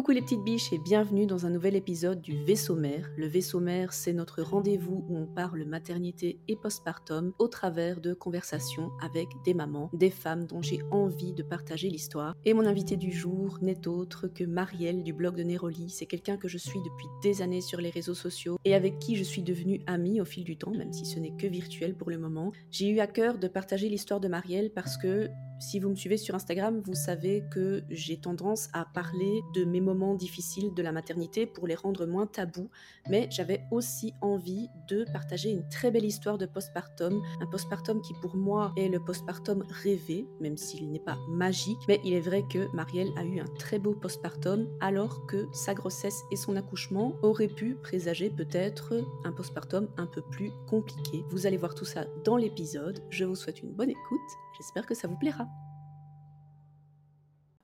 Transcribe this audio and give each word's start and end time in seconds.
Coucou 0.00 0.12
les 0.12 0.22
petites 0.22 0.42
biches 0.42 0.72
et 0.72 0.78
bienvenue 0.78 1.26
dans 1.26 1.44
un 1.44 1.50
nouvel 1.50 1.76
épisode 1.76 2.22
du 2.22 2.34
Vaisseau 2.42 2.74
Mère. 2.74 3.10
Le 3.18 3.26
Vaisseau 3.26 3.60
Mère, 3.60 3.92
c'est 3.92 4.14
notre 4.14 4.40
rendez-vous 4.40 5.04
où 5.10 5.18
on 5.18 5.26
parle 5.26 5.62
maternité 5.64 6.38
et 6.48 6.56
postpartum 6.56 7.34
au 7.38 7.48
travers 7.48 8.00
de 8.00 8.14
conversations 8.14 8.92
avec 9.02 9.28
des 9.44 9.52
mamans, 9.52 9.90
des 9.92 10.08
femmes 10.08 10.46
dont 10.46 10.62
j'ai 10.62 10.80
envie 10.90 11.34
de 11.34 11.42
partager 11.42 11.90
l'histoire. 11.90 12.34
Et 12.46 12.54
mon 12.54 12.64
invité 12.64 12.96
du 12.96 13.12
jour 13.12 13.58
n'est 13.60 13.86
autre 13.86 14.26
que 14.26 14.44
Marielle 14.44 15.02
du 15.02 15.12
blog 15.12 15.36
de 15.36 15.42
Neroli. 15.42 15.90
C'est 15.90 16.06
quelqu'un 16.06 16.38
que 16.38 16.48
je 16.48 16.56
suis 16.56 16.80
depuis 16.80 17.06
des 17.22 17.42
années 17.42 17.60
sur 17.60 17.78
les 17.78 17.90
réseaux 17.90 18.14
sociaux 18.14 18.56
et 18.64 18.74
avec 18.74 19.00
qui 19.00 19.16
je 19.16 19.22
suis 19.22 19.42
devenue 19.42 19.82
amie 19.86 20.22
au 20.22 20.24
fil 20.24 20.44
du 20.44 20.56
temps, 20.56 20.70
même 20.70 20.94
si 20.94 21.04
ce 21.04 21.18
n'est 21.18 21.36
que 21.36 21.46
virtuel 21.46 21.94
pour 21.94 22.08
le 22.08 22.16
moment. 22.16 22.52
J'ai 22.70 22.88
eu 22.88 23.00
à 23.00 23.06
cœur 23.06 23.36
de 23.36 23.48
partager 23.48 23.90
l'histoire 23.90 24.20
de 24.20 24.28
Marielle 24.28 24.70
parce 24.74 24.96
que 24.96 25.28
si 25.60 25.78
vous 25.78 25.90
me 25.90 25.94
suivez 25.94 26.16
sur 26.16 26.34
Instagram, 26.34 26.80
vous 26.84 26.94
savez 26.94 27.44
que 27.50 27.84
j'ai 27.90 28.16
tendance 28.16 28.68
à 28.72 28.86
parler 28.86 29.42
de 29.54 29.64
mes 29.64 29.80
moments 29.80 30.14
difficiles 30.14 30.72
de 30.74 30.82
la 30.82 30.90
maternité 30.90 31.46
pour 31.46 31.66
les 31.66 31.74
rendre 31.74 32.06
moins 32.06 32.26
tabous, 32.26 32.70
mais 33.08 33.28
j'avais 33.30 33.62
aussi 33.70 34.14
envie 34.22 34.68
de 34.88 35.04
partager 35.12 35.50
une 35.50 35.68
très 35.68 35.90
belle 35.90 36.04
histoire 36.04 36.38
de 36.38 36.46
postpartum, 36.46 37.22
un 37.40 37.46
postpartum 37.46 38.00
qui 38.00 38.14
pour 38.14 38.36
moi 38.36 38.72
est 38.76 38.88
le 38.88 39.00
postpartum 39.00 39.64
rêvé, 39.68 40.26
même 40.40 40.56
s'il 40.56 40.90
n'est 40.90 40.98
pas 40.98 41.18
magique, 41.28 41.80
mais 41.88 42.00
il 42.04 42.14
est 42.14 42.20
vrai 42.20 42.42
que 42.50 42.74
Marielle 42.74 43.12
a 43.16 43.24
eu 43.24 43.38
un 43.40 43.48
très 43.58 43.78
beau 43.78 43.92
postpartum 43.92 44.66
alors 44.80 45.26
que 45.26 45.46
sa 45.52 45.74
grossesse 45.74 46.22
et 46.32 46.36
son 46.36 46.56
accouchement 46.56 47.14
auraient 47.22 47.48
pu 47.48 47.74
présager 47.74 48.30
peut-être 48.30 48.94
un 49.24 49.32
postpartum 49.32 49.88
un 49.98 50.06
peu 50.06 50.22
plus 50.22 50.52
compliqué. 50.66 51.24
Vous 51.28 51.46
allez 51.46 51.58
voir 51.58 51.74
tout 51.74 51.84
ça 51.84 52.06
dans 52.24 52.36
l'épisode. 52.36 53.00
Je 53.10 53.24
vous 53.24 53.36
souhaite 53.36 53.60
une 53.60 53.72
bonne 53.72 53.90
écoute. 53.90 54.20
J'espère 54.60 54.84
que 54.84 54.94
ça 54.94 55.08
vous 55.08 55.16
plaira. 55.16 55.48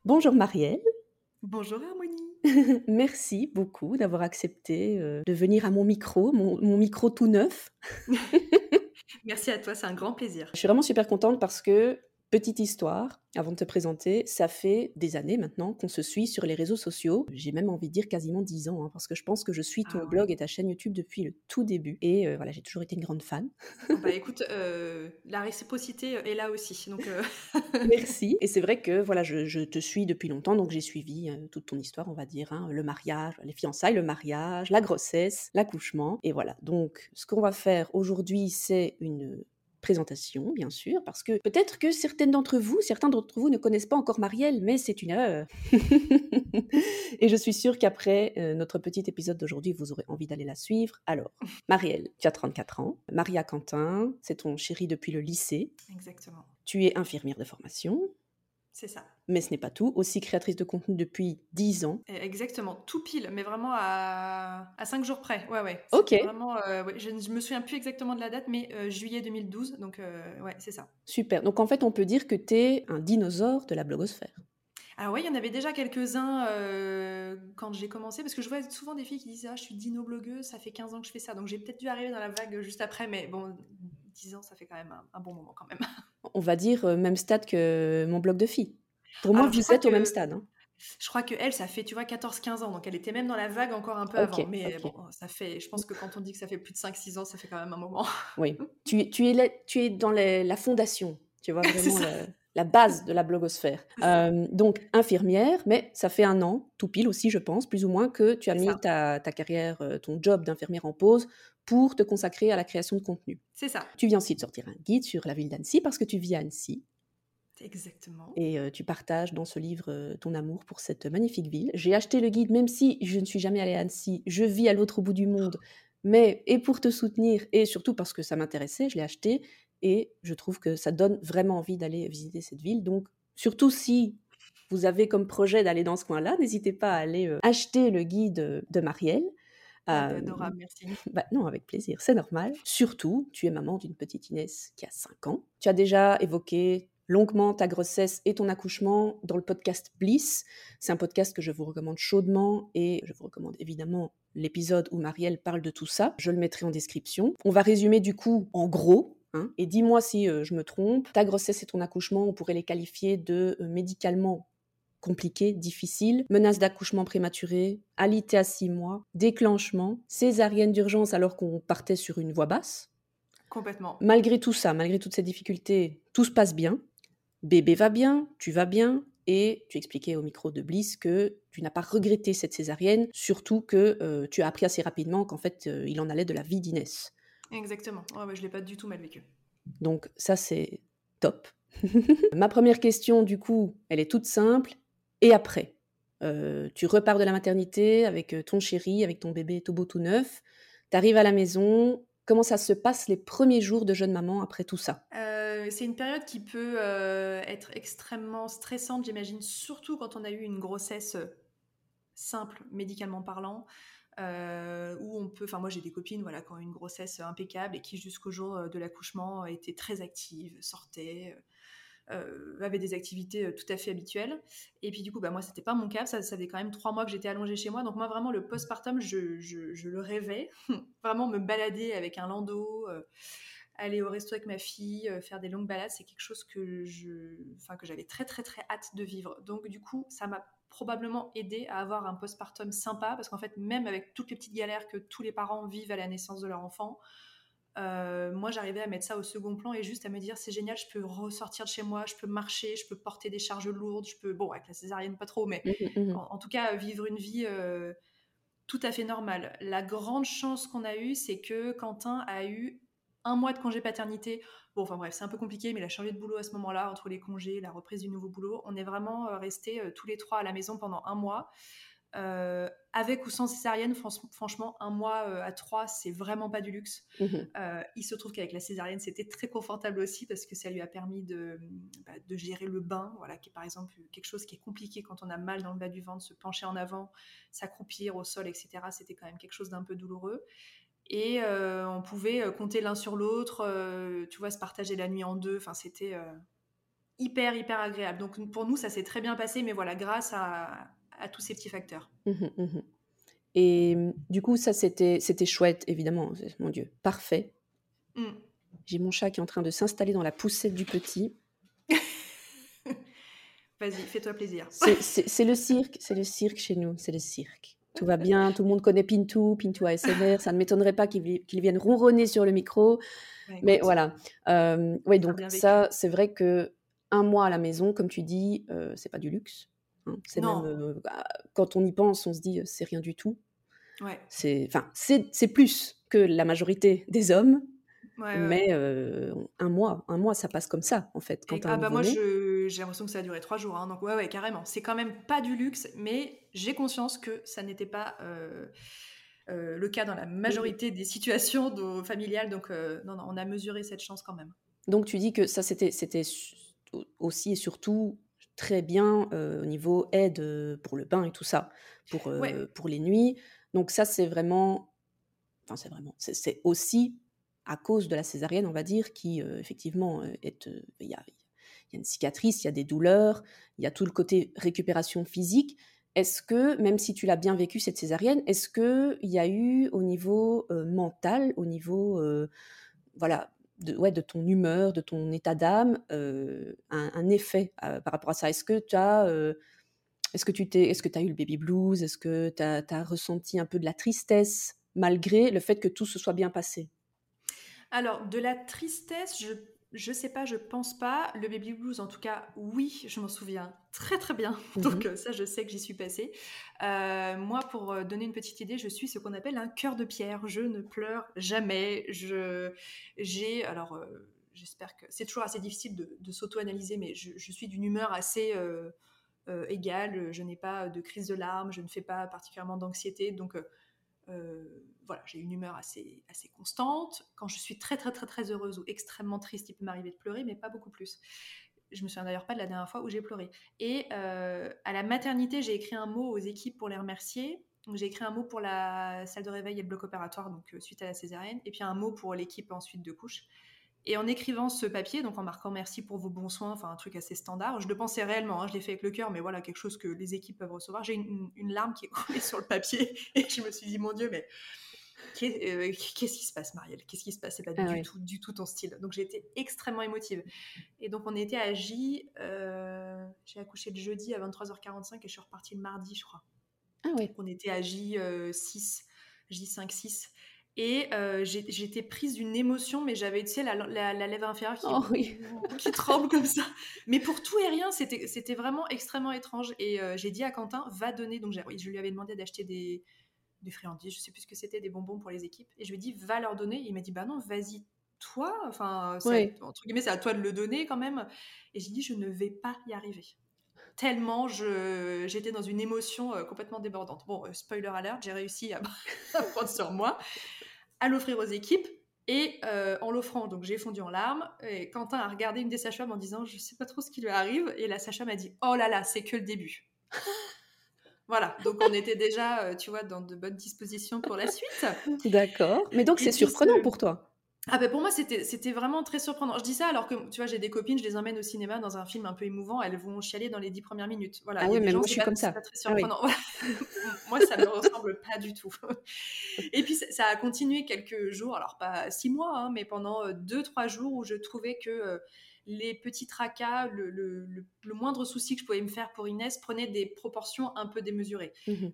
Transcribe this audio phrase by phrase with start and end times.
[0.06, 0.80] Bonjour Marielle.
[1.42, 2.16] Bonjour Harmonie.
[2.88, 7.70] Merci beaucoup d'avoir accepté euh, de venir à mon micro, mon, mon micro tout neuf.
[9.26, 10.48] Merci à toi, c'est un grand plaisir.
[10.54, 14.92] Je suis vraiment super contente parce que Petite histoire, avant de te présenter, ça fait
[14.96, 17.24] des années maintenant qu'on se suit sur les réseaux sociaux.
[17.32, 19.62] J'ai même envie de dire quasiment 10 ans, hein, parce que je pense que je
[19.62, 20.08] suis ton Ah ouais.
[20.08, 21.98] blog et ta chaîne YouTube depuis le tout début.
[22.02, 23.48] Et euh, voilà, j'ai toujours été une grande fan.
[23.88, 26.90] Bon, bah écoute, euh, la réciprocité est là aussi.
[26.90, 27.22] Donc, euh,
[27.88, 28.36] Merci.
[28.40, 31.46] Et c'est vrai que voilà, je, je te suis depuis longtemps, donc j'ai suivi euh,
[31.52, 35.50] toute ton histoire, on va dire, hein, le mariage, les fiançailles, le mariage, la grossesse,
[35.54, 36.18] l'accouchement.
[36.24, 36.56] Et voilà.
[36.60, 39.44] Donc, ce qu'on va faire aujourd'hui, c'est une
[39.86, 43.86] présentation, bien sûr, parce que peut-être que certaines d'entre vous, certains d'entre vous ne connaissent
[43.86, 45.46] pas encore Marielle, mais c'est une erreur.
[47.20, 50.56] Et je suis sûre qu'après euh, notre petit épisode d'aujourd'hui, vous aurez envie d'aller la
[50.56, 50.96] suivre.
[51.06, 51.30] Alors,
[51.68, 52.98] Marielle, tu as 34 ans.
[53.12, 55.70] Maria Quentin, c'est ton chéri depuis le lycée.
[55.94, 58.00] exactement, Tu es infirmière de formation,
[58.78, 59.06] c'est ça.
[59.26, 59.90] mais ce n'est pas tout.
[59.96, 62.02] Aussi créatrice de contenu depuis 10 ans.
[62.08, 65.46] Exactement, tout pile, mais vraiment à, à 5 jours près.
[65.48, 65.82] Ouais, ouais.
[65.92, 66.12] Ok.
[66.12, 69.22] Vraiment, euh, ouais, je ne me souviens plus exactement de la date, mais euh, juillet
[69.22, 69.78] 2012.
[69.78, 70.88] Donc, euh, ouais, c'est ça.
[71.06, 71.42] Super.
[71.42, 74.36] Donc en fait, on peut dire que tu es un dinosaure de la blogosphère.
[74.98, 78.48] Alors ouais, il y en avait déjà quelques-uns euh, quand j'ai commencé, parce que je
[78.50, 81.06] vois souvent des filles qui disent «Ah, je suis dino-blogueuse, ça fait 15 ans que
[81.06, 83.56] je fais ça.» Donc j'ai peut-être dû arriver dans la vague juste après, mais bon,
[84.14, 85.78] 10 ans, ça fait quand même un, un bon moment quand même.
[86.34, 88.74] On va dire euh, même stade que mon blog de filles.
[89.22, 90.32] Pour moi, vous êtes au même stade.
[90.32, 90.44] hein.
[90.98, 93.34] Je crois que elle, ça fait, tu vois, 14-15 ans, donc elle était même dans
[93.36, 94.36] la vague encore un peu avant.
[94.50, 96.78] Mais bon, ça fait, je pense que quand on dit que ça fait plus de
[96.78, 98.06] 5-6 ans, ça fait quand même un moment.
[98.36, 98.58] Oui.
[98.84, 101.18] Tu, es- tu, es tu es dans les- la fondation.
[101.42, 101.62] Tu vois,
[101.94, 102.26] vraiment la,
[102.56, 103.82] la base de la blogosphère.
[104.02, 107.88] Euh, donc, infirmière, mais ça fait un an, tout pile aussi, je pense, plus ou
[107.88, 111.26] moins, que tu as mis ta, ta carrière, euh, ton job d'infirmière en pause
[111.66, 113.40] pour te consacrer à la création de contenu.
[113.54, 116.04] C'est ça, Tu viens aussi de sortir un guide sur la ville d'Annecy parce que
[116.04, 116.84] tu vis à Annecy.
[117.60, 118.32] exactement.
[118.36, 121.70] et euh, tu partages dans ce livre euh, ton amour pour cette magnifique ville.
[121.74, 124.68] J'ai acheté le guide, même si je ne suis jamais allée à Annecy, je vis
[124.68, 125.58] à l'autre bout du monde,
[126.04, 129.42] mais et pour te soutenir, et surtout parce que ça m'intéressait, je l'ai acheté,
[129.82, 132.82] et je trouve que ça donne vraiment envie d'aller visiter cette ville.
[132.82, 134.16] Donc, surtout si
[134.70, 138.02] vous avez comme projet d'aller dans ce coin-là, n'hésitez pas à aller euh, acheter le
[138.02, 139.24] guide de Marielle.
[139.88, 140.20] Euh,
[140.56, 140.86] merci.
[141.12, 142.52] bah non, avec plaisir, c'est normal.
[142.64, 145.44] Surtout, tu es maman d'une petite Inès qui a 5 ans.
[145.60, 150.44] Tu as déjà évoqué longuement ta grossesse et ton accouchement dans le podcast Bliss.
[150.80, 154.98] C'est un podcast que je vous recommande chaudement et je vous recommande évidemment l'épisode où
[154.98, 156.14] Marielle parle de tout ça.
[156.18, 157.34] Je le mettrai en description.
[157.44, 159.16] On va résumer du coup en gros.
[159.34, 161.12] hein, et dis-moi si euh, je me trompe.
[161.12, 164.48] Ta grossesse et ton accouchement, on pourrait les qualifier de euh, médicalement
[165.06, 171.94] compliqué, difficile, menace d'accouchement prématuré, alité à 6 mois, déclenchement, césarienne d'urgence alors qu'on partait
[171.94, 172.90] sur une voie basse.
[173.48, 173.98] Complètement.
[174.00, 176.80] Malgré tout ça, malgré toutes ces difficultés, tout se passe bien.
[177.44, 181.62] Bébé va bien, tu vas bien, et tu expliquais au micro de Bliss que tu
[181.62, 185.68] n'as pas regretté cette césarienne, surtout que euh, tu as appris assez rapidement qu'en fait
[185.68, 187.12] euh, il en allait de la vie d'Inès.
[187.52, 188.02] Exactement.
[188.16, 189.22] Ouais, ouais, je l'ai pas du tout mal vécu.
[189.80, 190.80] Donc ça c'est
[191.20, 191.46] top.
[192.34, 194.74] Ma première question du coup, elle est toute simple.
[195.20, 195.74] Et après
[196.22, 199.84] Euh, Tu repars de la maternité avec euh, ton chéri, avec ton bébé tout beau
[199.84, 200.42] tout neuf.
[200.90, 202.06] Tu arrives à la maison.
[202.24, 205.04] Comment ça se passe les premiers jours de jeune maman après tout ça?
[205.14, 210.40] Euh, c'est une période qui peut être extrêmement stressante, j'imagine, surtout quand on a eu
[210.40, 211.16] une grossesse
[212.14, 213.66] simple, médicalement parlant,
[214.18, 215.44] où on peut.
[215.44, 218.68] Enfin, moi, j'ai des copines, voilà, qui ont une grossesse impeccable et qui, jusqu'au jour
[218.68, 221.36] de l'accouchement, étaient très actives, sortaient.
[222.10, 224.40] Euh, avaient des activités euh, tout à fait habituelles.
[224.82, 226.06] Et puis du coup, bah, moi, c'était pas mon cas.
[226.06, 227.82] Ça, ça faisait quand même trois mois que j'étais allongée chez moi.
[227.82, 230.50] Donc moi, vraiment, le postpartum, je, je, je le rêvais.
[231.02, 233.02] vraiment me balader avec un landau, euh,
[233.78, 236.84] aller au resto avec ma fille, euh, faire des longues balades, c'est quelque chose que
[236.84, 237.36] je,
[237.78, 239.40] que j'avais très très très hâte de vivre.
[239.42, 243.56] Donc du coup, ça m'a probablement aidé à avoir un postpartum sympa, parce qu'en fait,
[243.56, 246.48] même avec toutes les petites galères que tous les parents vivent à la naissance de
[246.48, 246.98] leur enfant,
[247.78, 250.52] euh, moi, j'arrivais à mettre ça au second plan et juste à me dire c'est
[250.52, 253.68] génial, je peux ressortir de chez moi, je peux marcher, je peux porter des charges
[253.68, 256.16] lourdes, je peux, bon, avec la césarienne, pas trop, mais mmh, mmh, mmh.
[256.30, 257.92] en, tout cas, vivre une vie euh,
[258.66, 259.56] tout à fait normale.
[259.60, 262.80] La grande chance qu'on a eue, c'est que Quentin a eu
[263.24, 264.42] un mois de congé paternité.
[264.74, 266.52] Bon, enfin bref, c'est un peu compliqué, mais il a changé de boulot à ce
[266.52, 268.62] moment-là, entre les congés, la reprise du nouveau boulot.
[268.64, 271.50] On est vraiment euh, restés tous les trois à la maison pendant un mois.
[272.16, 276.70] Euh, avec ou sans césarienne, franchement, un mois euh, à trois, c'est vraiment pas du
[276.70, 277.04] luxe.
[277.20, 277.26] Mmh
[277.56, 280.80] euh, il se trouve qu'avec la césarienne, c'était très confortable aussi parce que ça lui
[280.80, 281.60] a permis de,
[282.06, 285.02] bah, de, gérer le bain, voilà, qui est par exemple quelque chose qui est compliqué
[285.02, 287.12] quand on a mal dans le bas du ventre, se pencher en avant,
[287.52, 288.68] s'accroupir au sol, etc.
[288.90, 290.42] C'était quand même quelque chose d'un peu douloureux.
[291.08, 295.58] Et on pouvait compter l'un sur l'autre, tu vois, se partager la nuit en deux.
[295.58, 296.18] Enfin, c'était
[297.18, 298.18] hyper, hyper agréable.
[298.18, 300.88] Donc pour nous, ça s'est très bien passé, mais voilà, grâce à,
[301.20, 302.10] à tous ces petits facteurs.
[302.26, 302.80] Mmh mmh
[303.54, 306.32] Et mmh, du coup, ça, c'était, c'était chouette, évidemment.
[306.58, 307.52] Mon Dieu, parfait.
[308.86, 311.34] J'ai mon chat qui est en train de s'installer dans la poussette du petit.
[313.80, 314.68] Vas-y, fais-toi plaisir.
[315.00, 317.76] C'est, le cirque, c'est le cirque chez nous, c'est le cirque.
[317.94, 320.38] Tout va bien, tout le monde connaît Pintou, Pintou ASMR.
[320.40, 323.00] Ça ne m'étonnerait pas qu'il, vienne ronronner sur le micro.
[323.62, 324.14] Mais voilà.
[324.48, 326.72] Euh, oui, donc ça, c'est vrai que
[327.10, 329.68] un mois à la maison, comme tu dis, euh, c'est pas du luxe.
[330.06, 330.16] Hein.
[330.26, 333.38] C'est même, bah, quand on y pense, on se dit c'est rien du tout.
[334.00, 334.20] Ouais.
[334.28, 337.62] C'est, enfin, c'est plus que la majorité des hommes,
[338.18, 341.44] mais un mois, un mois, ça passe comme ça en fait.
[341.48, 344.14] Quand ah bah moi, j'ai l'impression que ça a duré trois jours, hein, donc ouais,
[344.14, 344.64] ouais, carrément.
[344.64, 348.16] C'est quand même pas du luxe, mais j'ai conscience que ça n'était pas
[349.48, 351.74] le cas dans la majorité des situations
[352.04, 352.70] familiales, donc
[353.04, 354.52] non, non, on a mesuré cette chance quand même.
[354.88, 356.22] Donc tu dis que ça c'était, c'était
[357.18, 358.18] aussi et surtout
[358.56, 361.70] très bien au niveau aide pour le bain et tout ça,
[362.10, 362.32] pour,
[362.74, 363.36] pour les nuits.
[363.74, 364.92] Donc ça, c'est vraiment,
[365.64, 367.18] enfin c'est vraiment, c'est aussi
[367.64, 370.68] à cause de la césarienne, on va dire, qui effectivement est,
[371.00, 371.22] il y a,
[371.92, 373.42] y a une cicatrice, il y a des douleurs,
[373.78, 375.76] il y a tout le côté récupération physique.
[376.14, 379.46] Est-ce que, même si tu l'as bien vécu cette césarienne, est-ce que il y a
[379.46, 382.22] eu au niveau mental, au niveau
[383.16, 388.12] voilà de, ouais, de ton humeur, de ton état d'âme, euh, un, effet euh, par
[388.12, 388.48] rapport à ça?
[388.48, 389.54] Est-ce que tu as, euh,
[390.34, 392.02] est-ce que tu t'es, est-ce que as eu le baby blues?
[392.02, 396.06] Est-ce que tu as, ressenti un peu de la tristesse malgré le fait que tout
[396.06, 396.88] se soit bien passé?
[397.90, 399.52] Alors, de la tristesse, je
[399.96, 401.32] je sais pas, je pense pas.
[401.34, 404.58] Le baby blues, en tout cas, oui, je m'en souviens très très bien.
[404.76, 406.32] Mmh Donc ça, je sais que j'y suis passée.
[406.80, 410.46] moi, pour donner une petite idée, je suis ce qu'on appelle un cœur de pierre.
[410.46, 412.04] Je ne pleure jamais.
[412.08, 412.72] Je,
[413.18, 413.98] j'ai, alors,
[414.54, 418.54] j'espère que c'est toujours assez difficile de, s'auto-analyser, mais je, je, suis d'une humeur assez
[419.68, 420.32] égale.
[420.32, 421.72] Je n'ai pas de crise de larmes.
[421.72, 423.30] Je ne fais pas particulièrement d'anxiété.
[423.30, 423.62] Donc euh,
[425.06, 427.22] voilà, j'ai une humeur assez, assez constante.
[427.36, 430.16] Quand je suis très très très très heureuse ou extrêmement triste, il peut m'arriver de
[430.16, 431.20] pleurer, mais pas beaucoup plus.
[431.92, 433.50] Je me souviens d'ailleurs pas de la dernière fois où j'ai pleuré.
[433.78, 437.64] Et euh, à la maternité, j'ai écrit un mot aux équipes pour les remercier.
[437.94, 440.80] J'ai écrit un mot pour la salle de réveil et le bloc opératoire, donc euh,
[440.80, 443.44] suite à la césarienne, et puis un mot pour l'équipe ensuite de couche.
[444.08, 446.96] Et en écrivant ce papier, donc en marquant merci pour vos bons soins, enfin un
[446.96, 449.40] truc assez standard, je le pensais réellement, hein, je l'ai fait avec le cœur, mais
[449.40, 451.02] voilà, quelque chose que les équipes peuvent recevoir.
[451.02, 454.12] J'ai une, larme qui est coulée sur le papier et je me suis dit, mon
[454.12, 454.46] Dieu, mais
[455.42, 457.04] euh, qu'est-ce qui se passe, Marielle?
[457.06, 457.56] Qu'est-ce qui se passe?
[457.56, 458.96] C'est pas ah du, tout, du tout ton style.
[459.00, 460.44] Donc j'ai été extrêmement émotive.
[461.00, 465.28] Et donc on était à J, euh, j'ai accouché le jeudi à 23h45 et je
[465.28, 466.42] suis repartie le mardi, je crois.
[467.04, 467.32] Ah oui.
[467.38, 469.02] On était à J6,
[469.50, 470.30] J5, 6.
[470.78, 474.86] Et euh, j'étais prise d'une émotion, mais j'avais, tu sais, la, la, lèvre inférieure qui,
[474.86, 476.62] oh qui tremble comme ça.
[477.06, 479.74] Mais pour tout et rien, c'était vraiment extrêmement étrange.
[479.78, 481.38] Et euh, j'ai dit à Quentin, va donner.
[481.38, 483.02] Donc, je lui avais demandé d'acheter des,
[483.62, 485.68] des friandises, je sais plus ce que c'était, des bonbons pour les équipes.
[485.78, 486.82] Et je lui ai dit, va leur donner.
[486.86, 487.82] il m'a dit, bah non, vas-y,
[488.18, 488.54] toi.
[488.66, 489.18] Enfin,
[489.62, 491.26] entre guillemets, c'est à toi de le donner quand même.
[491.72, 493.24] Et j'ai dit, je ne vais pas y arriver
[493.96, 497.24] tellement j'étais dans une émotion euh, complètement débordante.
[497.26, 498.82] Bon, spoiler alert, j'ai réussi à,
[499.34, 500.18] à prendre sur moi
[501.00, 501.86] à l'offrir aux équipes.
[502.28, 504.48] Et euh, en l'offrant, donc j'ai fondu en larmes.
[504.68, 507.20] Et Quentin a regardé une des sages-femmes en disant Je sais pas trop ce qui
[507.20, 507.72] lui arrive.
[507.76, 509.88] Et la sage-femme a dit Oh là là, c'est que le début.
[511.28, 514.86] voilà, donc on était déjà, euh, tu vois, dans de bonnes dispositions pour la suite.
[515.24, 515.88] D'accord.
[515.92, 517.35] Mais donc c'est surprenant pour toi.
[517.68, 519.58] Ah ben pour moi c'était c'était vraiment très surprenant.
[519.58, 521.80] Je dis ça alors que tu vois j'ai des copines, je les emmène au cinéma
[521.80, 524.40] dans un film un peu émouvant, elles vont chialer dans les dix premières minutes.
[524.44, 524.60] Voilà.
[524.62, 525.50] Ah oui mais moi je suis comme ça.
[525.50, 526.20] très ah surprenant.
[527.28, 528.72] moi ça me ressemble pas du tout.
[529.72, 533.32] Et puis ça, a continué quelques jours, alors pas six mois, hein, mais pendant euh,
[533.32, 535.18] deux trois jours où je trouvais que euh,
[535.66, 540.06] les petits tracas, le, moindre souci que je pouvais me faire pour Inès prenait des
[540.06, 541.52] proportions un peu démesurées.
[541.66, 541.88] Mmh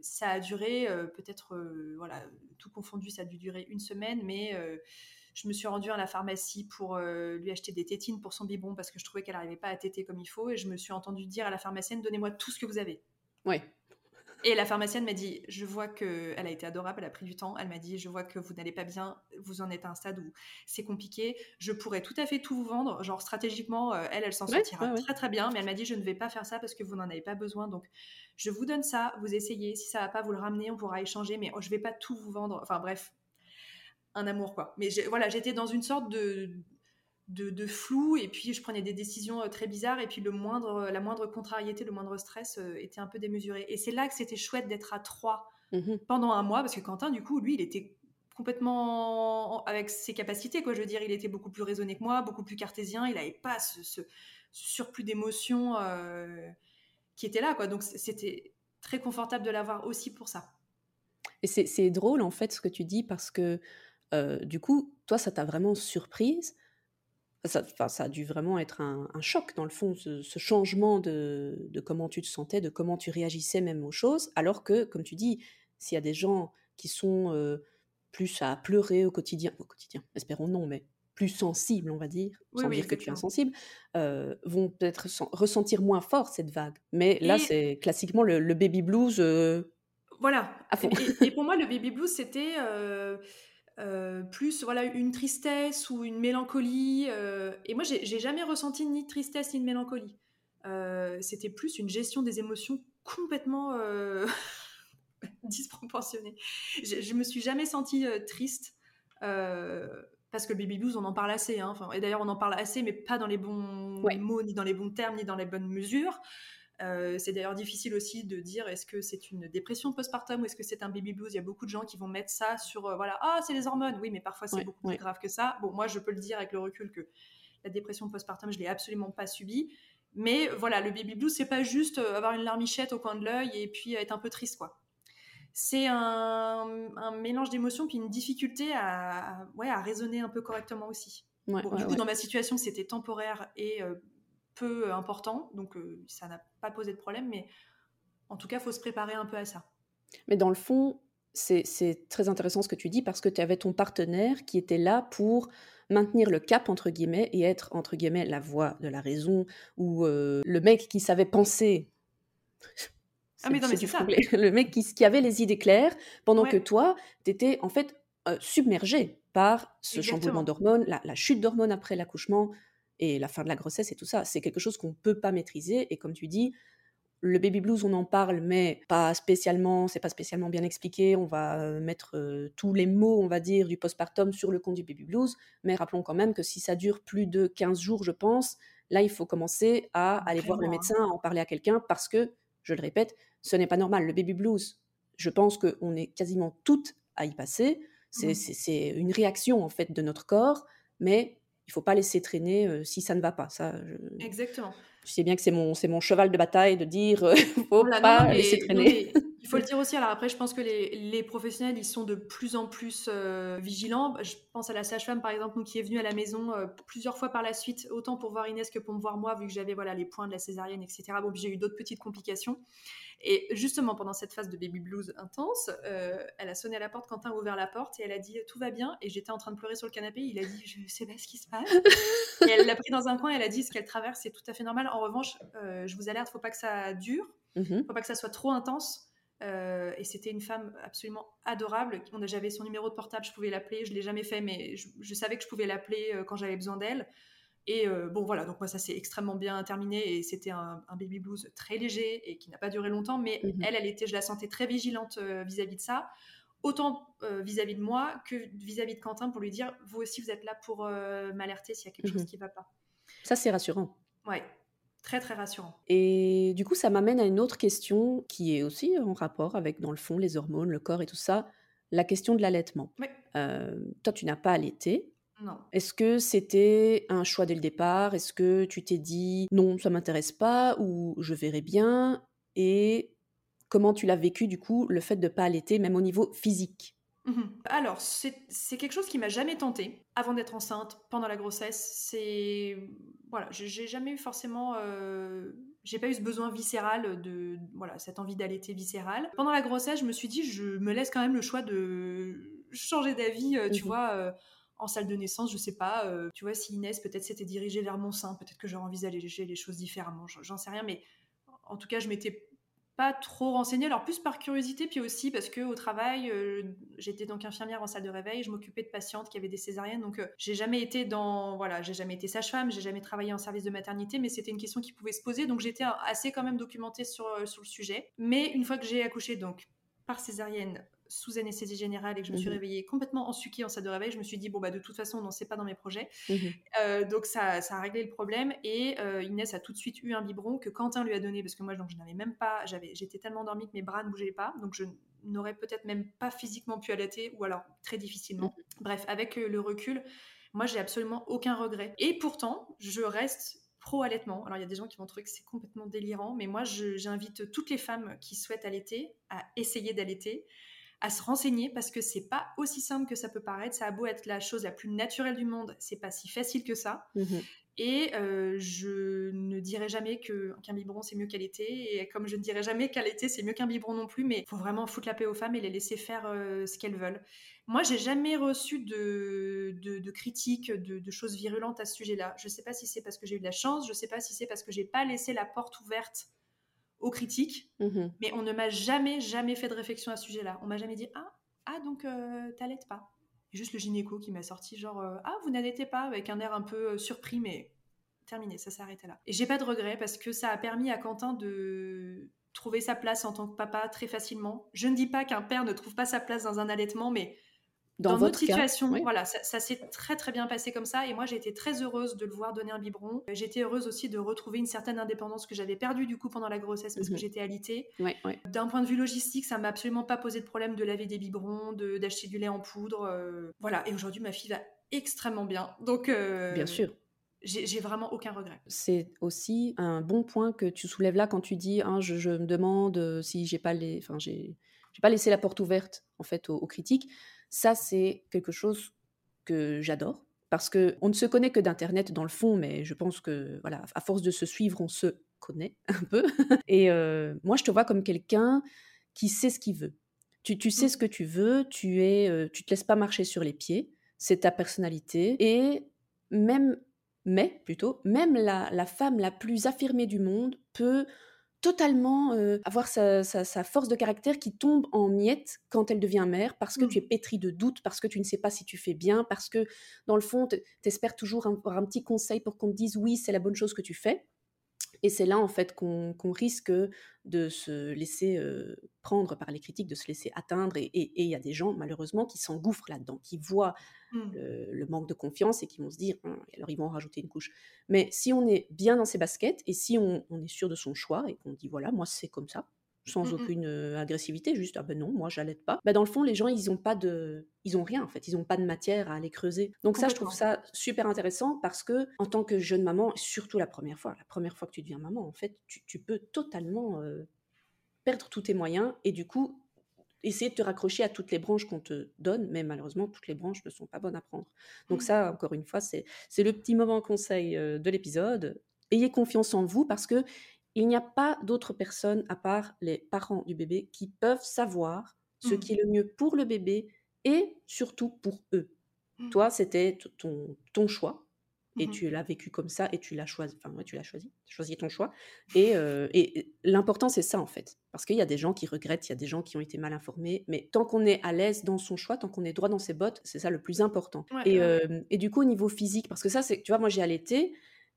[0.00, 1.56] ça a duré peut-être,
[1.96, 2.22] voilà,
[2.58, 4.56] tout confondu, ça a dû durer une semaine, mais
[5.34, 8.74] je me suis rendue à la pharmacie pour lui acheter des tétines pour son biberon
[8.74, 10.76] parce que je trouvais qu'elle n'arrivait pas à téter comme il faut et je me
[10.76, 13.02] suis entendue dire à la pharmacienne donnez-moi tout ce que vous avez.
[13.44, 13.62] Ouais.
[14.44, 17.24] Et la pharmacienne m'a dit, je vois que elle a été adorable, elle a pris
[17.24, 17.56] du temps.
[17.58, 19.94] Elle m'a dit, je vois que vous n'allez pas bien, vous en êtes à un
[19.94, 20.32] stade où
[20.66, 21.36] c'est compliqué.
[21.58, 24.94] Je pourrais tout à fait tout vous vendre, genre stratégiquement, euh, elle, elle s'en sortira
[24.94, 25.50] très très bien.
[25.52, 27.22] Mais elle m'a dit, je ne vais pas faire ça parce que vous n'en avez
[27.22, 27.68] pas besoin.
[27.68, 27.84] Donc,
[28.36, 29.76] je vous donne ça, vous essayez.
[29.76, 31.38] Si ça va pas, vous le ramenez, on pourra échanger.
[31.38, 32.58] Mais je oh, je vais pas tout vous vendre.
[32.62, 33.12] Enfin bref,
[34.14, 34.74] un amour quoi.
[34.78, 36.50] Mais voilà, j'étais dans une sorte de
[37.32, 40.90] de, flou et puis je prenais des décisions euh, très bizarres et puis le moindre,
[40.90, 43.64] la moindre contrariété, le moindre stress euh, était un peu démesuré.
[43.68, 46.80] Et c'est là que c'était chouette d'être à trois mmh pendant un mois parce que
[46.80, 47.96] Quentin, du coup, lui, il était
[48.36, 50.74] complètement avec ses capacités, quoi.
[50.74, 53.06] Je veux dire, il était beaucoup plus raisonné que moi, beaucoup plus cartésien.
[53.06, 54.02] Il n'avait pas ce,
[54.50, 56.50] surplus d'émotions euh,
[57.16, 57.66] qui était là, quoi.
[57.68, 60.52] Donc c'était très confortable de l'avoir aussi pour ça.
[61.42, 63.58] Et c'est drôle en fait ce que tu dis parce que
[64.42, 66.54] du coup, toi, ça t'a vraiment surprise
[67.44, 72.08] ça, ça a dû vraiment être un, choc, dans le fond, ce, changement de, comment
[72.08, 75.42] tu te sentais, de comment tu réagissais même aux choses, alors que, comme tu dis,
[75.78, 77.58] s'il y a des gens qui sont euh,
[78.12, 80.84] plus à pleurer au quotidien, au quotidien, espérons non, mais
[81.14, 83.52] plus sensibles, on va dire, sans dire que tu es insensible,
[83.96, 86.78] euh, vont peut-être ressentir moins fort cette vague.
[86.92, 89.20] Mais là, c'est classiquement le, baby blues.
[89.20, 89.72] Euh,
[90.20, 90.54] voilà.
[90.82, 93.18] Et, et, pour moi, le baby blues, c'était euh,
[94.30, 97.06] plus voilà une tristesse ou une mélancolie.
[97.08, 100.16] Euh, et moi, j'ai jamais ressenti ni tristesse ni de mélancolie.
[100.64, 103.76] Euh, c'était plus une gestion des émotions complètement
[105.44, 106.34] disproportionnée.
[106.82, 108.74] Je, je, me suis jamais sentie triste
[110.32, 111.60] parce que le baby blues, on en parle assez.
[111.60, 111.68] Hein.
[111.68, 114.64] Enfin, et d'ailleurs, on en parle assez, mais pas dans les bons mots, ni dans
[114.64, 116.20] les bons termes, ni dans les bonnes mesures.
[116.80, 120.56] Euh, c'est d'ailleurs difficile aussi de dire est-ce que c'est une dépression postpartum ou est-ce
[120.56, 121.32] que c'est un baby blues?
[121.32, 123.52] Il y a beaucoup de gens qui vont mettre ça sur euh, voilà ah c'est
[123.52, 123.98] les hormones.
[124.00, 125.58] Oui, mais parfois c'est beaucoup plus grave que ça.
[125.62, 127.06] Bon, moi je peux le dire avec le recul que
[127.64, 129.72] la dépression postpartum je l'ai absolument pas subie.
[130.14, 133.24] Mais voilà, le baby blues c'est pas juste euh, avoir une larmichette au coin de
[133.24, 134.80] l'œil et puis être un peu triste quoi.
[135.54, 136.66] C'est un,
[137.20, 141.26] mélange d'émotions puis une difficulté à, ouais, à raisonner un peu correctement aussi.
[141.46, 143.82] du coup, dans ma situation, c'était temporaire et
[144.54, 147.46] peu euh, important, donc euh, ça n'a pas posé de problème, mais
[148.28, 149.64] en tout cas, il faut se préparer un peu à ça.
[150.28, 151.00] Mais dans le fond,
[151.34, 154.78] c'est très intéressant ce que tu dis parce que tu avais ton partenaire qui était
[154.78, 155.48] là pour
[155.88, 159.46] maintenir le cap entre guillemets et être entre guillemets la voix de la raison
[159.78, 161.90] ou euh, le mec qui savait penser.
[163.42, 164.06] Ah mais non mais c'est ça.
[164.32, 165.94] Le mec qui, qui, avait les idées claires
[166.24, 166.94] pendant que toi,
[167.24, 167.96] tu étais en fait
[168.38, 172.52] submergé par ce changement d'hormones, la, la, chute d'hormones après l'accouchement,
[173.02, 174.24] et la fin de la grossesse et tout ça.
[174.24, 175.92] C'est quelque chose qu'on ne peut pas maîtriser.
[175.92, 176.54] Et comme tu dis,
[177.20, 181.16] le baby blues, on en parle, mais pas spécialement, c'est pas spécialement bien expliqué.
[181.16, 184.60] On va euh, mettre euh, tous les mots, on va dire, du postpartum sur le
[184.60, 185.36] compte du baby blues.
[185.64, 188.56] Mais rappelons quand même que si ça dure plus de 15 jours, je pense,
[188.88, 192.06] là, il faut commencer à aller voir le médecin, à en parler à quelqu'un, parce
[192.06, 192.32] que,
[192.62, 194.06] je le répète, ce n'est pas normal.
[194.06, 194.80] Le baby blues,
[195.16, 197.80] je pense qu'on est quasiment toutes à y passer.
[198.22, 198.34] Mmh.
[198.34, 200.66] C'est une réaction, en fait, de notre corps,
[201.00, 203.48] mais il faut pas laisser traîner euh, si ça ne va pas.
[203.48, 203.74] Ça,
[204.20, 204.72] Exactement.
[205.04, 207.34] Je sais bien que c'est mon, c'est mon cheval de bataille de dire euh,
[207.68, 209.12] faut pas laisser traîner.
[209.42, 209.96] Il faut le dire aussi.
[209.96, 213.58] Alors après, je pense que les, les professionnels, ils sont de plus en plus euh,
[213.60, 214.16] vigilants.
[214.22, 216.52] Je pense à la sage-femme, par exemple, nous, qui est venue à la maison
[216.86, 219.46] plusieurs fois par la suite, autant pour voir Inès que pour me voir moi, vu
[219.46, 221.04] que j'avais voilà, les points de la césarienne, etc.
[221.20, 222.58] Bon, j'ai eu d'autres petites complications.
[223.24, 226.88] Et justement, pendant cette phase de baby blues intense, euh, elle a sonné à la
[226.88, 228.96] porte, Quentin a ouvert la porte et elle a dit tout va bien?
[229.00, 230.20] Et j'étais en train de pleurer sur le canapé.
[230.20, 231.72] Il a dit je sais pas ce qui se passe.
[232.46, 233.30] et elle l'a pris dans un coin.
[233.30, 234.88] Elle a dit ce qu'elle traverse, c'est tout à fait normal.
[234.92, 238.06] En revanche, euh, je vous alerte, faut pas que ça dure, mmh faut pas que
[238.06, 239.11] ça soit trop intense.
[239.42, 242.02] Euh, et c'était une femme absolument adorable.
[242.22, 243.84] J'avais son numéro de portable, je pouvais l'appeler.
[243.84, 246.76] Je l'ai jamais fait, mais je, je savais que je pouvais l'appeler quand j'avais besoin
[246.76, 247.06] d'elle.
[247.66, 251.20] Et euh, bon, voilà, donc moi, ça s'est extrêmement bien terminé et c'était un, baby
[251.20, 254.12] blues très léger et qui n'a pas duré longtemps, mais mmh elle, elle était, je
[254.12, 256.10] la sentais très vigilante euh, vis-à-vis de ça,
[256.64, 260.30] autant euh, vis-à-vis de moi que vis-à-vis de Quentin pour lui dire, vous aussi, vous
[260.30, 260.84] êtes là pour
[261.34, 262.72] m'alerter s'il y a quelque chose mmh qui ne va pas.
[263.22, 263.96] Ça, c'est rassurant.
[264.26, 264.42] Ouais,
[265.02, 265.74] très très rassurant.
[265.88, 269.80] Et du coup, ça m'amène à une autre question qui est aussi en rapport avec,
[269.80, 271.48] dans le fond, les hormones, le corps et tout ça,
[271.90, 272.92] la question de l'allaitement.
[274.02, 275.12] toi, tu n'as pas allaité.
[275.72, 278.14] Est-ce que c'était un choix dès le départ?
[278.14, 282.22] Est-ce que tu t'es dit non, ça m'intéresse pas ou je verrai bien?
[282.54, 283.10] Et
[283.68, 286.30] comment tu l'as vécu du coup, le fait de ne pas allaiter, même au niveau
[286.32, 286.96] physique?
[287.24, 288.32] Mmh Alors, c'est
[288.76, 291.92] quelque chose qui m'a jamais tenté avant d'être enceinte, pendant la grossesse.
[291.96, 292.76] C'est
[293.30, 295.52] voilà, j'ai jamais eu forcément, euh,
[295.84, 299.30] j'ai pas eu ce besoin viscéral de voilà cette envie d'allaiter viscérale.
[299.36, 302.64] Pendant la grossesse, je me suis dit, je me laisse quand même le choix de
[302.72, 304.10] changer d'avis, euh, tu mmh vois.
[304.12, 304.32] Euh,
[304.78, 307.98] en salle de naissance, je sais pas, tu vois, si Inès peut-être s'était dirigée vers
[307.98, 311.04] mon sein, peut-être que j'aurais envisagé les choses différemment, j'en sais rien, mais
[311.62, 312.48] en tout cas, je m'étais
[312.96, 316.62] pas trop renseignée, alors plus par curiosité, puis aussi parce que au travail, euh,
[316.98, 320.02] j'étais donc infirmière en salle de réveil, je m'occupais de patientes qui avaient des césariennes,
[320.02, 323.38] donc euh, j'ai jamais été dans, voilà, j'ai jamais été sage-femme, j'ai jamais travaillé en
[323.38, 326.42] service de maternité, mais c'était une question qui pouvait se poser, donc j'étais assez quand
[326.42, 328.10] même documentée sur, euh, sur le sujet.
[328.18, 329.68] Mais une fois que j'ai accouché donc
[330.06, 333.68] par césarienne sous anesthésie générale et que je me suis mmh réveillée complètement ensuquée en
[333.68, 335.56] salle de réveil, je me suis dit, bon, bah, de toute façon, non, c'est pas
[335.56, 336.08] dans mes projets.
[336.28, 336.34] Mmh
[336.80, 338.54] euh, donc, ça, ça, a réglé le problème.
[338.64, 341.42] Et euh, Inès a tout de suite eu un biberon que Quentin lui a donné
[341.42, 344.02] parce que moi, donc, je n'avais même pas, j'avais, j'étais tellement endormie que mes bras
[344.02, 344.54] ne bougeaient pas.
[344.60, 344.84] Donc, je
[345.24, 348.54] n'aurais peut-être même pas physiquement pu allaiter ou alors très difficilement.
[348.56, 350.02] Mmh Bref, avec le recul,
[350.54, 351.94] moi, j'ai absolument aucun regret.
[351.98, 354.44] Et pourtant, je reste pro-allaitement.
[354.44, 356.62] Alors, il y a des gens qui vont trouver que c'est complètement délirant, mais moi,
[356.64, 360.46] j'invite toutes les femmes qui souhaitent allaiter à essayer d'allaiter
[361.02, 363.74] à se renseigner parce que c'est pas aussi simple que ça peut paraître.
[363.74, 366.64] Ça a beau être la chose la plus naturelle du monde, c'est pas si facile
[366.64, 367.08] que ça.
[367.14, 367.38] Mmh
[367.78, 371.96] et euh, je ne dirai jamais qu'un biberon c'est mieux qu'allaiter.
[371.96, 374.56] Et comme je ne dirai jamais qu'allaiter c'est mieux qu'un biberon non plus, mais faut
[374.56, 377.22] vraiment foutre la paix aux femmes et les laisser faire euh, ce qu'elles veulent.
[377.68, 382.34] Moi, j'ai jamais reçu de, de, critiques, de, choses virulentes à ce sujet-là.
[382.36, 384.20] Je sais pas si c'est parce que j'ai eu de la chance, je sais pas
[384.20, 386.26] si c'est parce que j'ai pas laissé la porte ouverte
[387.02, 390.58] aux critiques, mmh mais on ne m'a jamais, jamais fait de réflexion à ce sujet-là.
[390.62, 391.32] On m'a jamais dit Ah,
[391.66, 393.10] ah donc euh, t'allaites pas.
[393.52, 396.54] juste le gynéco qui m'a sorti genre euh, Ah, vous n'allaitez pas, avec un air
[396.54, 397.70] un peu euh, surpris, mais
[398.26, 399.20] terminé, ça s'est arrêté là.
[399.26, 402.94] Et j'ai pas de regret parce que ça a permis à Quentin de trouver sa
[402.94, 404.68] place en tant que papa très facilement.
[404.72, 407.36] Je ne dis pas qu'un père ne trouve pas sa place dans un allaitement, mais
[407.98, 411.06] dans, votre situation, voilà, ça, s'est très très bien passé comme ça.
[411.06, 413.22] Et moi, j'ai été très heureuse de le voir donner un biberon.
[413.28, 416.58] J'étais heureuse aussi de retrouver une certaine indépendance que j'avais perdue du coup pendant la
[416.58, 417.18] grossesse parce que mhm.
[417.18, 417.88] j'étais alitée.
[418.46, 421.18] D'un point de vue logistique, ça m'a absolument pas posé de problème de laver des
[421.18, 423.02] biberons, d'acheter du lait en poudre.
[423.02, 423.86] Euh, voilà.
[423.88, 425.70] Et aujourd'hui, ma fille va extrêmement bien.
[425.80, 426.92] Donc, euh, bien sûr.
[427.44, 428.60] J'ai vraiment aucun regret.
[428.68, 432.46] C'est aussi un bon point que tu soulèves là quand tu dis hein, je, me
[432.46, 434.56] demande euh, si j'ai pas les, enfin j'ai
[435.02, 437.08] pas laissé la porte ouverte en fait aux critiques.
[437.54, 438.94] Ça, c'est quelque chose
[439.44, 442.94] que j'adore parce que on ne se connaît que d'internet dans le fond, mais je
[442.94, 446.24] pense que voilà, à force de se suivre, on se connaît un peu.
[446.66, 448.62] Et euh, moi, je te vois comme quelqu'un
[449.12, 449.92] qui sait ce qu'il veut.
[450.44, 450.88] Tu, tu, sais mmh.
[450.88, 453.92] ce que tu veux, tu es, euh, tu te laisses pas marcher sur les pieds.
[454.16, 455.86] C'est ta personnalité et
[456.30, 456.78] même,
[457.26, 461.04] mais plutôt, même la, la femme la plus affirmée du monde peut
[461.62, 463.24] totalement euh, avoir sa,
[463.64, 467.00] force de caractère qui tombe en miettes quand elle devient mère, parce que tu es
[467.00, 469.64] pétri de doutes, parce que tu ne sais pas si tu fais bien, parce que
[470.06, 473.16] dans le fond, tu espères toujours avoir un petit conseil pour qu'on te dise oui,
[473.16, 474.26] c'est la bonne chose que tu fais.
[475.02, 476.72] Et c'est là, en fait, qu'on risque
[477.24, 480.76] de se laisser euh, prendre par les critiques, de se laisser atteindre.
[480.76, 483.74] Et il y a des gens, malheureusement, qui s'engouffrent là-dedans, qui voient
[484.12, 484.30] mmh.
[484.70, 487.20] le, manque de confiance et qui vont se dire, «Hum, alors ils vont en rajouter
[487.20, 487.50] une couche.
[487.88, 490.74] Mais si on est bien dans ses baskets et si on, on est sûr de
[490.74, 492.66] son choix et qu'on dit, voilà, moi, c'est comme ça,
[493.06, 495.80] sans mmh aucune agressivité, juste ah ben non, moi j'allaite pas.
[495.84, 498.28] Bah dans le fond, les gens ils ont pas de, ils ont rien en fait,
[498.28, 499.72] ils ont pas de matière à aller creuser.
[499.82, 503.58] Donc ça, je trouve ça super intéressant parce que en tant que jeune maman, surtout
[503.58, 507.02] la première fois, la première fois que tu deviens maman, en fait, tu, peux totalement
[508.04, 509.58] perdre tous tes moyens et du coup
[510.24, 513.34] essayer de te raccrocher à toutes les branches qu'on te donne, mais malheureusement, toutes les
[513.34, 514.46] branches ne sont pas bonnes à prendre.
[514.88, 515.04] Donc mmh.
[515.04, 516.04] ça, encore une fois, c'est
[516.38, 518.60] le petit moment conseil de l'épisode.
[518.92, 520.22] Ayez confiance en vous parce que
[520.74, 525.16] il n'y a pas d'autres personnes à part les parents du bébé qui peuvent savoir
[525.40, 525.58] ce mmh.
[525.60, 526.88] qui est le mieux pour le bébé
[527.24, 528.70] et surtout pour eux.
[529.18, 529.30] Mmh.
[529.30, 531.26] Toi, c'était ton, ton choix
[531.78, 533.58] et mmh tu l'as vécu comme ça et tu l'as choisi.
[533.64, 535.10] Enfin, tu l'as choisi, tu as choisi ton choix.
[535.54, 537.78] Et, euh, et l'important, c'est ça en fait.
[537.92, 539.60] Parce qu'il y a des gens qui regrettent, il y a des gens qui ont
[539.60, 540.44] été mal informés.
[540.48, 542.92] Mais tant qu'on est à l'aise dans son choix, tant qu'on est droit dans ses
[542.92, 544.26] bottes, c'est ça le plus important.
[544.44, 546.90] et, euh, et, du coup, au niveau physique, parce que ça, c'est, tu vois, moi
[546.90, 547.54] j'ai allaité.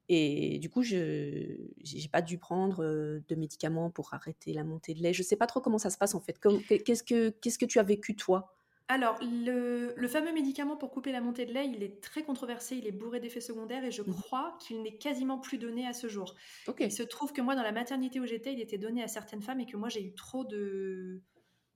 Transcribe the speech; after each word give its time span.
Et 0.08 0.60
du 0.60 0.70
coup, 0.70 0.84
je 0.84 0.98
n'ai 0.98 2.08
pas 2.12 2.22
dû 2.22 2.38
prendre 2.38 2.84
de 2.84 3.36
médicaments 3.36 3.90
pour 3.90 4.14
arrêter 4.14 4.54
la 4.54 4.64
montée 4.64 4.94
de 4.94 5.02
lait. 5.02 5.14
Je 5.14 5.22
ne 5.22 5.26
sais 5.26 5.36
pas 5.36 5.48
trop 5.48 5.62
comment 5.62 5.80
ça 5.80 5.90
se 5.90 5.98
passe 5.98 6.14
en 6.14 6.20
fait. 6.20 6.40
Qu'est-ce 6.84 7.04
que, 7.04 7.30
qu'est-ce 7.30 7.58
que 7.58 7.66
tu 7.66 7.80
as 7.80 7.84
vécu 7.84 8.16
toi? 8.16 8.56
Alors, 8.88 9.18
le, 9.22 9.96
le, 9.98 10.08
fameux 10.08 10.32
médicament 10.32 10.78
pour 10.78 10.92
couper 10.92 11.12
la 11.12 11.20
montée 11.20 11.48
de 11.48 11.54
lait, 11.54 11.68
il 11.68 11.82
est 11.82 12.04
très 12.04 12.22
controversé, 12.22 12.76
il 12.76 12.86
est 12.86 12.92
bourré 12.92 13.20
d'effets 13.20 13.42
secondaires 13.42 13.84
et 13.84 13.90
je 13.90 14.04
mmh. 14.04 14.14
crois 14.14 14.56
qu'il 14.62 14.84
n'est 14.84 14.96
quasiment 14.96 15.40
plus 15.40 15.58
donné 15.58 15.88
à 15.88 15.94
ce 15.94 16.08
jour. 16.08 16.36
Il 16.80 16.92
se 16.92 17.02
trouve 17.02 17.34
que 17.34 17.42
moi, 17.42 17.56
dans 17.56 17.64
la 17.64 17.72
maternité 17.72 18.20
où 18.20 18.28
j'étais, 18.28 18.54
il 18.54 18.62
était 18.62 18.78
donné 18.78 19.02
à 19.02 19.08
certaines 19.08 19.42
femmes 19.42 19.60
et 19.60 19.66
que 19.66 19.76
moi, 19.76 19.90
j'ai 19.90 20.04
eu 20.04 20.14
trop 20.14 20.44
de... 20.44 21.20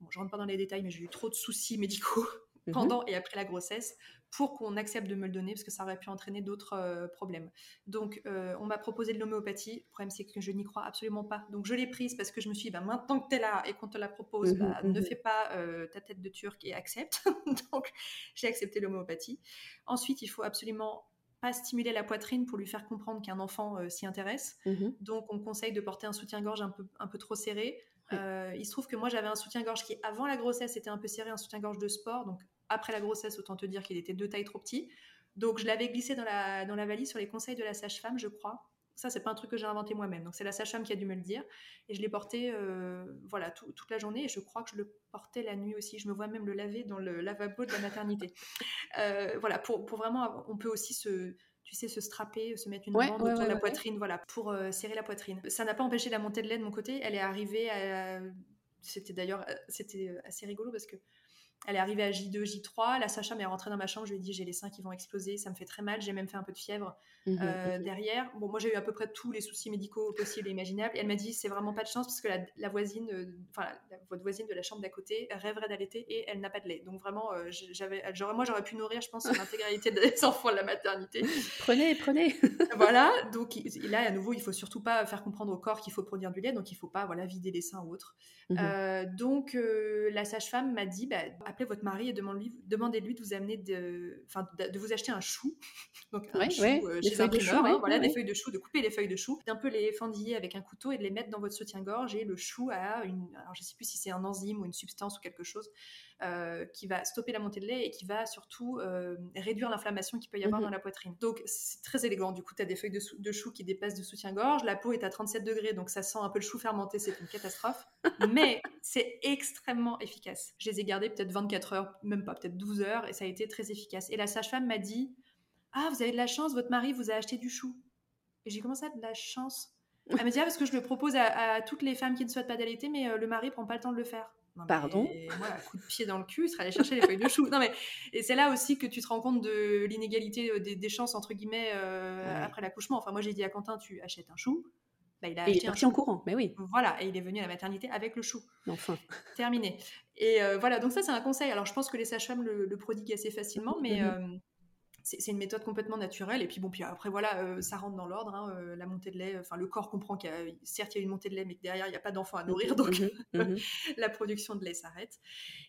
Bon, 0.00 0.06
je 0.08 0.20
rentre 0.20 0.30
pas 0.30 0.36
dans 0.36 0.44
les 0.44 0.56
détails, 0.56 0.84
mais 0.84 0.90
j'ai 0.90 1.02
eu 1.02 1.08
trop 1.08 1.28
de 1.28 1.34
soucis 1.34 1.78
médicaux 1.78 2.26
pendant 2.72 3.04
et 3.06 3.14
après 3.14 3.36
la 3.36 3.44
grossesse 3.44 3.96
pour 4.30 4.54
qu'on 4.54 4.76
accepte 4.76 5.08
de 5.08 5.14
me 5.14 5.26
le 5.26 5.32
donner 5.32 5.54
parce 5.54 5.64
que 5.64 5.70
ça 5.70 5.82
aurait 5.82 5.98
pu 5.98 6.08
entraîner 6.08 6.40
d'autres 6.40 6.74
euh, 6.74 7.08
problèmes. 7.08 7.50
Donc, 7.86 8.22
euh, 8.26 8.54
on 8.60 8.66
m'a 8.66 8.78
proposé 8.78 9.12
de 9.12 9.18
l'homéopathie. 9.18 9.84
Le 9.86 9.90
problème, 9.90 10.10
c'est 10.10 10.24
que 10.24 10.40
je 10.40 10.52
n'y 10.52 10.62
crois 10.62 10.84
absolument 10.84 11.24
pas. 11.24 11.46
Donc, 11.50 11.66
je 11.66 11.74
l'ai 11.74 11.88
prise 11.88 12.14
parce 12.14 12.30
que 12.30 12.40
je 12.40 12.48
me 12.48 12.54
suis 12.54 12.64
dit, 12.68 12.70
bah, 12.70 12.80
maintenant 12.80 13.18
que 13.18 13.28
tu 13.28 13.36
es 13.36 13.40
là 13.40 13.62
et 13.66 13.72
qu'on 13.72 13.88
te 13.88 13.98
la 13.98 14.08
propose, 14.08 14.54
mmh 14.54 14.58
bah, 14.58 14.80
ne 14.84 15.00
fais 15.00 15.16
pas 15.16 15.50
ta 15.92 16.00
tête 16.00 16.20
de 16.20 16.28
turc 16.28 16.64
et 16.64 16.74
accepte. 16.74 17.24
Donc, 17.72 17.90
j'ai 18.34 18.46
accepté 18.46 18.78
l'homéopathie. 18.78 19.40
Ensuite, 19.86 20.22
il 20.22 20.28
faut 20.28 20.42
absolument 20.42 21.06
pas 21.40 21.52
stimuler 21.52 21.92
la 21.92 22.04
poitrine 22.04 22.46
pour 22.46 22.58
lui 22.58 22.66
faire 22.66 22.86
comprendre 22.86 23.22
qu'un 23.22 23.40
enfant 23.40 23.88
s'y 23.88 24.06
intéresse. 24.06 24.58
Donc, 25.00 25.26
on 25.32 25.40
conseille 25.40 25.72
de 25.72 25.80
porter 25.80 26.06
un 26.06 26.12
soutien-gorge 26.12 26.62
un 26.62 26.70
peu, 26.70 26.86
un 27.00 27.08
peu 27.08 27.18
trop 27.18 27.34
serré 27.34 27.82
euh, 28.12 28.52
il 28.56 28.64
se 28.64 28.72
trouve 28.72 28.86
que 28.86 28.96
moi 28.96 29.08
j'avais 29.08 29.28
un 29.28 29.36
soutien-gorge 29.36 29.84
qui 29.84 29.96
avant 30.02 30.26
la 30.26 30.36
grossesse 30.36 30.76
était 30.76 30.90
un 30.90 30.98
peu 30.98 31.08
serré, 31.08 31.30
un 31.30 31.36
soutien-gorge 31.36 31.78
de 31.78 31.88
sport. 31.88 32.26
Donc 32.26 32.40
après 32.70 32.92
la 32.92 33.00
grossesse, 33.00 33.38
autant 33.38 33.56
te 33.56 33.66
dire 33.66 33.82
qu'il 33.82 33.98
était 33.98 34.14
deux 34.14 34.28
tailles 34.28 34.44
trop 34.44 34.58
petit. 34.58 34.90
Donc 35.36 35.58
je 35.58 35.66
l'avais 35.66 35.88
glissé 35.88 36.14
dans 36.14 36.24
la, 36.24 36.64
dans 36.64 36.76
la 36.76 36.86
valise 36.86 37.10
sur 37.10 37.18
les 37.18 37.28
conseils 37.28 37.56
de 37.56 37.64
la 37.64 37.74
sage-femme, 37.74 38.18
je 38.18 38.28
crois. 38.28 38.70
Ça, 39.00 39.08
c'est 39.08 39.20
pas 39.20 39.30
un 39.30 39.34
truc 39.34 39.50
que 39.50 39.56
j'ai 39.56 39.66
inventé 39.66 39.94
moi-même. 39.94 40.24
Donc 40.24 40.34
c'est 40.34 40.44
la 40.44 40.52
sage-femme 40.52 40.82
qui 40.82 40.92
a 40.92 40.96
dû 40.96 41.06
me 41.06 41.14
le 41.14 41.22
dire. 41.22 41.42
Et 41.88 41.94
je 41.94 42.02
l'ai 42.02 42.10
porté 42.10 42.52
euh, 42.52 43.06
voilà, 43.30 43.50
toute 43.50 43.90
la 43.90 43.96
journée. 43.96 44.24
Et 44.24 44.28
je 44.28 44.40
crois 44.40 44.62
que 44.62 44.70
je 44.70 44.76
le 44.76 44.94
portais 45.10 45.42
la 45.42 45.56
nuit 45.56 45.74
aussi. 45.74 45.98
Je 45.98 46.06
me 46.06 46.12
vois 46.12 46.26
même 46.26 46.44
le 46.44 46.52
laver 46.52 46.84
dans 46.84 46.98
le 46.98 47.22
lavabo 47.22 47.64
de 47.64 47.72
la 47.72 47.78
maternité. 47.78 48.32
Euh, 48.98 49.38
voilà, 49.38 49.60
pour, 49.60 49.86
pour, 49.86 49.98
vraiment, 49.98 50.44
on 50.48 50.56
peut 50.56 50.68
aussi 50.68 50.94
se 50.94 51.36
tu 51.62 51.76
sais, 51.76 51.86
se 51.86 52.00
strapper, 52.00 52.56
se 52.56 52.68
mettre 52.68 52.88
une 52.88 52.94
bande 52.94 53.22
autour 53.22 53.38
de 53.38 53.46
la 53.46 53.54
poitrine, 53.54 53.98
voilà, 53.98 54.18
pour 54.18 54.50
euh, 54.50 54.72
serrer 54.72 54.94
la 54.94 55.04
poitrine. 55.04 55.40
Ça 55.48 55.64
n'a 55.64 55.74
pas 55.74 55.84
empêché 55.84 56.10
la 56.10 56.18
montée 56.18 56.42
de 56.42 56.48
lait 56.48 56.58
de 56.58 56.64
mon 56.64 56.72
côté. 56.72 56.98
Elle 57.00 57.14
est 57.14 57.20
arrivée 57.20 57.70
à... 57.70 58.20
C'était 58.82 59.12
d'ailleurs 59.12 59.46
c'était 59.68 60.12
assez 60.24 60.44
rigolo 60.44 60.72
parce 60.72 60.86
que 60.86 60.96
elle 61.66 61.76
est 61.76 61.78
arrivée 61.80 62.02
à 62.02 62.10
J2, 62.10 62.42
J3. 62.42 63.00
La 63.00 63.08
Sacha 63.08 63.34
m'est 63.34 63.44
rentrée 63.44 63.70
dans 63.70 63.76
ma 63.76 63.86
chambre. 63.86 64.06
Je 64.06 64.12
lui 64.12 64.18
ai 64.18 64.22
dit 64.22 64.32
j'ai 64.32 64.44
les 64.44 64.52
seins 64.52 64.70
qui 64.70 64.82
vont 64.82 64.92
exploser, 64.92 65.36
ça 65.36 65.50
me 65.50 65.54
fait 65.54 65.66
très 65.66 65.82
mal. 65.82 66.00
J'ai 66.00 66.12
même 66.12 66.28
fait 66.28 66.38
un 66.38 66.42
peu 66.42 66.52
de 66.52 66.58
fièvre 66.58 66.96
mmh 67.26 67.36
euh, 67.40 67.78
mmh 67.78 67.82
derrière. 67.82 68.30
Bon, 68.36 68.48
moi 68.48 68.58
j'ai 68.58 68.72
eu 68.72 68.76
à 68.76 68.80
peu 68.80 68.92
près 68.92 69.12
tous 69.12 69.30
les 69.30 69.42
soucis 69.42 69.70
médicaux 69.70 70.12
possibles 70.14 70.48
et 70.48 70.52
imaginables. 70.52 70.96
Et 70.96 71.00
elle 71.00 71.06
m'a 71.06 71.16
dit 71.16 71.34
c'est 71.34 71.48
vraiment 71.48 71.74
pas 71.74 71.82
de 71.82 71.88
chance 71.88 72.06
parce 72.06 72.20
que 72.22 72.28
la, 72.56 72.68
voisine, 72.70 73.10
euh, 73.12 73.26
enfin 73.50 73.68
votre 74.08 74.22
voisine 74.22 74.46
de 74.46 74.54
la 74.54 74.62
chambre 74.62 74.80
d'à 74.80 74.88
côté 74.88 75.28
rêverait 75.30 75.68
d'allaiter 75.68 76.06
et 76.08 76.24
elle 76.28 76.40
n'a 76.40 76.48
pas 76.48 76.60
de 76.60 76.68
lait. 76.68 76.82
Donc 76.86 77.00
vraiment, 77.00 77.32
euh, 77.32 77.50
j'avais, 77.50 78.02
moi 78.34 78.44
j'aurais 78.44 78.64
pu 78.64 78.76
nourrir, 78.76 79.02
je 79.02 79.10
pense, 79.10 79.26
l'intégralité 79.26 79.90
des 79.90 80.14
enfants 80.24 80.50
de 80.50 80.56
la 80.56 80.64
maternité. 80.64 81.22
Prenez, 81.58 81.94
prenez. 81.94 82.34
voilà. 82.76 83.12
Donc 83.34 83.54
là 83.82 84.00
à 84.06 84.10
nouveau, 84.10 84.32
il 84.32 84.40
faut 84.40 84.52
surtout 84.52 84.82
pas 84.82 85.04
faire 85.04 85.22
comprendre 85.22 85.52
au 85.52 85.58
corps 85.58 85.82
qu'il 85.82 85.92
faut 85.92 86.02
produire 86.02 86.30
du 86.30 86.40
lait, 86.40 86.52
donc 86.52 86.72
il 86.72 86.74
faut 86.74 86.88
pas 86.88 87.04
voilà 87.04 87.26
vider 87.26 87.50
les 87.50 87.60
seins 87.60 87.82
ou 87.82 87.92
autre. 87.92 88.16
Mmh 88.48 88.56
donc 89.16 89.56
la 89.56 90.24
sage-femme 90.24 90.72
m'a 90.72 90.86
dit 90.86 91.06
bah, 91.06 91.18
appelez 91.50 91.66
votre 91.66 91.84
mari 91.84 92.08
et 92.08 92.12
demandez-lui 92.12 93.14
de 93.14 93.22
vous 93.22 93.34
amener 93.34 93.56
de, 93.56 94.24
de, 94.58 94.78
vous 94.78 94.92
acheter 94.92 95.12
un 95.12 95.20
chou. 95.20 95.56
Donc 96.12 96.28
un 96.32 96.48
chou 96.48 96.62
euh, 96.62 97.00
chez 97.02 97.20
un 97.20 97.28
primeur, 97.28 97.64
hein, 97.64 97.78
voilà, 97.78 97.98
des 97.98 98.10
feuilles 98.10 98.24
de 98.24 98.34
chou, 98.34 98.50
de 98.50 98.58
couper 98.58 98.82
les 98.82 98.90
feuilles 98.90 99.08
de 99.08 99.16
chou, 99.16 99.40
d'un 99.46 99.56
peu 99.56 99.68
les 99.68 99.92
fendiller 99.92 100.36
avec 100.36 100.54
un 100.56 100.60
couteau 100.60 100.92
et 100.92 100.98
de 100.98 101.02
les 101.02 101.10
mettre 101.10 101.30
dans 101.30 101.40
votre 101.40 101.54
soutien-gorge. 101.54 102.14
Et 102.14 102.24
le 102.24 102.36
chou 102.36 102.70
a 102.72 103.04
une, 103.04 103.28
alors 103.36 103.54
je 103.54 103.62
sais 103.62 103.74
plus 103.76 103.84
si 103.84 103.98
c'est 103.98 104.10
un 104.10 104.24
enzyme 104.24 104.60
ou 104.60 104.64
une 104.64 104.72
substance 104.72 105.18
ou 105.18 105.20
quelque 105.20 105.44
chose 105.44 105.70
euh, 106.22 106.66
qui 106.66 106.86
va 106.86 107.04
stopper 107.04 107.32
la 107.32 107.38
montée 107.38 107.60
de 107.60 107.66
lait 107.66 107.86
et 107.86 107.90
qui 107.90 108.04
va 108.04 108.26
surtout 108.26 108.78
euh, 108.78 109.16
réduire 109.36 109.70
l'inflammation 109.70 110.18
qu'il 110.18 110.30
peut 110.30 110.38
y 110.38 110.44
avoir 110.44 110.60
mmh 110.60 110.64
dans 110.64 110.70
la 110.70 110.78
poitrine. 110.78 111.16
Donc 111.20 111.42
c'est 111.46 111.82
très 111.82 112.04
élégant. 112.04 112.32
Du 112.32 112.42
coup, 112.42 112.54
tu 112.54 112.60
as 112.60 112.66
des 112.66 112.76
feuilles 112.76 112.90
de, 112.90 113.00
de, 113.18 113.32
chou 113.32 113.52
qui 113.52 113.64
dépassent 113.64 113.94
de 113.94 114.02
soutien-gorge. 114.02 114.62
La 114.64 114.76
peau 114.76 114.92
est 114.92 115.02
à 115.02 115.08
37 115.08 115.44
degrés, 115.44 115.72
donc 115.72 115.88
ça 115.88 116.02
sent 116.02 116.18
un 116.20 116.28
peu 116.28 116.38
le 116.38 116.44
chou 116.44 116.58
fermenté. 116.58 116.98
C'est 116.98 117.18
une 117.20 117.26
catastrophe. 117.26 117.86
Mais 118.34 118.60
c'est 118.82 119.18
extrêmement 119.22 119.98
efficace. 120.00 120.52
Je 120.58 120.70
les 120.70 120.80
ai 120.80 120.84
gardés 120.84 121.08
peut-être 121.08 121.32
24 121.32 121.72
heures, 121.72 121.94
même 122.02 122.24
pas, 122.24 122.34
peut-être 122.34 122.56
12 122.56 122.82
heures, 122.82 123.08
et 123.08 123.12
ça 123.12 123.24
a 123.24 123.28
été 123.28 123.48
très 123.48 123.70
efficace. 123.70 124.10
Et 124.10 124.16
la 124.16 124.26
sage-femme 124.26 124.66
m'a 124.66 124.78
dit 124.78 125.14
Ah, 125.72 125.88
vous 125.90 126.02
avez 126.02 126.12
de 126.12 126.16
la 126.18 126.26
chance, 126.26 126.52
votre 126.52 126.70
mari 126.70 126.92
vous 126.92 127.10
a 127.10 127.14
acheté 127.14 127.38
du 127.38 127.48
chou. 127.48 127.74
Et 128.44 128.50
j'ai 128.50 128.60
commencé 128.60 128.84
à 128.84 128.90
de 128.90 129.00
la 129.00 129.14
chance? 129.14 129.74
Elle 130.10 130.24
m'a 130.24 130.30
dit 130.30 130.40
ah, 130.40 130.42
parce 130.42 130.56
que 130.56 130.66
je 130.66 130.72
le 130.72 130.82
propose 130.82 131.16
à, 131.16 131.62
toutes 131.62 131.82
les 131.82 131.94
femmes 131.94 132.14
qui 132.14 132.24
ne 132.24 132.30
souhaitent 132.30 132.48
pas 132.48 132.56
d'allaiter, 132.56 132.88
mais 132.88 133.08
euh, 133.08 133.16
le 133.16 133.26
mari 133.26 133.50
prend 133.50 133.64
pas 133.64 133.74
le 133.74 133.80
temps 133.80 133.92
de 133.92 133.96
le 133.96 134.04
faire. 134.04 134.30
Pardon? 134.68 135.08
Moi, 135.38 135.48
un 135.48 135.60
coup 135.60 135.78
de 135.78 135.82
pied 135.82 136.06
dans 136.06 136.18
le 136.18 136.24
cul, 136.24 136.44
il 136.44 136.48
serait 136.48 136.64
allé 136.64 136.72
chercher 136.72 136.96
les 136.96 137.02
feuilles 137.02 137.16
de 137.16 137.28
chou. 137.28 137.48
Non, 137.48 137.58
mais, 137.58 137.72
et 138.12 138.22
c'est 138.22 138.34
là 138.34 138.52
aussi 138.52 138.78
que 138.78 138.86
tu 138.86 139.00
te 139.00 139.06
rends 139.06 139.20
compte 139.20 139.42
de 139.42 139.84
l'inégalité 139.84 140.50
euh, 140.50 140.60
des, 140.60 140.88
chances, 140.88 141.14
entre 141.14 141.34
guillemets, 141.34 141.70
euh, 141.74 142.44
après 142.44 142.60
l'accouchement. 142.60 142.98
Enfin, 142.98 143.12
moi, 143.12 143.20
j'ai 143.20 143.32
dit 143.32 143.44
à 143.44 143.48
Quentin, 143.48 143.78
tu 143.78 144.00
achètes 144.02 144.30
un 144.30 144.36
chou? 144.36 144.64
Bah, 145.22 145.28
il 145.28 145.38
a 145.38 145.44
acheté 145.44 145.66
un 145.66 145.88
en 145.88 145.92
courant, 145.92 146.22
mais 146.26 146.34
oui. 146.34 146.54
Voilà, 146.70 147.02
et 147.02 147.08
il 147.08 147.16
est 147.16 147.20
venu 147.20 147.38
à 147.38 147.42
la 147.42 147.48
maternité 147.48 147.90
avec 147.90 148.16
le 148.16 148.22
chou. 148.22 148.40
Enfin. 148.68 148.98
Terminé. 149.36 149.76
Et 150.16 150.42
euh, 150.42 150.58
voilà, 150.58 150.78
donc 150.78 150.92
ça, 150.92 151.02
c'est 151.02 151.12
un 151.12 151.20
conseil. 151.20 151.50
Alors, 151.50 151.66
je 151.66 151.74
pense 151.74 151.90
que 151.90 151.96
les 151.96 152.04
sages-femmes 152.04 152.42
le, 152.42 152.76
prodiguent 152.76 153.12
assez 153.12 153.30
facilement, 153.30 153.76
mais 153.82 154.00
mmh 154.02 154.40
c'est 155.02 155.30
une 155.30 155.38
méthode 155.38 155.64
complètement 155.64 155.96
naturelle. 155.96 156.42
Et 156.42 156.46
puis 156.46 156.60
bon, 156.60 156.70
puis 156.70 156.82
après 156.82 157.10
voilà, 157.10 157.42
euh, 157.42 157.60
ça 157.60 157.76
rentre 157.76 157.96
dans 157.96 158.06
l'ordre. 158.06 158.34
Hein, 158.34 158.54
euh, 158.56 158.76
la 158.76 158.86
montée 158.86 159.10
de 159.10 159.18
lait, 159.18 159.36
enfin 159.38 159.56
le 159.56 159.66
corps 159.66 159.90
comprend 159.90 160.16
qu'il 160.16 160.30
y 160.30 160.32
a, 160.32 160.36
certes 160.62 160.94
il 160.94 160.98
y 160.98 161.00
a 161.00 161.04
une 161.04 161.10
montée 161.10 161.28
de 161.28 161.34
lait, 161.34 161.44
mais 161.44 161.54
que 161.54 161.62
derrière 161.62 161.86
il 161.86 161.90
n'y 161.90 161.96
a 161.96 162.00
pas 162.00 162.10
d'enfant 162.10 162.36
à 162.36 162.44
nourrir, 162.44 162.74
donc 162.76 162.98
mmh 163.00 163.08
mmh 163.34 163.56
la 163.96 164.08
production 164.08 164.54
de 164.54 164.64
lait 164.64 164.74
s'arrête. 164.74 165.18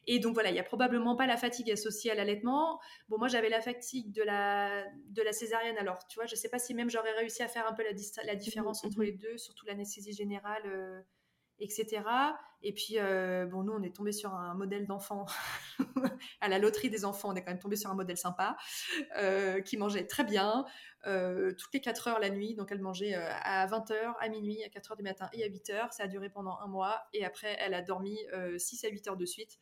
Et 0.08 0.20
donc 0.20 0.34
voilà, 0.34 0.50
il 0.50 0.54
n'y 0.54 0.60
a 0.60 0.64
probablement 0.64 1.16
pas 1.16 1.28
la 1.28 1.38
fatigue 1.38 1.72
associée 1.72 2.12
à 2.12 2.16
l'allaitement. 2.16 2.80
Bon, 3.10 3.18
moi 3.18 3.28
j'avais 3.28 3.50
la 3.50 3.62
fatigue 3.62 4.12
de 4.12 4.24
la 4.24 4.86
de 5.10 5.22
la 5.22 5.34
césarienne. 5.34 5.78
Alors 5.78 6.00
tu 6.08 6.16
vois, 6.16 6.26
je 6.26 6.36
sais 6.36 6.50
pas 6.50 6.60
si 6.60 6.74
même 6.74 6.90
j'aurais 6.90 7.14
réussi 7.14 7.44
à 7.44 7.48
faire 7.48 7.68
un 7.68 7.74
peu 7.74 7.84
la, 7.84 7.92
la 8.26 8.36
mmh 8.36 8.38
différence 8.38 8.84
entre 8.84 9.04
les 9.04 9.12
deux, 9.12 9.38
surtout 9.38 9.66
l'anesthésie 9.66 10.14
générale. 10.14 11.04
Etc. 11.62 12.02
Et 12.64 12.74
puis, 12.74 12.96
euh, 12.98 13.46
bon, 13.46 13.64
nous, 13.64 13.74
on 13.74 13.82
est 13.82 13.96
tombé 13.96 14.12
sur 14.12 14.34
un 14.34 14.54
modèle 14.54 14.86
d'enfant, 14.86 15.26
à 16.42 16.48
la 16.48 16.60
loterie 16.60 16.90
des 16.90 17.06
enfants, 17.06 17.30
on 17.32 17.36
est 17.36 17.42
quand 17.42 17.52
même 17.52 17.60
tombé 17.60 17.76
sur 17.76 17.90
un 17.90 17.96
modèle 17.96 18.18
sympa, 18.18 18.56
euh, 19.18 19.62
qui 19.62 19.78
mangeait 19.78 20.06
très 20.06 20.24
bien, 20.24 20.66
euh, 21.08 21.54
toutes 21.54 21.74
les 21.74 21.82
4 21.82 22.10
heures 22.10 22.20
la 22.20 22.30
nuit. 22.30 22.54
Donc, 22.54 22.72
elle 22.72 22.82
mangeait 22.82 23.16
à 23.16 23.66
20h, 23.66 24.16
à 24.20 24.30
minuit, 24.30 24.64
à 24.64 24.70
4 24.70 24.92
heures 24.92 24.98
du 24.98 25.04
matin 25.04 25.30
et 25.34 25.44
à 25.44 25.48
8 25.48 25.70
heures. 25.72 25.94
Ça 25.94 26.04
a 26.04 26.08
duré 26.08 26.30
pendant 26.30 26.60
un 26.60 26.68
mois. 26.68 27.02
Et 27.14 27.26
après, 27.26 27.58
elle 27.60 27.74
a 27.74 27.82
dormi 27.82 28.20
6 28.58 28.86
à 28.86 28.90
8 28.90 29.08
heures 29.08 29.18
de 29.18 29.26
suite. 29.26 29.58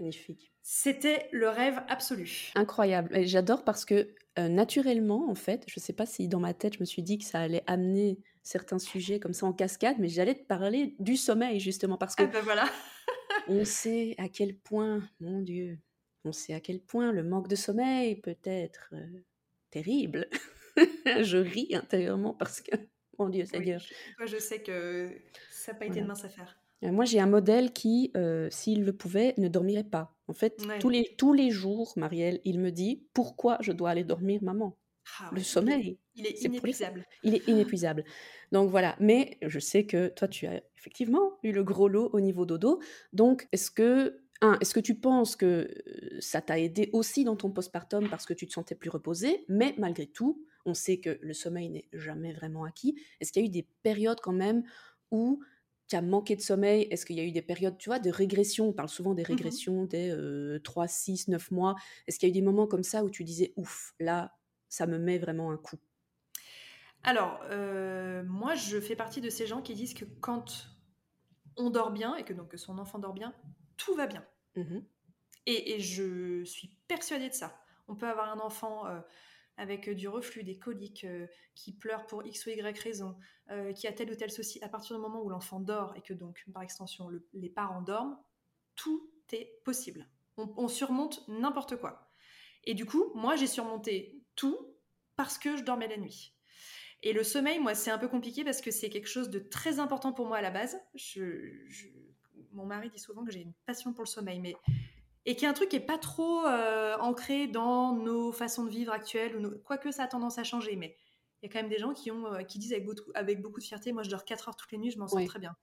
Magnifique. 0.00 0.52
C'était 0.62 1.28
le 1.32 1.50
rêve 1.50 1.82
absolu. 1.88 2.50
Incroyable. 2.54 3.14
Et 3.14 3.26
j'adore 3.26 3.62
parce 3.62 3.84
que 3.84 4.14
naturellement, 4.38 5.28
en 5.28 5.34
fait, 5.34 5.64
je 5.66 5.78
ne 5.78 5.82
sais 5.82 5.92
pas 5.92 6.06
si 6.06 6.28
dans 6.28 6.40
ma 6.40 6.54
tête, 6.54 6.74
je 6.74 6.80
me 6.80 6.86
suis 6.86 7.02
dit 7.02 7.18
que 7.18 7.24
ça 7.24 7.40
allait 7.40 7.62
amener 7.66 8.18
certains 8.42 8.78
sujets 8.78 9.20
comme 9.20 9.34
ça 9.34 9.46
en 9.46 9.52
cascade, 9.52 9.96
mais 9.98 10.08
j'allais 10.08 10.34
te 10.34 10.44
parler 10.44 10.94
du 10.98 11.16
sommeil 11.16 11.60
justement 11.60 11.96
parce 11.96 12.14
que 12.14 12.24
ah 12.24 12.26
ben 12.26 12.42
voilà. 12.42 12.64
on 13.48 13.64
sait 13.64 14.14
à 14.18 14.28
quel 14.28 14.56
point, 14.56 15.00
mon 15.20 15.40
Dieu, 15.40 15.78
on 16.24 16.32
sait 16.32 16.54
à 16.54 16.60
quel 16.60 16.80
point 16.80 17.12
le 17.12 17.22
manque 17.22 17.48
de 17.48 17.56
sommeil 17.56 18.16
peut 18.16 18.36
être 18.44 18.90
euh, 18.92 19.20
terrible. 19.70 20.28
je 21.22 21.38
ris 21.38 21.74
intérieurement 21.74 22.34
parce 22.34 22.60
que, 22.60 22.76
mon 23.18 23.28
Dieu, 23.28 23.44
Seigneur. 23.44 23.80
Oui, 24.20 24.26
je 24.26 24.38
sais 24.38 24.62
que 24.62 25.10
ça 25.50 25.72
n'a 25.72 25.78
pas 25.78 25.86
été 25.86 26.00
de 26.00 26.06
mince 26.06 26.24
affaire. 26.24 26.58
Euh, 26.84 26.90
moi, 26.90 27.04
j'ai 27.04 27.20
un 27.20 27.26
modèle 27.26 27.72
qui, 27.72 28.10
euh, 28.16 28.48
s'il 28.50 28.84
le 28.84 28.92
pouvait, 28.92 29.34
ne 29.38 29.48
dormirait 29.48 29.84
pas. 29.84 30.14
En 30.28 30.32
fait, 30.32 30.62
tous, 30.80 30.88
les, 30.88 31.14
tous 31.16 31.32
les 31.32 31.50
jours, 31.50 31.92
Marielle, 31.96 32.40
il 32.44 32.58
me 32.58 32.70
dit 32.70 33.06
Pourquoi 33.12 33.58
je 33.60 33.72
dois 33.72 33.90
aller 33.90 34.04
dormir, 34.04 34.42
maman? 34.42 34.76
Ah 35.20 35.30
le 35.32 35.40
sommeil. 35.40 35.98
Il 36.14 36.26
est, 36.26 36.42
inépuisable. 36.42 37.06
Il 37.22 37.34
est 37.34 37.48
inépuisable. 37.48 38.04
Donc 38.50 38.70
voilà. 38.70 38.96
Mais 39.00 39.38
je 39.42 39.58
sais 39.58 39.86
que 39.86 40.08
toi, 40.08 40.28
tu 40.28 40.46
as 40.46 40.62
effectivement 40.76 41.38
eu 41.42 41.52
le 41.52 41.64
gros 41.64 41.88
lot 41.88 42.10
au 42.12 42.20
niveau 42.20 42.44
dodo. 42.44 42.80
Donc, 43.12 43.48
est-ce 43.52 43.70
que, 43.70 44.20
un, 44.40 44.58
est-ce 44.60 44.74
que 44.74 44.80
tu 44.80 44.94
penses 44.94 45.36
que 45.36 45.46
euh, 45.46 46.20
ça 46.20 46.42
t'a 46.42 46.58
aidé 46.58 46.90
aussi 46.92 47.24
dans 47.24 47.36
ton 47.36 47.50
postpartum 47.50 48.08
parce 48.10 48.26
que 48.26 48.34
tu 48.34 48.46
te 48.46 48.52
sentais 48.52 48.74
plus 48.74 48.90
reposé 48.90 49.44
Mais 49.48 49.74
malgré 49.78 50.06
tout, 50.06 50.44
on 50.66 50.74
sait 50.74 50.98
que 50.98 51.18
le 51.22 51.32
sommeil 51.32 51.70
n'est 51.70 51.88
jamais 51.92 52.32
vraiment 52.32 52.64
acquis. 52.64 52.94
Est-ce 53.20 53.32
qu'il 53.32 53.42
y 53.42 53.44
a 53.44 53.48
eu 53.48 53.50
des 53.50 53.66
périodes 53.82 54.20
quand 54.20 54.32
même 54.32 54.64
où 55.10 55.40
tu 55.88 55.96
as 55.96 56.02
manqué 56.02 56.36
de 56.36 56.42
sommeil? 56.42 56.88
Est-ce 56.90 57.06
qu'il 57.06 57.16
y 57.16 57.20
a 57.20 57.24
eu 57.24 57.32
des 57.32 57.42
périodes, 57.42 57.78
tu 57.78 57.88
vois, 57.88 57.98
de 57.98 58.10
régression? 58.10 58.68
On 58.68 58.72
parle 58.72 58.90
souvent 58.90 59.14
des 59.14 59.22
mmh 59.22 59.26
régressions 59.26 59.84
des 59.84 60.58
3, 60.62 60.88
6, 60.88 61.28
9 61.28 61.50
mois. 61.52 61.74
Est-ce 62.06 62.18
qu'il 62.18 62.28
y 62.28 62.30
a 62.30 62.34
eu 62.34 62.38
des 62.38 62.42
moments 62.42 62.66
comme 62.66 62.84
ça 62.84 63.02
où 63.02 63.10
tu 63.10 63.24
disais, 63.24 63.54
ouf, 63.56 63.94
là, 63.98 64.36
ça 64.68 64.86
me 64.86 64.98
met 64.98 65.18
vraiment 65.18 65.50
un 65.50 65.56
coup? 65.56 65.78
Alors, 67.04 67.40
euh, 67.50 68.22
moi, 68.24 68.54
je 68.54 68.80
fais 68.80 68.96
partie 68.96 69.20
de 69.20 69.30
ces 69.30 69.46
gens 69.46 69.60
qui 69.60 69.74
disent 69.74 69.94
que 69.94 70.04
quand 70.04 70.68
on 71.56 71.70
dort 71.70 71.90
bien 71.90 72.14
et 72.16 72.24
que 72.24 72.32
donc 72.32 72.54
son 72.56 72.78
enfant 72.78 72.98
dort 72.98 73.12
bien, 73.12 73.34
tout 73.76 73.94
va 73.94 74.06
bien. 74.06 74.24
Mmh 74.56 74.80
et, 75.46 75.80
je 75.80 76.44
suis 76.44 76.78
persuadée 76.86 77.28
de 77.28 77.34
ça. 77.34 77.60
On 77.88 77.96
peut 77.96 78.06
avoir 78.06 78.32
un 78.32 78.38
enfant 78.38 78.86
euh, 78.86 79.00
avec 79.56 79.90
du 79.90 80.06
reflux, 80.06 80.44
des 80.44 80.56
coliques, 80.56 81.02
euh, 81.02 81.26
qui 81.56 81.72
pleure 81.72 82.06
pour 82.06 82.24
X 82.24 82.46
ou 82.46 82.50
Y 82.50 82.78
raison, 82.78 83.16
qui 83.74 83.88
a 83.88 83.92
tel 83.92 84.10
ou 84.10 84.14
tel 84.14 84.30
souci, 84.30 84.62
à 84.62 84.68
partir 84.68 84.94
du 84.94 85.02
moment 85.02 85.20
où 85.20 85.28
l'enfant 85.28 85.58
dort 85.58 85.94
et 85.96 86.00
que 86.00 86.14
donc, 86.14 86.44
par 86.54 86.62
extension, 86.62 87.10
les 87.32 87.50
parents 87.50 87.82
dorment, 87.82 88.16
tout 88.76 89.12
est 89.32 89.60
possible. 89.64 90.08
on 90.36 90.68
surmonte 90.68 91.26
n'importe 91.28 91.76
quoi. 91.76 92.12
Et 92.64 92.74
du 92.74 92.86
coup, 92.86 93.12
moi, 93.14 93.36
j'ai 93.36 93.48
surmonté 93.48 94.22
tout 94.36 94.56
parce 95.16 95.38
que 95.38 95.56
je 95.56 95.64
dormais 95.64 95.88
la 95.88 95.96
nuit. 95.96 96.34
Et 97.02 97.12
le 97.12 97.24
sommeil, 97.24 97.58
moi, 97.58 97.74
c'est 97.74 97.90
un 97.90 97.98
peu 97.98 98.08
compliqué 98.08 98.44
parce 98.44 98.60
que 98.60 98.70
c'est 98.70 98.88
quelque 98.88 99.08
chose 99.08 99.28
de 99.28 99.38
très 99.38 99.80
important 99.80 100.12
pour 100.12 100.26
moi 100.26 100.36
à 100.38 100.42
la 100.42 100.50
base. 100.50 100.80
Je, 100.94 101.22
mon 102.52 102.64
mari 102.64 102.90
dit 102.90 102.98
souvent 102.98 103.24
que 103.24 103.32
j'ai 103.32 103.40
une 103.40 103.54
passion 103.66 103.92
pour 103.92 104.04
le 104.04 104.08
sommeil, 104.08 104.40
mais 104.40 104.54
et 105.24 105.36
qui 105.36 105.44
est 105.44 105.48
un 105.48 105.52
truc 105.52 105.68
qui 105.68 105.76
est 105.76 105.80
pas 105.80 105.98
trop 105.98 106.46
euh, 106.46 106.96
ancré 106.98 107.46
dans 107.46 107.94
nos 107.94 108.32
façons 108.32 108.64
de 108.64 108.70
vivre 108.70 108.92
actuelles, 108.92 109.36
ou 109.36 109.58
quoique 109.64 109.90
ça 109.90 110.04
a 110.04 110.08
tendance 110.08 110.38
à 110.38 110.44
changer, 110.44 110.76
mais 110.76 110.96
il 111.42 111.46
y 111.46 111.48
a 111.48 111.52
quand 111.52 111.60
même 111.60 111.70
des 111.70 111.78
gens 111.78 111.92
qui, 111.92 112.10
ont, 112.10 112.32
euh, 112.32 112.42
qui 112.42 112.58
disent 112.58 112.72
avec 112.72 112.84
beaucoup, 112.84 113.10
avec 113.14 113.40
beaucoup 113.40 113.60
de 113.60 113.64
fierté, 113.64 113.92
moi 113.92 114.02
je 114.02 114.10
dors 114.10 114.24
4 114.24 114.48
heures 114.48 114.56
toutes 114.56 114.72
les 114.72 114.78
nuits, 114.78 114.90
je 114.90 114.98
m'en 114.98 115.08
sens 115.08 115.24
très 115.26 115.38
bien. 115.38 115.56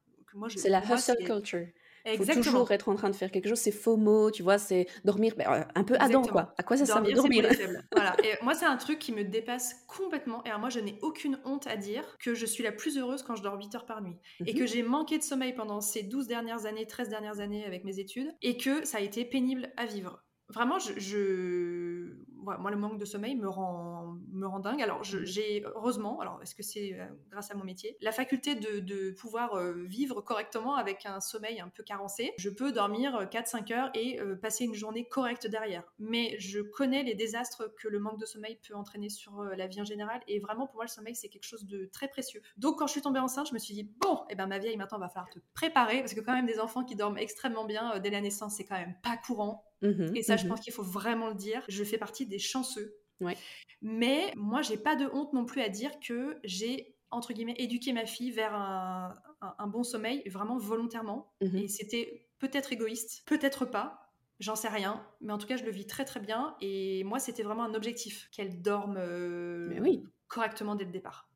C'est 0.55 0.69
la 0.69 0.83
hustle 0.83 1.23
culture. 1.25 1.67
Exactement. 2.05 2.43
Faut 2.43 2.51
toujours 2.51 2.71
être 2.71 2.89
en 2.89 2.95
train 2.95 3.09
de 3.09 3.15
faire 3.15 3.31
quelque 3.31 3.49
chose, 3.49 3.59
c'est 3.59 3.71
FOMO, 3.71 4.31
tu 4.31 4.43
vois, 4.43 4.57
c'est 4.57 4.87
dormir 5.05 5.33
ben, 5.37 5.47
euh, 5.49 5.63
un 5.75 5.83
peu 5.83 5.95
Adam, 5.99 6.21
quoi. 6.23 6.53
À 6.57 6.63
quoi 6.63 6.77
ça 6.77 6.85
sert 6.85 7.01
de 7.01 7.11
dormir 7.11 7.45
voilà. 7.91 8.15
Et 8.23 8.33
moi, 8.43 8.53
c'est 8.53 8.65
un 8.65 8.77
truc 8.77 8.99
qui 8.99 9.11
me 9.11 9.23
dépasse 9.23 9.75
complètement. 9.87 10.43
Et 10.45 10.49
alors, 10.49 10.59
moi, 10.59 10.69
je 10.69 10.79
n'ai 10.79 10.97
aucune 11.01 11.39
honte 11.45 11.67
à 11.67 11.75
dire 11.75 12.17
que 12.19 12.33
je 12.33 12.45
suis 12.45 12.63
la 12.63 12.71
plus 12.71 12.97
heureuse 12.97 13.23
quand 13.23 13.35
je 13.35 13.43
dors 13.43 13.57
8 13.57 13.75
heures 13.75 13.85
par 13.85 14.01
nuit. 14.01 14.17
Et 14.45 14.53
que 14.53 14.61
mhm. 14.61 14.67
j'ai 14.67 14.83
manqué 14.83 15.17
de 15.17 15.23
sommeil 15.23 15.53
pendant 15.53 15.81
ces 15.81 16.03
12 16.03 16.27
dernières 16.27 16.65
années, 16.65 16.85
13 16.85 17.09
dernières 17.09 17.39
années 17.39 17.65
avec 17.65 17.83
mes 17.83 17.99
études. 17.99 18.31
Et 18.41 18.57
que 18.57 18.85
ça 18.85 18.99
a 18.99 19.01
été 19.01 19.25
pénible 19.25 19.71
à 19.77 19.85
vivre 19.85 20.23
vraiment, 20.49 20.79
je, 20.79 22.15
moi, 22.41 22.71
le 22.71 22.77
manque 22.77 22.97
de 22.97 23.05
sommeil 23.05 23.35
me 23.35 23.47
rend, 23.47 24.15
me 24.31 24.47
rend 24.47 24.59
dingue. 24.59 24.81
Alors, 24.81 24.99
mmh. 24.99 25.23
j'ai 25.23 25.63
heureusement, 25.75 26.19
alors 26.21 26.39
est-ce 26.41 26.55
que 26.55 26.63
c'est 26.63 26.93
euh, 26.93 27.05
grâce 27.29 27.51
à 27.51 27.55
mon 27.55 27.63
métier, 27.63 27.97
la 28.01 28.11
faculté 28.11 28.55
de, 28.55 29.11
pouvoir 29.11 29.55
euh, 29.55 29.73
vivre 29.85 30.21
correctement 30.21 30.75
avec 30.75 31.05
un 31.05 31.19
sommeil 31.19 31.59
un 31.59 31.69
peu 31.69 31.83
carencé. 31.83 32.33
Je 32.37 32.49
peux 32.49 32.71
dormir 32.71 33.27
4-5 33.31 33.71
euh, 33.71 33.75
heures 33.75 33.89
et 33.93 34.19
passer 34.41 34.65
une 34.65 34.73
journée 34.73 35.07
correcte 35.07 35.47
derrière. 35.47 35.83
Mais 35.99 36.35
je 36.39 36.59
connais 36.61 37.03
les 37.03 37.15
désastres 37.15 37.73
que 37.75 37.87
le 37.87 37.99
manque 37.99 38.19
de 38.19 38.25
sommeil 38.25 38.59
peut 38.67 38.75
entraîner 38.75 39.09
sur 39.09 39.43
la 39.43 39.67
vie 39.67 39.81
en 39.81 39.85
général. 39.85 40.21
Et 40.27 40.39
vraiment, 40.39 40.67
pour 40.67 40.75
moi, 40.75 40.85
le 40.85 40.89
sommeil, 40.89 41.15
c'est 41.15 41.29
quelque 41.29 41.45
chose 41.45 41.65
de 41.65 41.85
très 41.91 42.07
précieux. 42.07 42.41
Donc, 42.57 42.79
quand 42.79 42.87
je 42.87 42.93
suis 42.93 43.01
tombée 43.01 43.19
enceinte, 43.19 43.47
je 43.49 43.53
me 43.53 43.59
suis 43.59 43.73
dit, 43.73 43.83
bon, 43.83 44.15
et 44.29 44.33
eh 44.33 44.35
ben, 44.35 44.47
ma 44.47 44.59
vieille, 44.59 44.77
maintenant, 44.77 44.99
va 44.99 45.09
falloir 45.09 45.29
te 45.29 45.39
préparer 45.53 45.99
parce 45.99 46.13
que 46.13 46.21
quand 46.21 46.33
même, 46.33 46.45
des 46.45 46.59
enfants 46.59 46.83
qui 46.83 46.95
dorment 46.95 47.17
extrêmement 47.17 47.65
bien 47.65 47.99
dès 47.99 48.09
la 48.09 48.21
naissance, 48.21 48.55
c'est 48.57 48.65
quand 48.65 48.77
même 48.77 48.95
pas 49.03 49.17
courant. 49.17 49.68
Mmh 49.81 50.15
et 50.15 50.23
ça, 50.23 50.35
je 50.35 50.45
mmh 50.45 50.49
pense 50.49 50.59
qu'il 50.61 50.73
faut 50.73 50.83
vraiment 50.83 51.29
le 51.29 51.35
dire. 51.35 51.63
Je 51.67 51.83
fais 51.83 51.97
partie 51.97 52.25
des 52.25 52.39
chanceux. 52.39 52.95
Mais 53.81 54.33
moi, 54.35 54.61
j'ai 54.61 54.77
pas 54.77 54.95
de 54.95 55.05
honte 55.13 55.33
non 55.33 55.45
plus 55.45 55.61
à 55.61 55.69
dire 55.69 55.91
que 55.99 56.39
j'ai 56.43 56.95
entre 57.11 57.33
guillemets 57.33 57.55
éduqué 57.57 57.91
ma 57.91 58.05
fille 58.05 58.31
vers 58.31 58.53
un, 58.53 59.67
bon 59.67 59.83
sommeil 59.83 60.27
vraiment 60.29 60.57
volontairement. 60.57 61.33
Mmh 61.41 61.57
et 61.57 61.67
c'était 61.67 62.29
peut-être 62.39 62.71
égoïste, 62.71 63.23
peut-être 63.25 63.65
pas. 63.65 64.05
J'en 64.39 64.55
sais 64.55 64.69
rien, 64.69 65.05
mais 65.19 65.33
en 65.33 65.37
tout 65.37 65.47
cas, 65.47 65.57
je 65.57 65.65
le 65.65 65.71
vis 65.71 65.85
très 65.85 66.05
très 66.05 66.21
bien. 66.21 66.55
Et 66.61 67.03
moi, 67.03 67.19
c'était 67.19 67.43
vraiment 67.43 67.63
un 67.63 67.73
objectif 67.73 68.29
qu'elle 68.31 68.61
dorme 68.61 68.95
euh, 68.97 69.81
correctement 70.29 70.75
dès 70.75 70.85
le 70.85 70.91
départ. 70.91 71.29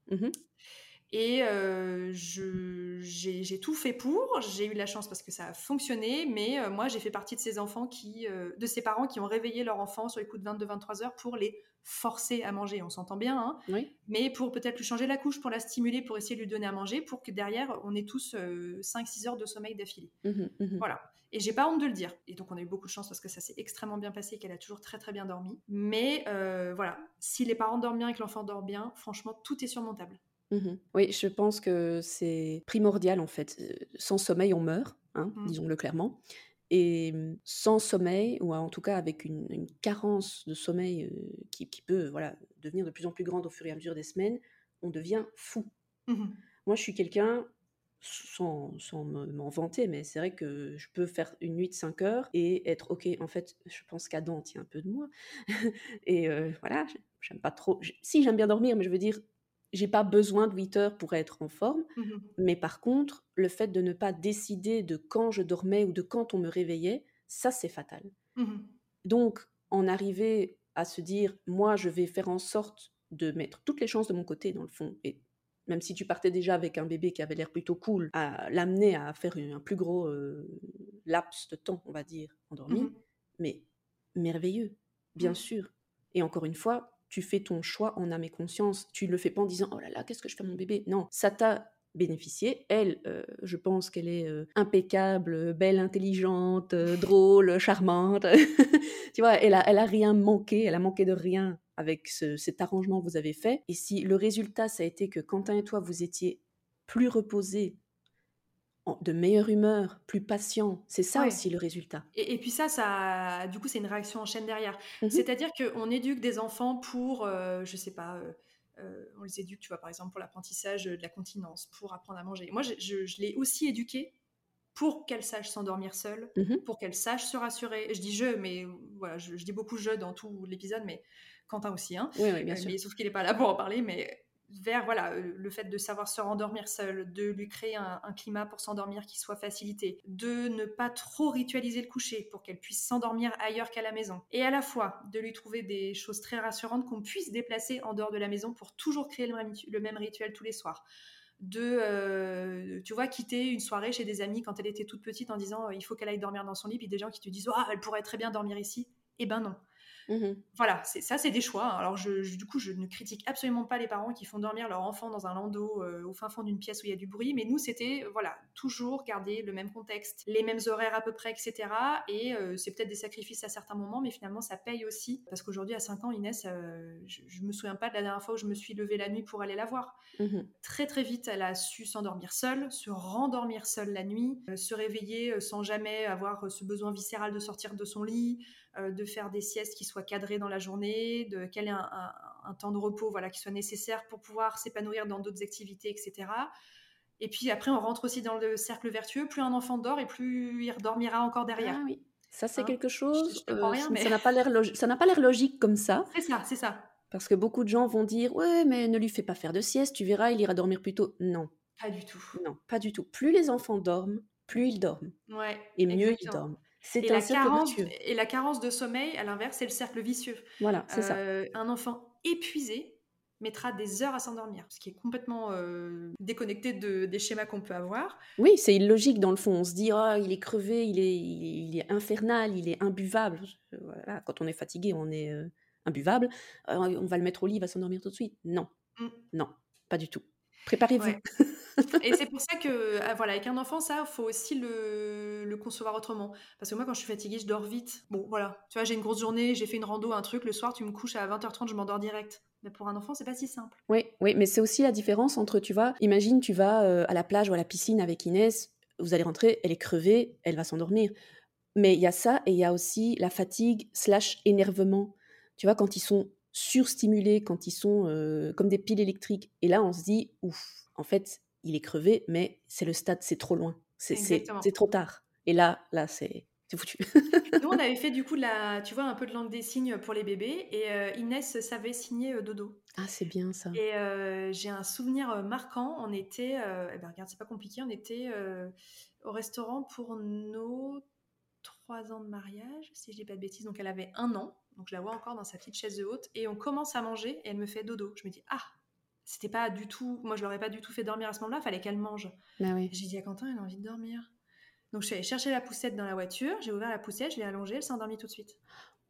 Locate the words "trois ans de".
291.61-292.27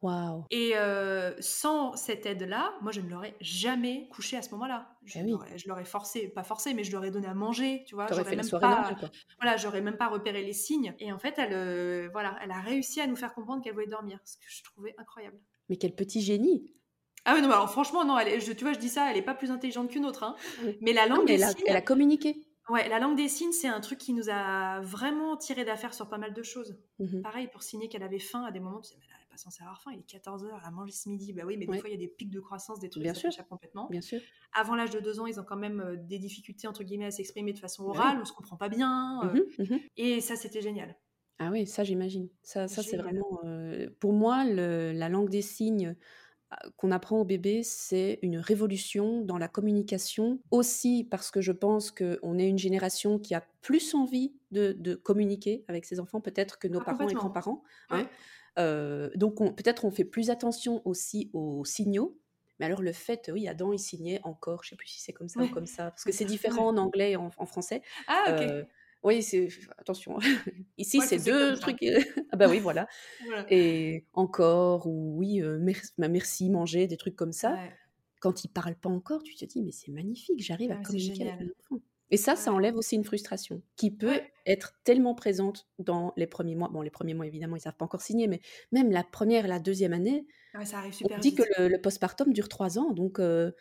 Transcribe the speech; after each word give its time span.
Waouh. 0.02 0.43
Et 0.52 0.73
euh, 0.76 1.34
sans 1.39 1.95
cette 1.95 2.26
aide-là, 2.26 2.73
moi, 2.82 2.91
je 2.91 2.99
ne 2.99 3.10
l'aurais 3.10 3.38
jamais 3.39 4.10
couché 4.10 4.36
à 4.36 4.41
ce 4.41 4.52
moment-là. 4.52 4.97
Je 5.06 5.19
Eh 5.19 5.23
oui. 5.23 5.32
l'aurais- 5.32 5.58
je 5.58 5.69
l'aurais 5.69 5.86
forcé, 5.86 6.28
pas 6.28 6.43
forcé, 6.43 6.73
mais 6.73 6.84
je 6.84 6.91
l'aurais 6.91 7.10
donné 7.10 7.26
à 7.28 7.34
manger, 7.34 7.86
tu 7.88 7.95
vois. 7.95 8.08
J'aurais 8.08 8.36
même 8.36 8.49
pas, 8.49 8.91
voilà, 9.39 9.56
j'aurais 9.56 9.80
même 9.80 9.95
pas 9.95 10.10
repéré 10.10 10.43
les 10.43 10.52
signes. 10.52 10.93
Et 10.99 11.13
en 11.13 11.19
fait, 11.19 11.36
elle, 11.39 11.54
euh, 11.54 12.10
voilà, 12.12 12.38
elle 12.41 12.52
a 12.52 12.60
réussi 12.60 12.99
à 12.99 13.08
nous 13.08 13.15
faire 13.15 13.34
comprendre 13.34 13.63
qu'elle 13.63 13.73
voulait 13.73 13.88
dormir, 13.88 14.19
ce 14.26 14.36
que 14.36 14.43
je 14.49 14.62
trouvais 14.65 14.93
incroyable. 14.97 15.39
Mais 15.69 15.78
quel 15.78 15.95
petit 15.95 16.21
génie. 16.21 16.73
Ah 17.26 17.34
oui, 17.36 17.41
non, 17.41 17.49
alors 17.52 17.71
franchement, 17.71 18.04
non, 18.06 18.19
elle 18.19 18.28
est- 18.28 18.39
je, 18.41 18.52
tu 18.52 18.63
vois, 18.65 18.73
je 18.73 18.80
dis 18.80 18.89
ça, 18.89 19.10
elle 19.10 19.17
est 19.17 19.21
pas 19.21 19.36
plus 19.36 19.49
intelligente 19.52 19.89
qu'une 19.89 20.06
autre, 20.06 20.23
hein. 20.23 20.36
Oui. 20.63 20.78
Mais 20.82 20.91
la 20.93 21.04
Ah, 21.04 21.08
langue 21.08 21.19
mais 21.21 21.26
des 21.26 21.34
elle 21.36 21.43
a, 21.43 21.47
signes, 21.52 21.63
elle 21.67 21.76
a 21.78 21.82
communiqué. 21.82 22.43
ouais, 22.69 22.89
la 22.89 22.99
langue 22.99 23.15
des 23.15 23.30
signes, 23.30 23.52
c'est 23.54 23.67
un 23.67 23.80
truc 23.80 23.97
qui 23.99 24.13
nous 24.13 24.30
a 24.30 24.82
vraiment 24.82 25.38
tiré 25.38 25.63
d'affaire 25.65 25.93
sur 25.93 26.10
pas 26.10 26.17
mal 26.17 26.34
de 26.34 26.43
choses. 26.43 26.78
Mhm. 26.99 27.21
Pareil, 27.21 27.47
pour 27.47 27.63
signer 27.63 27.88
qu'elle 27.89 28.04
avait 28.04 28.19
faim, 28.19 28.43
à 28.43 28.52
des 28.52 28.60
moments, 28.60 28.82
tu 28.82 28.89
disais, 28.89 28.97
mais 28.99 29.06
elle 29.15 29.21
n'est 29.21 29.30
pas 29.30 29.38
censée 29.38 29.62
avoir 29.63 29.82
faim, 29.82 29.91
il 29.93 29.99
est 29.99 30.04
14h, 30.04 30.58
elle 30.62 30.67
a 30.67 30.71
mangé 30.71 30.91
ce 30.91 31.08
midi. 31.10 31.32
Bah 31.34 31.43
oui, 31.45 31.56
mais 31.58 31.65
Ouais. 31.67 31.76
des 31.76 31.80
fois, 31.82 31.89
il 31.89 31.93
y 31.93 31.95
a 31.95 31.99
des 31.99 32.08
pics 32.10 32.30
de 32.32 32.39
croissance, 32.41 32.80
des 32.80 32.89
trucs, 32.89 33.04
Bien 33.04 33.13
sûr. 33.13 33.30
t'échappe 33.30 33.47
complètement. 33.47 33.88
Bien 33.89 34.02
sûr. 34.02 34.19
Avant 34.54 34.76
l'âge 34.76 34.91
de 34.91 34.99
deux 34.99 35.19
ans, 35.21 35.26
ils 35.26 35.39
ont 35.39 35.45
quand 35.45 35.56
même 35.58 35.80
euh, 35.80 35.95
des 35.97 36.19
difficultés, 36.19 36.67
entre 36.67 36.84
guillemets, 36.84 37.06
à 37.06 37.12
s'exprimer 37.12 37.54
de 37.54 37.60
façon 37.60 37.84
Bah 37.84 37.89
orale, 37.91 38.19
on 38.21 38.26
se 38.26 38.34
comprend 38.34 38.58
pas 38.58 38.69
bien. 38.69 39.21
euh, 39.23 39.34
Mhm, 39.34 39.45
mhm. 39.69 39.80
Et 39.97 40.19
ça, 40.21 40.36
c'était 40.36 40.62
génial. 40.62 40.95
Ah 41.39 41.50
oui, 41.52 41.65
ça 41.67 41.84
j'imagine. 41.84 42.30
Ça, 42.41 42.67
ça 42.67 42.84
c'est 42.84 42.98
vraiment... 42.98 43.39
euh, 43.43 43.89
pour 44.00 44.13
moi, 44.13 44.46
le- 44.46 44.91
la 44.93 45.10
langue 45.10 45.30
des 45.30 45.41
signes 45.41 45.96
euh, 46.54 46.69
qu'on 46.78 46.91
apprend 46.91 47.19
au 47.19 47.26
bébé, 47.26 47.63
c'est 47.63 48.19
une 48.22 48.38
révolution 48.38 49.22
dans 49.22 49.38
la 49.38 49.48
communication. 49.48 50.39
Aussi 50.52 51.04
parce 51.10 51.32
que 51.32 51.41
je 51.41 51.52
pense 51.52 51.91
qu'on 51.91 52.38
est 52.39 52.48
une 52.48 52.60
génération 52.60 53.19
qui 53.19 53.34
a 53.36 53.43
plus 53.62 53.96
envie 53.96 54.34
de, 54.52 54.74
de 54.74 54.96
communiquer 54.96 55.65
avec 55.67 55.86
ses 55.86 56.00
enfants, 56.00 56.22
peut-être 56.22 56.60
que 56.60 56.67
nos 56.67 56.80
Ah, 56.82 56.86
parents 56.86 57.10
et 57.10 57.13
complètement. 57.13 57.22
grands-parents. 57.22 57.63
Ouais. 57.91 57.98
hein. 58.02 58.10
Euh, 58.60 59.10
donc 59.15 59.41
on- 59.41 59.52
peut-être 59.54 59.84
on 59.86 59.91
fait 59.91 60.06
plus 60.06 60.30
attention 60.30 60.82
aussi 60.86 61.32
aux 61.34 61.65
signaux. 61.65 62.19
Mais 62.60 62.67
alors 62.67 62.84
le 62.84 62.93
fait, 62.93 63.32
oui, 63.34 63.48
Adam, 63.48 63.74
il 63.74 63.80
signait 63.80 64.22
encore, 64.24 64.63
je 64.63 64.69
sais 64.69 64.76
plus 64.76 64.88
si 64.88 65.02
c'est 65.02 65.12
comme 65.13 65.28
ça 65.28 65.39
Ouais. 65.39 65.48
ou 65.48 65.50
comme 65.50 65.65
ça, 65.65 65.89
parce 65.89 66.04
que 66.04 66.12
c'est 66.12 66.26
différent 66.65 66.67
en 66.69 66.78
anglais 66.78 67.12
et 67.13 67.15
en, 67.15 67.32
en 67.36 67.46
français. 67.48 67.82
Ah, 68.08 68.26
ok. 68.30 68.41
Euh, 68.41 68.63
oui, 69.04 69.22
c'est 69.24 69.50
attention. 69.78 70.18
Ici, 70.78 71.02
c'est 71.02 71.24
deux 71.24 71.56
trucs. 71.58 71.78
ah 72.32 72.38
bah 72.38 72.48
oui, 72.50 72.60
voilà. 72.60 72.88
Voilà. 73.26 73.46
Et 73.50 74.06
encore, 74.13 74.88
ou 74.88 75.18
oui, 75.18 75.42
euh, 75.42 75.58
mer- 75.60 75.82
bah, 75.98 76.08
merci, 76.08 76.50
manger, 76.50 76.88
des 76.88 76.98
trucs 76.98 77.16
comme 77.16 77.34
ça. 77.34 77.54
Ouais. 77.54 77.72
Quand 78.20 78.44
il 78.46 78.50
parle 78.50 78.76
pas 78.76 78.89
encore, 78.89 79.22
tu 79.24 79.36
te 79.36 79.46
dis, 79.46 79.62
mais 79.62 79.72
c'est 79.72 79.92
magnifique, 79.92 80.42
j'arrive 80.42 80.72
Ah 80.72 80.76
à 80.76 80.78
c'est 80.78 80.84
communiquer 80.84 81.24
avec 81.24 81.34
génial. 81.39 81.46
mon 81.70 81.76
enfant. 81.78 81.84
Et 82.10 82.18
ça, 82.18 82.36
ça 82.36 82.54
enlève 82.54 82.76
aussi 82.76 82.96
une 82.96 83.04
frustration 83.04 83.62
qui 83.76 83.89
peut 83.89 84.22
être 84.46 84.76
tellement 84.84 85.16
présente 85.16 85.68
dans 85.80 86.13
les 86.16 86.28
premiers 86.28 86.56
mois. 86.56 86.70
Bon, 86.70 86.82
les 86.82 86.92
premiers 86.92 87.13
mois, 87.16 87.26
évidemment, 87.26 87.56
ils 87.56 87.62
savent 87.62 87.76
pas 87.76 87.86
encore 87.86 88.02
signer, 88.02 88.28
mais 88.28 88.39
même 88.72 88.92
la 88.92 89.04
première, 89.04 89.48
la 89.48 89.60
deuxième 89.60 89.94
année, 89.94 90.26
Ouais, 90.54 90.66
ça 90.66 90.78
arrive 90.78 90.94
on 90.94 90.98
super 90.98 91.20
dit 91.20 91.30
vite. 91.32 91.39
que 91.39 91.44
le, 91.62 91.68
le 91.68 91.82
postpartum 91.82 92.32
dure 92.32 92.48
trois 92.50 92.78
ans, 92.78 92.92
donc 92.92 93.20
euh, 93.20 93.52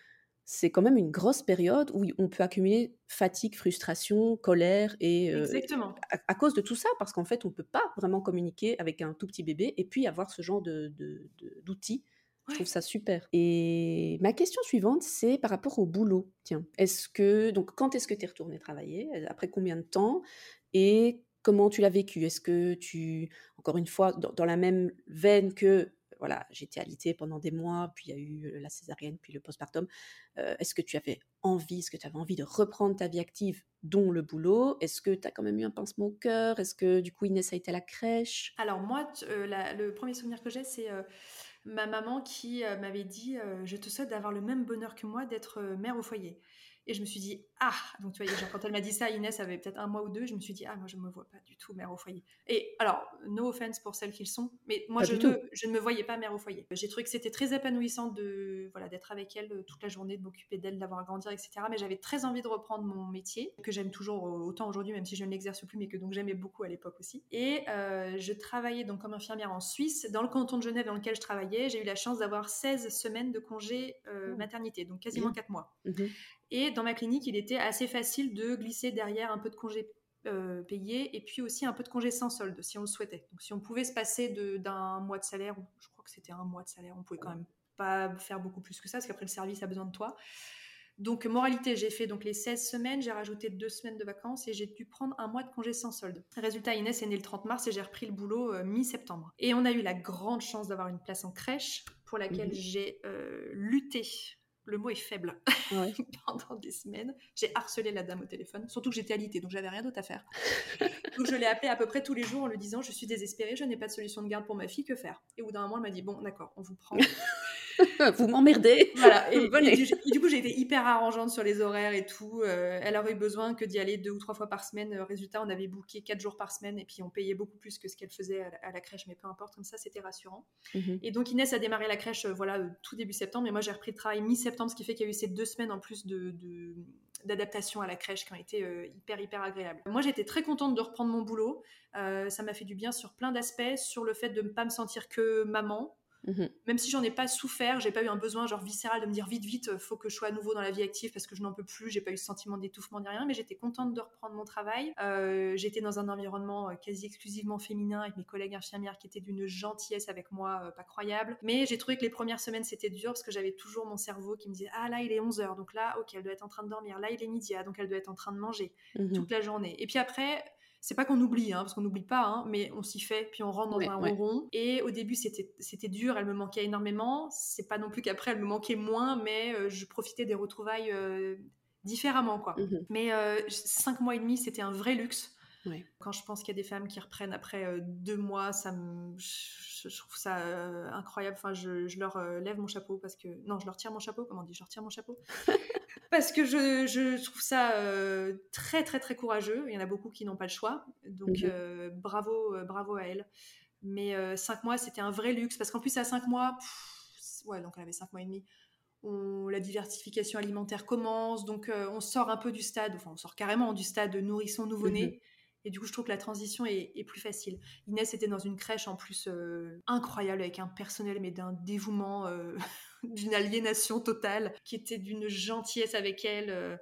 c'est 0.55 0.71
quand 0.71 0.83
même 0.83 0.99
une 0.99 1.11
grosse 1.11 1.43
période 1.43 1.91
où 1.95 2.05
on 2.19 2.29
peut 2.29 2.43
accumuler 2.43 2.95
fatigue, 3.09 3.57
frustration, 3.57 4.37
colère 4.37 4.95
et 5.01 5.35
euh, 5.35 5.45
Exactement. 5.45 5.95
à, 6.11 6.19
à 6.29 6.35
cause 6.35 6.53
de 6.53 6.61
tout 6.61 6.75
ça, 6.75 6.91
parce 6.99 7.11
qu'en 7.15 7.25
fait, 7.25 7.47
on 7.47 7.51
peut 7.51 7.63
pas 7.63 7.91
vraiment 7.97 8.21
communiquer 8.21 8.79
avec 8.79 9.01
un 9.01 9.15
tout 9.15 9.27
petit 9.27 9.43
bébé 9.43 9.73
et 9.79 9.85
puis 9.87 10.07
avoir 10.07 10.31
ce 10.31 10.43
genre 10.43 10.61
de, 10.61 10.93
d'outils. 11.63 12.05
Je 12.51 12.57
trouve 12.57 12.67
ça 12.67 12.83
super. 12.83 13.27
Et 13.33 14.19
ma 14.21 14.35
question 14.35 14.61
suivante, 14.63 15.03
c'est 15.03 15.39
par 15.39 15.51
rapport 15.51 15.79
au 15.79 15.87
boulot. 15.87 16.31
Tiens, 16.45 16.67
est-ce 16.77 17.09
que 17.09 17.51
donc 17.51 17.75
quand 17.75 17.95
est-ce 17.95 18.07
que 18.07 18.13
tu 18.13 18.27
es 18.27 18.29
retournée 18.29 18.59
travailler? 18.59 19.09
Après 19.29 19.49
combien 19.49 19.77
de 19.77 19.83
temps? 19.83 20.21
Et 20.75 21.23
comment 21.41 21.71
tu 21.71 21.81
l'as 21.81 21.89
vécu? 21.89 22.27
Est-ce 22.27 22.43
que 22.43 22.75
tu, 22.75 23.31
encore 23.57 23.79
une 23.79 23.87
fois, 23.87 24.13
dans, 24.13 24.33
dans 24.35 24.45
la 24.45 24.59
même 24.59 24.93
veine 25.07 25.55
que 25.55 25.93
voilà, 26.23 26.47
j'étais 26.51 26.79
alitée 26.79 27.15
pendant 27.15 27.41
des 27.41 27.51
mois, 27.51 27.91
puis 27.97 28.05
il 28.07 28.11
y 28.11 28.15
a 28.15 28.17
eu 28.17 28.61
la 28.61 28.69
césarienne, 28.69 29.19
puis 29.21 29.33
le 29.33 29.41
postpartum. 29.41 29.89
est-ce 30.37 30.73
que 30.73 30.81
tu 30.81 30.97
avais 30.97 31.19
envie, 31.43 31.81
est-ce 31.81 31.91
que 31.91 31.97
tu 31.97 32.07
avais 32.07 32.17
envie 32.17 32.37
de 32.37 32.45
reprendre 32.45 32.95
ta 32.95 33.09
vie 33.09 33.19
active, 33.19 33.65
dont 33.83 34.13
le 34.13 34.23
boulot? 34.23 34.79
Est-ce 34.81 35.03
que 35.03 35.13
tu 35.13 35.27
as 35.27 35.33
quand 35.33 35.43
même 35.43 35.59
eu 35.59 35.65
un 35.65 35.73
pincement 35.73 36.07
au 36.07 36.13
cœur? 36.13 36.61
Est-ce 36.61 36.77
que 36.77 37.01
du 37.01 37.11
coup 37.11 37.25
Inès 37.25 37.53
a 37.53 37.57
été 37.57 37.71
à 37.71 37.73
la 37.73 37.81
crèche? 37.81 38.55
Alors 38.57 38.79
moi, 38.79 39.13
le 39.27 39.91
premier 39.91 40.15
souvenir 40.15 40.41
que 40.41 40.49
j'ai, 40.49 40.63
c'est 40.63 40.89
ma 41.65 41.89
maman 41.89 42.21
qui 42.21 42.63
m'avait 42.81 43.03
dit 43.03 43.37
Je 43.65 43.77
te 43.77 43.89
souhaite 43.89 44.11
d'avoir 44.11 44.31
le 44.31 44.41
même 44.41 44.65
bonheur 44.65 44.95
que 44.95 45.09
moi 45.09 45.27
d'être 45.27 45.61
mère 45.77 45.97
au 45.97 46.03
foyer». 46.03 46.39
Et 46.87 46.95
je 46.95 47.01
me 47.01 47.07
suis 47.07 47.21
dit 47.21 47.45
«Ah!» 47.61 47.75
Donc 48.01 48.13
tu 48.13 48.25
vois, 48.25 48.33
genre, 48.35 48.51
quand 48.51 48.65
elle 48.65 48.73
m'a 48.73 48.81
dit 48.81 48.93
ça, 48.93 49.09
Inès 49.11 49.39
avait 49.41 49.59
peut-être 49.59 49.79
un 49.79 49.87
mois 49.87 50.03
ou 50.03 50.09
deux, 50.09 50.27
je 50.27 50.35
me 50.35 50.41
suis 50.41 50.53
dit 50.55 50.67
«Ah, 50.67 50.75
moi 50.77 50.87
je 50.89 50.97
me 50.97 51.09
vois 51.11 51.29
pas 51.31 51.39
du 51.47 51.57
tout 51.57 51.75
mère 51.75 51.93
au 51.93 51.97
foyer». 51.97 52.25
Et 52.49 52.75
alors, 52.81 53.07
no 53.29 53.49
offense 53.49 53.79
pour 53.81 53.95
celles 53.95 54.11
qui 54.13 54.25
le 54.25 54.29
sont, 54.29 54.51
mais 54.67 54.85
moi 54.89 55.03
je, 55.05 55.15
du 55.15 55.27
me- 55.27 55.49
je 55.53 55.67
ne 55.69 55.73
me 55.73 55.79
voyais 55.79 56.03
pas 56.05 56.17
mère 56.17 56.35
au 56.35 56.39
foyer. 56.39 56.67
J'ai 56.73 56.89
trouvé 56.89 57.05
que 57.05 57.09
c'était 57.11 57.31
très 57.31 57.55
épanouissant 57.55 58.09
de 58.09 58.69
voilà 58.73 58.89
d'être 58.89 59.13
avec 59.13 59.37
elle 59.37 59.53
euh, 59.53 59.63
toute 59.63 59.83
la 59.83 59.89
journée, 59.89 60.17
de 60.17 60.23
m'occuper 60.23 60.59
d'elle, 60.59 60.75
de 60.75 60.81
la 60.81 60.87
voir 60.89 61.05
grandir, 61.05 61.31
etc. 61.31 61.51
Mais 61.71 61.77
j'avais 61.79 61.99
très 61.99 62.25
envie 62.25 62.43
de 62.43 62.49
reprendre 62.49 62.85
mon 62.85 63.07
métier, 63.07 63.55
que 63.63 63.71
j'aime 63.71 63.91
toujours 63.91 64.27
euh, 64.27 64.39
autant 64.41 64.69
aujourd'hui, 64.69 64.93
même 64.93 65.05
si 65.05 65.15
je 65.15 65.25
ne 65.25 65.31
l'exerce 65.31 65.65
plus, 65.65 65.79
mais 65.79 65.87
que 65.89 65.97
donc 65.97 66.13
j'aimais 66.13 66.35
beaucoup 66.35 66.65
à 66.65 66.69
l'époque 66.69 66.97
aussi. 66.99 67.25
Et 67.31 67.61
euh, 67.69 68.17
je 68.19 68.33
travaillais 68.33 68.85
donc 68.85 69.01
comme 69.01 69.15
infirmière 69.15 69.53
en 69.53 69.61
Suisse, 69.61 70.11
dans 70.11 70.23
le 70.23 70.29
canton 70.29 70.59
de 70.59 70.63
Genève 70.63 70.87
dans 70.87 70.95
lequel 70.95 71.15
je 71.15 71.21
travaillais. 71.21 71.69
J'ai 71.69 71.81
eu 71.81 71.85
la 71.85 71.95
chance 71.95 72.19
d'avoir 72.19 72.49
16 72.49 72.89
semaines 72.89 73.31
de 73.31 73.39
congé 73.39 73.95
euh, 74.09 74.31
Oh. 74.33 74.37
maternité, 74.37 74.85
donc 74.85 75.01
quasiment 75.01 75.27
Bien. 75.29 75.43
4 75.43 75.51
mois. 75.51 75.77
Mhm. 75.85 76.09
Et 76.55 76.71
dans 76.71 76.83
ma 76.83 76.93
clinique, 76.93 77.27
il 77.27 77.35
était 77.35 77.57
assez 77.57 77.89
facile 77.89 78.35
de 78.35 78.57
glisser 78.57 78.93
derrière 78.93 79.33
un 79.33 79.39
peu 79.39 79.49
de 79.49 79.57
congé 79.57 79.91
euh, 80.27 80.63
payé 80.63 81.17
et 81.17 81.25
puis 81.25 81.41
aussi 81.41 81.65
un 81.65 81.73
peu 81.73 81.83
de 81.83 81.89
congé 81.89 82.11
sans 82.11 82.29
solde, 82.29 82.63
si 82.63 82.77
on 82.77 82.83
le 82.83 82.87
souhaitait. 82.87 83.27
Donc 83.31 83.41
si 83.41 83.55
on 83.55 83.59
pouvait 83.59 83.85
se 83.85 83.93
passer 83.95 84.29
d'un 84.59 85.01
mois 85.01 85.19
de 85.19 85.25
salaire, 85.25 85.57
je 85.81 85.89
crois 85.89 86.05
que 86.05 86.11
c'était 86.11 86.31
un 86.31 86.45
mois 86.45 86.63
de 86.63 86.69
salaire, 86.69 86.95
on 86.99 87.03
pouvait 87.03 87.19
quand 87.19 87.31
même 87.31 87.47
pas 87.79 88.15
faire 88.19 88.39
beaucoup 88.39 88.61
plus 88.61 88.79
que 88.83 88.89
ça, 88.89 88.99
parce 88.99 89.07
qu'après 89.07 89.25
le 89.25 89.31
service 89.31 89.63
a 89.63 89.67
besoin 89.67 89.87
de 89.87 89.93
toi. 89.93 90.15
Donc 90.99 91.25
moralité, 91.25 91.75
j'ai 91.75 91.89
fait 91.89 92.07
donc 92.07 92.23
les 92.23 92.35
16 92.35 92.69
semaines, 92.71 93.01
j'ai 93.01 93.13
rajouté 93.13 93.49
deux 93.49 93.71
semaines 93.71 93.97
de 93.97 94.05
vacances 94.05 94.47
et 94.47 94.53
j'ai 94.53 94.67
dû 94.67 94.85
prendre 94.85 95.17
un 95.19 95.29
mois 95.29 95.43
de 95.43 95.49
congé 95.49 95.73
sans 95.73 95.91
solde. 95.91 96.23
Résultat, 96.37 96.75
Inès 96.75 97.01
est 97.01 97.07
née 97.07 97.17
le 97.17 97.23
30 97.23 97.47
mars 97.47 97.67
et 97.67 97.73
j'ai 97.73 97.81
repris 97.81 98.05
le 98.05 98.13
boulot 98.13 98.53
euh, 98.53 98.63
mi-septembre. 98.63 99.33
Et 99.39 99.55
on 99.55 99.65
a 99.65 99.73
eu 99.73 99.81
la 99.81 99.95
grande 99.95 100.43
chance 100.43 100.69
d'avoir 100.69 100.89
une 100.89 101.01
place 101.01 101.25
en 101.25 101.33
crèche 101.33 101.87
pour 102.05 102.19
laquelle 102.19 102.53
j'ai 102.53 103.01
euh, 103.07 103.49
lutté 103.55 104.03
le 104.65 104.79
mot 104.79 104.91
est 104.91 104.95
faible. 104.95 105.41
Pendant 106.27 106.57
des 106.57 106.71
semaines, 106.71 107.15
j'ai 107.35 107.51
harcelé 107.55 107.93
la 107.93 108.03
dame 108.03 108.23
au 108.23 108.27
téléphone, 108.27 108.69
surtout 108.69 108.91
que 108.91 108.97
j'étais 108.97 109.15
alitée, 109.15 109.41
donc 109.41 109.51
j'avais 109.51 109.69
rien 109.69 109.83
d'autre 109.83 109.99
à 109.99 110.03
faire. 110.03 110.25
donc 110.81 111.27
je 111.27 111.35
l'ai 111.37 111.47
appelée 111.47 111.69
à 111.69 111.77
peu 111.77 111.87
près 111.87 112.03
tous 112.03 112.15
les 112.15 112.23
jours 112.23 112.43
en 112.43 112.47
lui 112.47 112.59
disant 112.59 112.83
Je 112.83 112.93
suis 112.93 113.07
désespérée, 113.07 113.57
je 113.57 113.65
n'ai 113.65 113.77
pas 113.77 113.87
de 113.87 113.93
solution 113.93 114.23
de 114.23 114.29
garde 114.29 114.47
pour 114.47 114.55
ma 114.55 114.69
fille, 114.69 114.85
que 114.85 114.97
faire? 114.97 115.23
Et 115.37 115.43
au 115.43 115.47
bout 115.47 115.53
d'un 115.53 115.63
moment, 115.63 115.77
elle 115.77 115.83
m'a 115.83 115.91
dit 115.91 116.03
Bon, 116.03 116.21
d'accord, 116.23 116.53
on 116.57 116.63
vous 116.63 116.77
prend. 116.77 116.97
vous 118.17 118.29
m'emmerdez. 118.29 118.93
Voilà. 118.97 119.33
Et, 119.33 119.49
du, 120.11 120.21
coup, 120.21 120.29
j'ai 120.29 120.39
été 120.39 120.59
hyper 120.59 120.87
arrangeante 120.87 121.31
sur 121.31 121.43
les 121.43 121.61
horaires 121.61 121.95
et 121.95 122.07
tout. 122.07 122.43
Euh, 122.45 122.81
elle 122.83 122.97
aurait 122.97 123.13
eu 123.13 123.17
besoin 123.17 123.55
que 123.55 123.65
d'y 123.65 123.79
aller 123.79 123.97
deux 123.97 124.11
ou 124.11 124.19
trois 124.19 124.35
fois 124.35 124.49
par 124.49 124.65
semaine. 124.65 124.93
Euh, 124.93 125.05
résultat, 125.05 125.43
on 125.43 125.49
avait 125.49 125.67
booké 125.67 126.03
quatre 126.03 126.21
jours 126.21 126.37
par 126.37 126.53
semaine 126.53 126.79
et 126.79 126.85
puis 126.85 127.03
on 127.03 127.11
payait 127.11 127.35
beaucoup 127.35 127.57
plus 127.59 127.79
que 127.79 127.89
ce 127.89 127.97
qu'elle 127.97 128.11
faisait 128.11 128.43
à 128.63 128.73
la, 128.73 128.81
crèche, 128.81 129.07
mais 129.07 129.15
peu 129.15 129.29
importe, 129.29 129.55
comme 129.55 129.65
ça, 129.65 129.77
c'était 129.77 130.01
rassurant. 130.01 130.47
Mhm. 130.75 130.99
Et 131.03 131.11
donc 131.11 131.31
Inès 131.31 131.53
a 131.53 131.59
démarré 131.59 131.89
la 131.89 131.97
crèche, 131.97 132.25
euh, 132.27 132.33
voilà, 132.33 132.61
tout 132.83 132.97
début 132.97 133.13
septembre. 133.13 133.47
Et 133.49 133.51
moi, 133.51 133.61
j'ai 133.61 133.73
repris 133.73 133.93
le 133.93 133.97
travail 133.97 134.21
mi-septembre, 134.21 134.71
ce 134.71 134.77
qui 134.77 134.85
fait 134.85 134.95
qu'il 134.95 135.05
y 135.05 135.09
a 135.09 135.11
eu 135.11 135.15
ces 135.15 135.29
deux 135.29 135.45
semaines 135.45 135.73
en 135.73 135.79
plus 135.79 136.07
de, 136.07 136.35
d'adaptation 137.25 137.81
à 137.81 137.87
la 137.87 137.97
crèche 137.97 138.25
qui 138.25 138.33
ont 138.33 138.37
été 138.37 138.59
hyper 138.97 139.21
hyper 139.21 139.43
agréables. 139.43 139.81
Moi 139.87 140.01
j'étais 140.01 140.25
très 140.25 140.43
contente 140.43 140.75
de 140.75 140.81
reprendre 140.81 141.13
mon 141.13 141.23
boulot. 141.23 141.63
ça 141.95 142.43
m'a 142.43 142.53
fait 142.53 142.65
du 142.65 142.75
bien 142.75 142.91
sur 142.91 143.13
plein 143.13 143.31
d'aspects, 143.31 143.77
sur 143.77 144.03
le 144.03 144.13
fait 144.13 144.31
de 144.31 144.43
ne 144.43 144.49
pas 144.49 144.65
me 144.65 144.71
sentir 144.71 145.09
que 145.09 145.45
maman, 145.45 145.97
Mhm. 146.25 146.49
Même 146.67 146.79
si 146.79 146.91
j'en 146.91 147.03
ai 147.03 147.11
pas 147.11 147.27
souffert, 147.27 147.81
j'ai 147.81 147.91
pas 147.91 148.03
eu 148.03 148.09
un 148.09 148.17
besoin 148.17 148.47
genre 148.47 148.63
viscéral 148.63 149.01
de 149.01 149.07
me 149.07 149.13
dire 149.13 149.27
vite 149.27 149.45
vite, 149.45 149.77
faut 149.79 149.97
que 149.97 150.09
je 150.09 150.15
sois 150.15 150.29
à 150.29 150.31
nouveau 150.31 150.55
dans 150.55 150.61
la 150.61 150.71
vie 150.71 150.83
active 150.83 151.13
parce 151.13 151.27
que 151.27 151.35
je 151.35 151.43
n'en 151.43 151.53
peux 151.53 151.65
plus. 151.65 151.91
J'ai 151.91 152.01
pas 152.01 152.13
eu 152.13 152.17
ce 152.17 152.25
sentiment 152.25 152.59
d'étouffement 152.59 153.01
ni 153.01 153.09
rien, 153.09 153.27
mais 153.27 153.35
j'étais 153.35 153.57
contente 153.57 153.95
de 153.95 154.01
reprendre 154.01 154.35
mon 154.35 154.45
travail. 154.45 154.95
Euh, 155.01 155.57
j'étais 155.57 155.81
dans 155.81 155.99
un 155.99 156.09
environnement 156.09 156.71
euh, 156.71 156.75
quasi 156.75 157.07
exclusivement 157.07 157.59
féminin 157.59 158.01
avec 158.01 158.17
mes 158.17 158.25
collègues 158.25 158.55
infirmières 158.55 158.99
qui 158.99 159.07
étaient 159.07 159.21
d'une 159.21 159.47
gentillesse 159.47 160.09
avec 160.09 160.31
moi, 160.31 160.63
euh, 160.65 160.71
pas 160.71 160.85
croyable. 160.85 161.37
Mais 161.43 161.67
j'ai 161.67 161.79
trouvé 161.79 161.97
que 161.97 162.03
les 162.03 162.11
premières 162.11 162.41
semaines 162.41 162.65
c'était 162.65 162.91
dur 162.91 163.11
parce 163.13 163.23
que 163.23 163.33
j'avais 163.33 163.53
toujours 163.53 163.87
mon 163.87 163.97
cerveau 163.97 164.37
qui 164.37 164.49
me 164.49 164.55
disait 164.55 164.71
ah 164.75 164.89
là 164.89 165.01
il 165.01 165.13
est 165.13 165.21
11 165.21 165.41
h 165.41 165.57
donc 165.57 165.75
là 165.75 165.97
ok 166.01 166.15
elle 166.15 166.23
doit 166.23 166.33
être 166.33 166.45
en 166.45 166.49
train 166.49 166.63
de 166.63 166.69
dormir, 166.69 166.99
là 166.99 167.11
il 167.11 167.23
est 167.23 167.27
midi, 167.27 167.55
ah, 167.55 167.65
donc 167.65 167.79
elle 167.79 167.89
doit 167.89 167.99
être 167.99 168.09
en 168.09 168.15
train 168.15 168.33
de 168.33 168.39
manger 168.39 168.73
mhm. 168.97 169.13
toute 169.13 169.31
la 169.31 169.41
journée. 169.41 169.81
Et 169.83 169.87
puis 169.87 169.99
après 169.99 170.45
c'est 170.83 170.97
pas 170.97 171.05
qu'on 171.05 171.21
oublie, 171.21 171.53
hein, 171.53 171.61
parce 171.61 171.75
qu'on 171.75 171.81
n'oublie 171.81 172.03
pas, 172.03 172.25
hein, 172.25 172.45
mais 172.49 172.73
on 172.75 172.83
s'y 172.83 172.99
fait, 172.99 173.29
puis 173.31 173.45
on 173.45 173.53
rentre 173.53 173.79
dans 173.79 173.89
un 173.89 173.95
rond. 173.95 174.49
Et 174.53 174.83
au 174.83 174.91
début, 174.91 175.15
c'était 175.15 175.89
dur, 175.89 176.19
elle 176.19 176.27
me 176.27 176.35
manquait 176.35 176.65
énormément. 176.65 177.31
C'est 177.31 177.69
pas 177.69 177.79
non 177.79 177.89
plus 177.89 178.03
qu'après, 178.03 178.33
elle 178.33 178.41
me 178.41 178.47
manquait 178.47 178.75
moins, 178.75 179.15
mais 179.15 179.55
euh, 179.55 179.71
je 179.71 179.87
profitais 179.87 180.25
des 180.25 180.35
retrouvailles 180.35 180.91
euh, 180.91 181.37
différemment, 181.85 182.41
quoi. 182.41 182.57
Mmh 182.59 182.87
mais 182.91 183.13
euh, 183.13 183.39
cinq 183.49 184.01
mois 184.01 184.17
et 184.17 184.19
demi, 184.19 184.37
c'était 184.37 184.61
un 184.61 184.73
vrai 184.73 184.95
luxe. 184.95 185.37
Quand 186.01 186.11
je 186.11 186.25
pense 186.25 186.41
qu'il 186.43 186.49
y 186.49 186.59
a 186.59 186.61
des 186.61 186.69
femmes 186.69 186.89
qui 186.89 186.99
reprennent 186.99 187.33
après 187.33 187.65
deux 187.81 188.17
mois, 188.17 188.53
ça 188.53 188.73
me, 188.73 189.17
je, 189.17 189.97
trouve 189.97 190.17
ça 190.17 190.35
incroyable. 190.93 191.37
Enfin, 191.39 191.55
je, 191.55 191.87
je 191.87 192.01
leur 192.01 192.19
lève 192.41 192.59
mon 192.59 192.67
chapeau 192.67 192.99
parce 192.99 193.15
que 193.15 193.29
non, 193.47 193.61
je 193.61 193.67
leur 193.67 193.77
tire 193.77 193.93
mon 193.93 194.01
chapeau. 194.01 194.25
Comment 194.25 194.41
on 194.41 194.45
dit 194.45 194.55
Je 194.55 194.59
leur 194.59 194.69
tire 194.69 194.83
mon 194.83 194.91
chapeau 194.91 195.17
parce 196.13 196.31
que 196.31 196.45
je, 196.45 197.25
trouve 197.25 197.41
ça 197.41 197.73
euh, 197.73 198.35
très 198.53 198.85
très 198.85 199.01
très 199.01 199.17
courageux. 199.17 199.65
Il 199.67 199.75
y 199.75 199.79
en 199.79 199.81
a 199.81 199.87
beaucoup 199.87 200.11
qui 200.11 200.27
n'ont 200.27 200.37
pas 200.37 200.45
le 200.45 200.51
choix, 200.51 200.85
donc 201.09 201.39
mhm. 201.39 201.51
euh, 201.51 201.91
bravo 201.91 202.55
euh, 202.55 202.65
bravo 202.65 202.97
à 202.97 203.05
elle. 203.05 203.27
Mais 203.83 204.15
cinq 204.37 204.63
mois, 204.63 204.79
c'était 204.79 205.01
un 205.01 205.11
vrai 205.11 205.33
luxe 205.33 205.57
parce 205.57 205.73
qu'en 205.73 205.81
plus 205.81 205.97
à 205.97 206.05
cinq 206.05 206.29
mois, 206.29 206.57
ouais, 207.47 207.61
donc 207.61 207.73
elle 207.77 207.83
avait 207.83 207.93
cinq 207.93 208.13
mois 208.13 208.23
et 208.23 208.27
demi. 208.27 208.45
On, 209.03 209.49
la 209.49 209.59
diversification 209.59 210.39
alimentaire 210.39 210.87
commence, 210.87 211.45
donc 211.45 211.69
on 211.91 212.01
sort 212.01 212.31
un 212.31 212.37
peu 212.37 212.53
du 212.53 212.63
stade, 212.63 212.93
enfin 212.95 213.11
on 213.13 213.17
sort 213.17 213.35
carrément 213.35 213.73
du 213.73 213.83
stade 213.83 214.15
nourrisson 214.15 214.67
nouveau-né. 214.67 215.07
Mhm. 215.07 215.19
Et 215.65 215.71
du 215.71 215.81
coup, 215.81 215.87
je 215.87 215.93
trouve 215.93 216.05
que 216.05 216.11
la 216.11 216.19
transition 216.19 216.65
est, 216.67 217.05
plus 217.07 217.21
facile. 217.21 217.59
Inès 217.89 218.15
était 218.15 218.29
dans 218.29 218.39
une 218.39 218.57
crèche 218.57 218.87
en 218.87 218.95
plus 218.95 219.29
incroyable 219.89 220.43
avec 220.43 220.61
un 220.61 220.69
personnel 220.69 221.19
mais 221.21 221.33
d'un 221.33 221.53
dévouement 221.65 222.29
d'une 223.15 223.35
aliénation 223.35 224.01
totale, 224.01 224.55
qui 224.65 224.77
était 224.77 224.99
d'une 224.99 225.29
gentillesse 225.29 225.95
avec 225.95 226.25
elle. 226.25 226.51
Euh, 226.51 226.77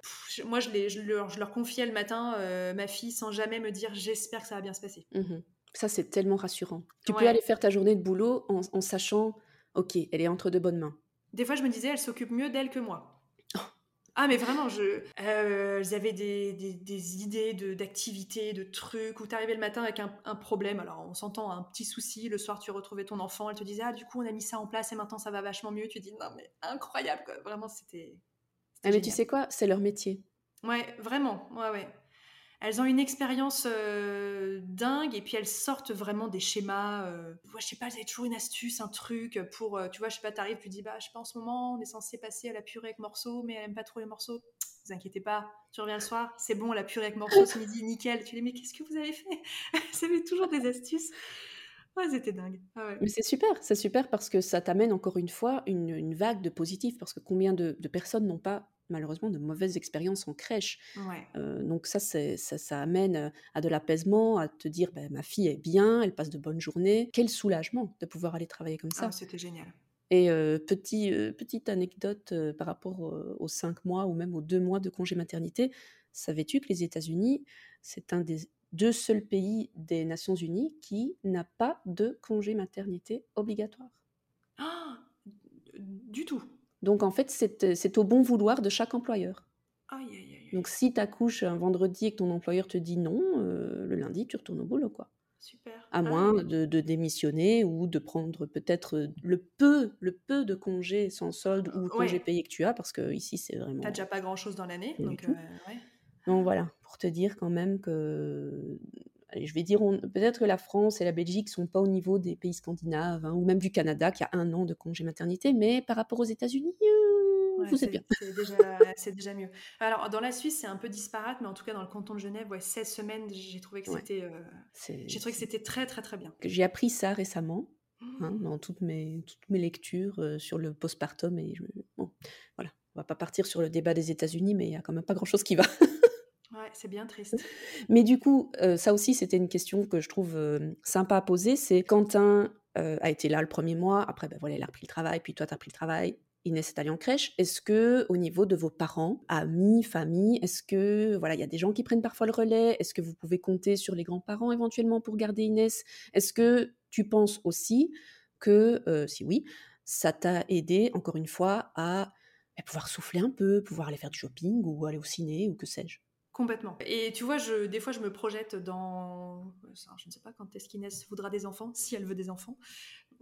moi, 0.45 0.59
je, 0.59 0.69
les, 0.69 0.89
je, 0.89 1.01
leur, 1.01 1.29
je, 1.29 1.39
leur, 1.39 1.51
confiais 1.51 1.85
le 1.85 1.93
matin 1.93 2.35
euh, 2.37 2.73
ma 2.73 2.87
fille 2.87 3.11
sans 3.11 3.31
jamais 3.31 3.59
me 3.59 3.71
dire 3.71 3.93
j'espère 3.93 4.41
que 4.41 4.47
ça 4.47 4.55
va 4.55 4.61
bien 4.61 4.73
se 4.73 4.81
passer. 4.81 5.05
Mmh 5.13 5.39
ça, 5.73 5.87
c'est 5.87 6.09
tellement 6.09 6.35
rassurant. 6.35 6.83
Tu 7.05 7.13
peux 7.13 7.27
aller 7.27 7.41
faire 7.41 7.59
ta 7.59 7.69
journée 7.69 7.95
de 7.95 8.01
boulot 8.01 8.45
en, 8.49 8.81
sachant, 8.81 9.37
ok, 9.73 9.95
elle 10.11 10.21
est 10.21 10.27
entre 10.27 10.49
de 10.49 10.59
bonnes 10.59 10.79
mains. 10.79 10.97
Des 11.33 11.45
fois, 11.45 11.55
je 11.55 11.63
me 11.63 11.69
disais, 11.69 11.87
elle 11.87 11.97
s'occupe 11.97 12.29
mieux 12.29 12.49
d'elle 12.49 12.69
que 12.69 12.79
moi. 12.79 13.20
Ah, 14.15 14.27
mais 14.27 14.35
vraiment, 14.35 14.67
je, 14.67 15.03
euh, 15.21 15.83
j'avais 15.83 16.11
des, 16.11 16.51
des, 16.53 16.73
des, 16.73 17.23
idées 17.23 17.53
de, 17.53 17.73
d'activités, 17.73 18.51
de 18.51 18.63
trucs, 18.63 19.19
où 19.21 19.27
tu 19.27 19.33
arrivais 19.33 19.53
le 19.53 19.59
matin 19.59 19.83
avec 19.83 19.99
un, 19.99 20.13
un, 20.25 20.35
problème. 20.35 20.81
Alors, 20.81 21.05
on 21.07 21.13
s'entend, 21.13 21.49
un 21.49 21.63
petit 21.63 21.85
souci. 21.85 22.27
Le 22.27 22.37
soir, 22.37 22.59
tu 22.59 22.71
retrouvais 22.71 23.05
ton 23.05 23.19
enfant. 23.19 23.49
Elle 23.49 23.55
te 23.55 23.63
disait, 23.63 23.83
ah, 23.85 23.93
du 23.93 24.05
coup, 24.05 24.21
on 24.21 24.27
a 24.27 24.31
mis 24.31 24.41
ça 24.41 24.59
en 24.59 24.67
place 24.67 24.91
et 24.91 24.95
maintenant, 24.95 25.17
ça 25.17 25.31
va 25.31 25.41
vachement 25.41 25.71
mieux. 25.71 25.87
Tu 25.87 26.01
dis, 26.01 26.11
non, 26.13 26.27
mais 26.35 26.51
incroyable, 26.61 27.23
quoi. 27.25 27.39
Vraiment, 27.45 27.69
c'était. 27.69 28.17
Ah, 28.83 28.89
mais 28.89 29.01
tu 29.01 29.11
sais 29.11 29.25
quoi? 29.25 29.47
C'est 29.49 29.67
leur 29.67 29.79
métier. 29.79 30.21
Ouais, 30.63 30.85
vraiment. 30.99 31.49
Ouais, 31.53 31.69
ouais 31.69 31.87
elles 32.61 32.79
ont 32.79 32.85
une 32.85 32.99
expérience 32.99 33.65
euh, 33.69 34.61
dingue 34.63 35.15
et 35.15 35.21
puis 35.21 35.35
elles 35.35 35.47
sortent 35.47 35.91
vraiment 35.91 36.27
des 36.27 36.39
schémas. 36.39 37.07
Euh, 37.07 37.33
je 37.57 37.65
sais 37.65 37.75
pas, 37.75 37.87
elles 37.87 37.93
avaient 37.93 38.05
toujours 38.05 38.25
une 38.25 38.35
astuce, 38.35 38.81
un 38.81 38.87
truc 38.87 39.39
pour, 39.57 39.77
euh, 39.77 39.89
tu 39.89 39.97
vois, 39.97 40.09
je 40.09 40.15
sais 40.15 40.21
pas, 40.21 40.31
t'arrives, 40.31 40.59
tu 40.59 40.69
dis, 40.69 40.83
bah, 40.83 40.97
je 40.99 41.05
sais 41.05 41.11
pas, 41.11 41.19
en 41.19 41.25
ce 41.25 41.39
moment, 41.39 41.73
on 41.73 41.81
est 41.81 41.85
censé 41.85 42.19
passer 42.19 42.49
à 42.49 42.53
la 42.53 42.61
purée 42.61 42.89
avec 42.89 42.99
morceaux, 42.99 43.41
mais 43.43 43.55
elle 43.55 43.65
aime 43.65 43.73
pas 43.73 43.83
trop 43.83 43.99
les 43.99 44.05
morceaux. 44.05 44.35
Ne 44.35 44.87
vous 44.87 44.93
inquiétez 44.93 45.21
pas, 45.21 45.47
tu 45.71 45.81
reviens 45.81 45.95
le 45.95 46.01
soir, 46.01 46.33
c'est 46.37 46.53
bon, 46.53 46.71
la 46.71 46.83
purée 46.83 47.07
avec 47.07 47.17
morceaux 47.17 47.47
ce 47.47 47.57
midi, 47.57 47.83
nickel. 47.83 48.23
Tu 48.23 48.35
dis, 48.35 48.41
mais 48.43 48.53
qu'est-ce 48.53 48.75
que 48.75 48.83
vous 48.83 48.95
avez 48.95 49.13
fait? 49.13 49.41
Ça 49.91 50.05
avait 50.05 50.23
toujours 50.23 50.47
des 50.47 50.67
astuces. 50.67 51.09
Ouais, 51.97 52.09
c'était 52.09 52.31
dingue. 52.31 52.61
Ah 52.75 52.93
mais 53.01 53.09
c'est 53.09 53.23
super, 53.23 53.49
c'est 53.59 53.75
super 53.75 54.09
parce 54.09 54.29
que 54.29 54.39
ça 54.39 54.61
t'amène 54.61 54.93
encore 54.93 55.17
une 55.17 55.27
fois 55.27 55.61
une, 55.65 56.13
vague 56.15 56.41
de 56.41 56.49
positifs 56.49 56.97
parce 56.97 57.11
que 57.11 57.19
combien 57.19 57.51
de 57.51 57.73
personnes 57.89 58.27
n'ont 58.27 58.37
pas 58.37 58.71
malheureusement 58.91 59.29
de 59.29 59.39
mauvaises 59.39 59.77
expériences 59.77 60.27
en 60.27 60.33
crèche. 60.33 60.79
Euh, 61.35 61.63
donc 61.63 61.87
ça, 61.87 61.99
ça, 61.99 62.37
ça, 62.37 62.81
amène 62.81 63.15
euh, 63.15 63.29
à 63.53 63.61
de 63.61 63.69
l'apaisement, 63.69 64.37
à 64.37 64.47
te 64.47 64.67
dire, 64.67 64.91
ben, 64.93 65.11
ma 65.11 65.23
fille 65.23 65.47
est 65.47 65.57
bien, 65.57 66.01
elle 66.01 66.13
passe 66.13 66.29
de 66.29 66.37
bonnes 66.37 66.61
journées. 66.61 67.09
Quel 67.13 67.29
soulagement 67.29 67.95
de 67.99 68.05
pouvoir 68.05 68.35
aller 68.35 68.47
travailler 68.47 68.77
comme 68.77 68.91
ça. 68.91 69.07
Ah, 69.07 69.11
C'était 69.11 69.37
génial. 69.37 69.73
Et 70.09 70.29
euh, 70.29 70.59
petit, 70.59 71.09
petite 71.37 71.69
anecdote 71.69 72.33
par 72.57 72.67
rapport 72.67 72.99
aux 73.39 73.47
cinq 73.47 73.83
mois 73.85 74.05
ou 74.05 74.13
même 74.13 74.35
aux 74.35 74.41
deux 74.41 74.59
mois 74.59 74.79
de 74.79 74.89
congé 74.89 75.15
maternité, 75.15 75.71
savais-tu 76.11 76.59
que 76.59 76.67
les 76.67 76.83
États-Unis, 76.83 77.45
c'est 77.81 78.11
un 78.11 78.21
des 78.21 78.49
deux 78.73 78.91
seuls 78.91 79.23
pays 79.25 79.69
des 79.75 80.05
Nations 80.05 80.35
Unies 80.35 80.75
qui 80.81 81.15
n'a 81.23 81.43
pas 81.43 81.81
de 81.85 82.17
congé 82.21 82.55
maternité 82.55 83.23
obligatoire? 83.35 83.89
Ah, 84.57 84.99
Du 85.77 86.25
tout. 86.25 86.43
Donc 86.81 87.03
en 87.03 87.11
fait, 87.11 87.29
c'est 87.29 87.97
au 87.97 88.03
bon 88.03 88.21
vouloir 88.21 88.61
de 88.61 88.69
chaque 88.69 88.93
employeur. 88.93 89.47
Aïe, 89.89 90.07
aïe, 90.09 90.15
aïe. 90.15 90.49
Donc 90.53 90.67
si 90.67 90.93
tu 90.93 90.99
accouches 90.99 91.43
un 91.43 91.55
vendredi 91.55 92.07
et 92.07 92.11
que 92.11 92.17
ton 92.17 92.31
employeur 92.31 92.67
te 92.67 92.77
dit 92.77 92.97
non, 92.97 93.21
euh, 93.37 93.85
le 93.85 93.95
lundi, 93.95 94.27
tu 94.27 94.37
retournes 94.37 94.61
au 94.61 94.65
boulot. 94.65 94.89
quoi. 94.89 95.09
Super. 95.41 95.73
À 95.91 95.99
ah 95.99 96.01
moins 96.03 96.43
de, 96.43 96.65
démissionner 96.81 97.63
ou 97.63 97.87
de 97.87 97.97
prendre 97.97 98.45
peut-être 98.45 99.09
le 99.23 99.37
peu, 99.57 99.91
le 99.99 100.11
peu 100.11 100.45
de 100.45 100.53
congés 100.53 101.09
sans 101.09 101.31
solde 101.31 101.71
ou 101.75 101.87
congés 101.87 102.19
payés 102.19 102.43
que 102.43 102.47
tu 102.47 102.63
as, 102.63 102.73
parce 102.73 102.91
que 102.91 103.11
ici 103.11 103.39
c'est 103.39 103.57
vraiment. 103.57 103.81
T'as 103.81 103.89
déjà 103.89 104.05
pas 104.05 104.21
grand-chose 104.21 104.55
dans 104.55 104.67
l'année, 104.67 104.95
donc, 104.99 105.23
euh, 105.27 105.33
donc 106.27 106.43
voilà, 106.43 106.71
pour 106.83 106.99
te 106.99 107.07
dire 107.07 107.37
quand 107.37 107.49
même 107.49 107.79
que 107.79 108.77
je 109.35 109.53
vais 109.53 109.63
dire, 109.63 109.79
peut-être 110.13 110.39
que 110.39 110.45
la 110.45 110.57
France 110.57 111.01
et 111.01 111.05
la 111.05 111.11
Belgique 111.11 111.49
sont 111.49 111.67
pas 111.67 111.79
au 111.79 111.87
niveau 111.87 112.19
des 112.19 112.35
pays 112.35 112.53
scandinaves 112.53 113.25
hein, 113.25 113.33
ou 113.33 113.45
même 113.45 113.59
du 113.59 113.71
Canada 113.71 114.11
qui 114.11 114.23
a 114.23 114.29
un 114.33 114.53
an 114.53 114.65
de 114.65 114.73
congé 114.73 115.03
maternité, 115.03 115.53
mais 115.53 115.81
par 115.81 115.95
rapport 115.95 116.19
aux 116.19 116.25
États-Unis, 116.25 116.75
euh, 116.81 117.65
vous 117.69 117.83
êtes 117.83 117.91
bien. 117.91 118.03
C'est 118.97 119.15
déjà, 119.15 119.33
mieux. 119.33 119.49
Alors 119.79 120.09
dans 120.09 120.19
la 120.19 120.31
Suisse, 120.31 120.59
c'est 120.61 120.67
un 120.67 120.77
peu 120.77 120.89
disparate, 120.89 121.37
mais 121.41 121.47
en 121.47 121.53
tout 121.53 121.63
cas 121.63 121.73
dans 121.73 121.81
le 121.81 121.87
canton 121.87 122.13
de 122.13 122.19
Genève, 122.19 122.49
ouais, 122.49 122.59
16 122.59 122.91
semaines, 122.91 123.29
j'ai 123.29 123.59
trouvé 123.61 123.81
que 123.81 123.91
c'était, 123.91 124.23
euh, 124.23 125.09
c'était 125.31 125.61
très 125.61 125.85
très 125.85 126.01
très 126.01 126.17
bien. 126.17 126.33
J'ai 126.43 126.63
appris 126.63 126.89
ça 126.89 127.13
récemment. 127.13 127.69
Hein, 128.19 128.31
mmh. 128.31 128.43
dans 128.43 128.57
toutes 128.57 128.81
mes, 128.81 129.23
toutes 129.27 129.47
mes 129.49 129.59
lectures 129.59 130.17
euh, 130.17 130.39
sur 130.39 130.57
le 130.57 130.73
postpartum 130.73 131.37
et 131.37 131.53
je, 131.53 131.61
bon, 131.97 132.09
voilà 132.57 132.71
on 132.95 132.99
va 132.99 133.03
pas 133.03 133.13
partir 133.13 133.45
sur 133.45 133.61
le 133.61 133.69
débat 133.69 133.93
des 133.93 134.09
États-Unis 134.09 134.55
mais 134.55 134.65
il 134.65 134.71
y 134.71 134.75
a 134.75 134.81
quand 134.81 134.91
même 134.91 135.03
pas 135.03 135.13
grand 135.13 135.27
chose 135.27 135.43
qui 135.43 135.53
va 135.53 135.61
c'est 136.73 136.87
bien 136.87 137.05
triste. 137.05 137.37
Mais 137.89 138.03
du 138.03 138.19
coup, 138.19 138.51
euh, 138.61 138.77
ça 138.77 138.93
aussi, 138.93 139.13
c'était 139.13 139.37
une 139.37 139.49
question 139.49 139.85
que 139.85 139.99
je 139.99 140.09
trouve 140.09 140.35
euh, 140.35 140.73
sympa 140.83 141.17
à 141.17 141.21
poser. 141.21 141.55
C'est 141.55 141.83
Quentin 141.83 142.51
euh, 142.77 142.97
a 143.01 143.09
été 143.09 143.29
là 143.29 143.41
le 143.41 143.47
premier 143.47 143.75
mois. 143.75 144.03
Après, 144.09 144.27
ben 144.27 144.37
voilà, 144.39 144.55
il 144.55 144.63
a 144.63 144.65
repris 144.65 144.83
le 144.83 144.87
travail. 144.87 145.19
Puis 145.19 145.33
toi, 145.33 145.45
tu 145.45 145.53
as 145.53 145.57
pris 145.57 145.69
le 145.69 145.75
travail. 145.75 146.17
Inès 146.43 146.69
est 146.69 146.79
allée 146.79 146.89
en 146.89 146.97
crèche. 146.97 147.33
Est-ce 147.37 147.61
que, 147.61 148.05
au 148.09 148.17
niveau 148.17 148.47
de 148.47 148.55
vos 148.55 148.71
parents, 148.71 149.23
amis, 149.27 149.83
famille, 149.83 150.39
est-ce 150.41 150.63
que 150.63 151.15
voilà, 151.17 151.35
il 151.35 151.39
y 151.39 151.43
a 151.43 151.47
des 151.47 151.59
gens 151.59 151.71
qui 151.71 151.83
prennent 151.83 152.01
parfois 152.01 152.25
le 152.25 152.33
relais? 152.33 152.77
Est-ce 152.79 152.95
que 152.95 153.01
vous 153.01 153.13
pouvez 153.13 153.39
compter 153.39 153.75
sur 153.75 153.93
les 153.93 154.03
grands-parents 154.03 154.51
éventuellement 154.51 155.01
pour 155.01 155.17
garder 155.17 155.43
Inès? 155.43 155.83
Est-ce 156.13 156.33
que 156.33 156.73
tu 156.89 157.07
penses 157.07 157.41
aussi 157.43 157.93
que, 158.39 159.05
si 159.07 159.23
oui, 159.23 159.45
ça 159.85 160.13
t'a 160.13 160.43
aidé, 160.49 160.89
encore 160.95 161.15
une 161.15 161.27
fois, 161.27 161.71
à 161.75 162.11
ben, 162.57 162.63
pouvoir 162.65 162.87
souffler 162.87 163.19
un 163.19 163.29
peu, 163.29 163.63
pouvoir 163.63 163.89
aller 163.89 163.97
faire 163.97 164.09
du 164.09 164.17
shopping 164.17 164.61
ou 164.63 164.85
aller 164.85 164.97
au 164.97 165.03
ciné 165.03 165.47
ou 165.47 165.53
que 165.53 165.65
sais-je? 165.65 165.99
Complètement. 166.41 166.75
Et 166.85 167.11
tu 167.13 167.23
vois, 167.23 167.37
je, 167.37 167.67
des 167.67 167.79
fois, 167.79 167.93
je 167.93 167.99
me 167.99 168.11
projette 168.11 168.55
dans. 168.55 169.53
Je 169.97 170.07
ne 170.07 170.11
sais 170.11 170.19
pas 170.19 170.33
quand 170.33 170.55
est-ce 170.55 170.67
qu'Inès 170.67 171.07
voudra 171.07 171.29
des 171.29 171.45
enfants, 171.45 171.71
si 171.75 171.95
elle 171.95 172.05
veut 172.05 172.15
des 172.15 172.31
enfants. 172.31 172.57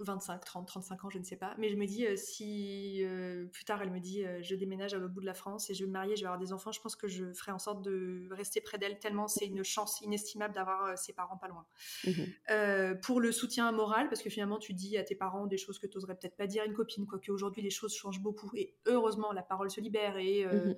25, 0.01 0.45
30, 0.45 0.65
35 0.65 1.03
ans, 1.03 1.09
je 1.09 1.17
ne 1.17 1.25
sais 1.25 1.35
pas. 1.35 1.53
Mais 1.57 1.67
je 1.67 1.75
me 1.75 1.85
dis, 1.85 2.05
si 2.15 3.03
plus 3.51 3.65
tard 3.65 3.81
elle 3.81 3.91
me 3.91 3.99
dit, 3.99 4.23
je 4.41 4.55
déménage 4.55 4.93
à 4.93 4.97
l'autre 4.97 5.13
bout 5.13 5.19
de 5.19 5.25
la 5.25 5.33
France 5.33 5.69
et 5.69 5.73
je 5.73 5.83
vais 5.83 5.87
me 5.87 5.91
marier, 5.91 6.15
je 6.15 6.21
vais 6.21 6.27
avoir 6.27 6.39
des 6.39 6.53
enfants, 6.53 6.71
je 6.71 6.79
pense 6.79 6.95
que 6.95 7.09
je 7.09 7.33
ferai 7.33 7.51
en 7.51 7.59
sorte 7.59 7.81
de 7.83 8.29
rester 8.31 8.61
près 8.61 8.77
d'elle 8.77 8.97
tellement 8.99 9.27
c'est 9.27 9.47
une 9.47 9.65
chance 9.65 9.99
inestimable 9.99 10.53
d'avoir 10.53 10.97
ses 10.97 11.11
parents 11.11 11.35
pas 11.35 11.49
loin. 11.49 11.65
Mmh 12.07 12.93
pour 13.01 13.19
le 13.19 13.33
soutien 13.33 13.69
moral, 13.73 14.07
parce 14.07 14.21
que 14.21 14.29
finalement 14.29 14.57
tu 14.57 14.73
dis 14.73 14.97
à 14.97 15.03
tes 15.03 15.15
parents 15.15 15.47
des 15.47 15.57
choses 15.57 15.79
que 15.79 15.87
tu 15.87 15.97
n'oserais 15.97 16.15
peut-être 16.15 16.37
pas 16.37 16.47
dire 16.47 16.63
à 16.63 16.65
une 16.65 16.73
copine, 16.73 17.05
quoique 17.05 17.29
aujourd'hui 17.29 17.61
les 17.61 17.69
choses 17.69 17.93
changent 17.93 18.21
beaucoup. 18.21 18.49
Et 18.55 18.77
heureusement, 18.85 19.33
la 19.33 19.43
parole 19.43 19.69
se 19.69 19.81
libère 19.81 20.15
et 20.17 20.45
mmh 20.45 20.75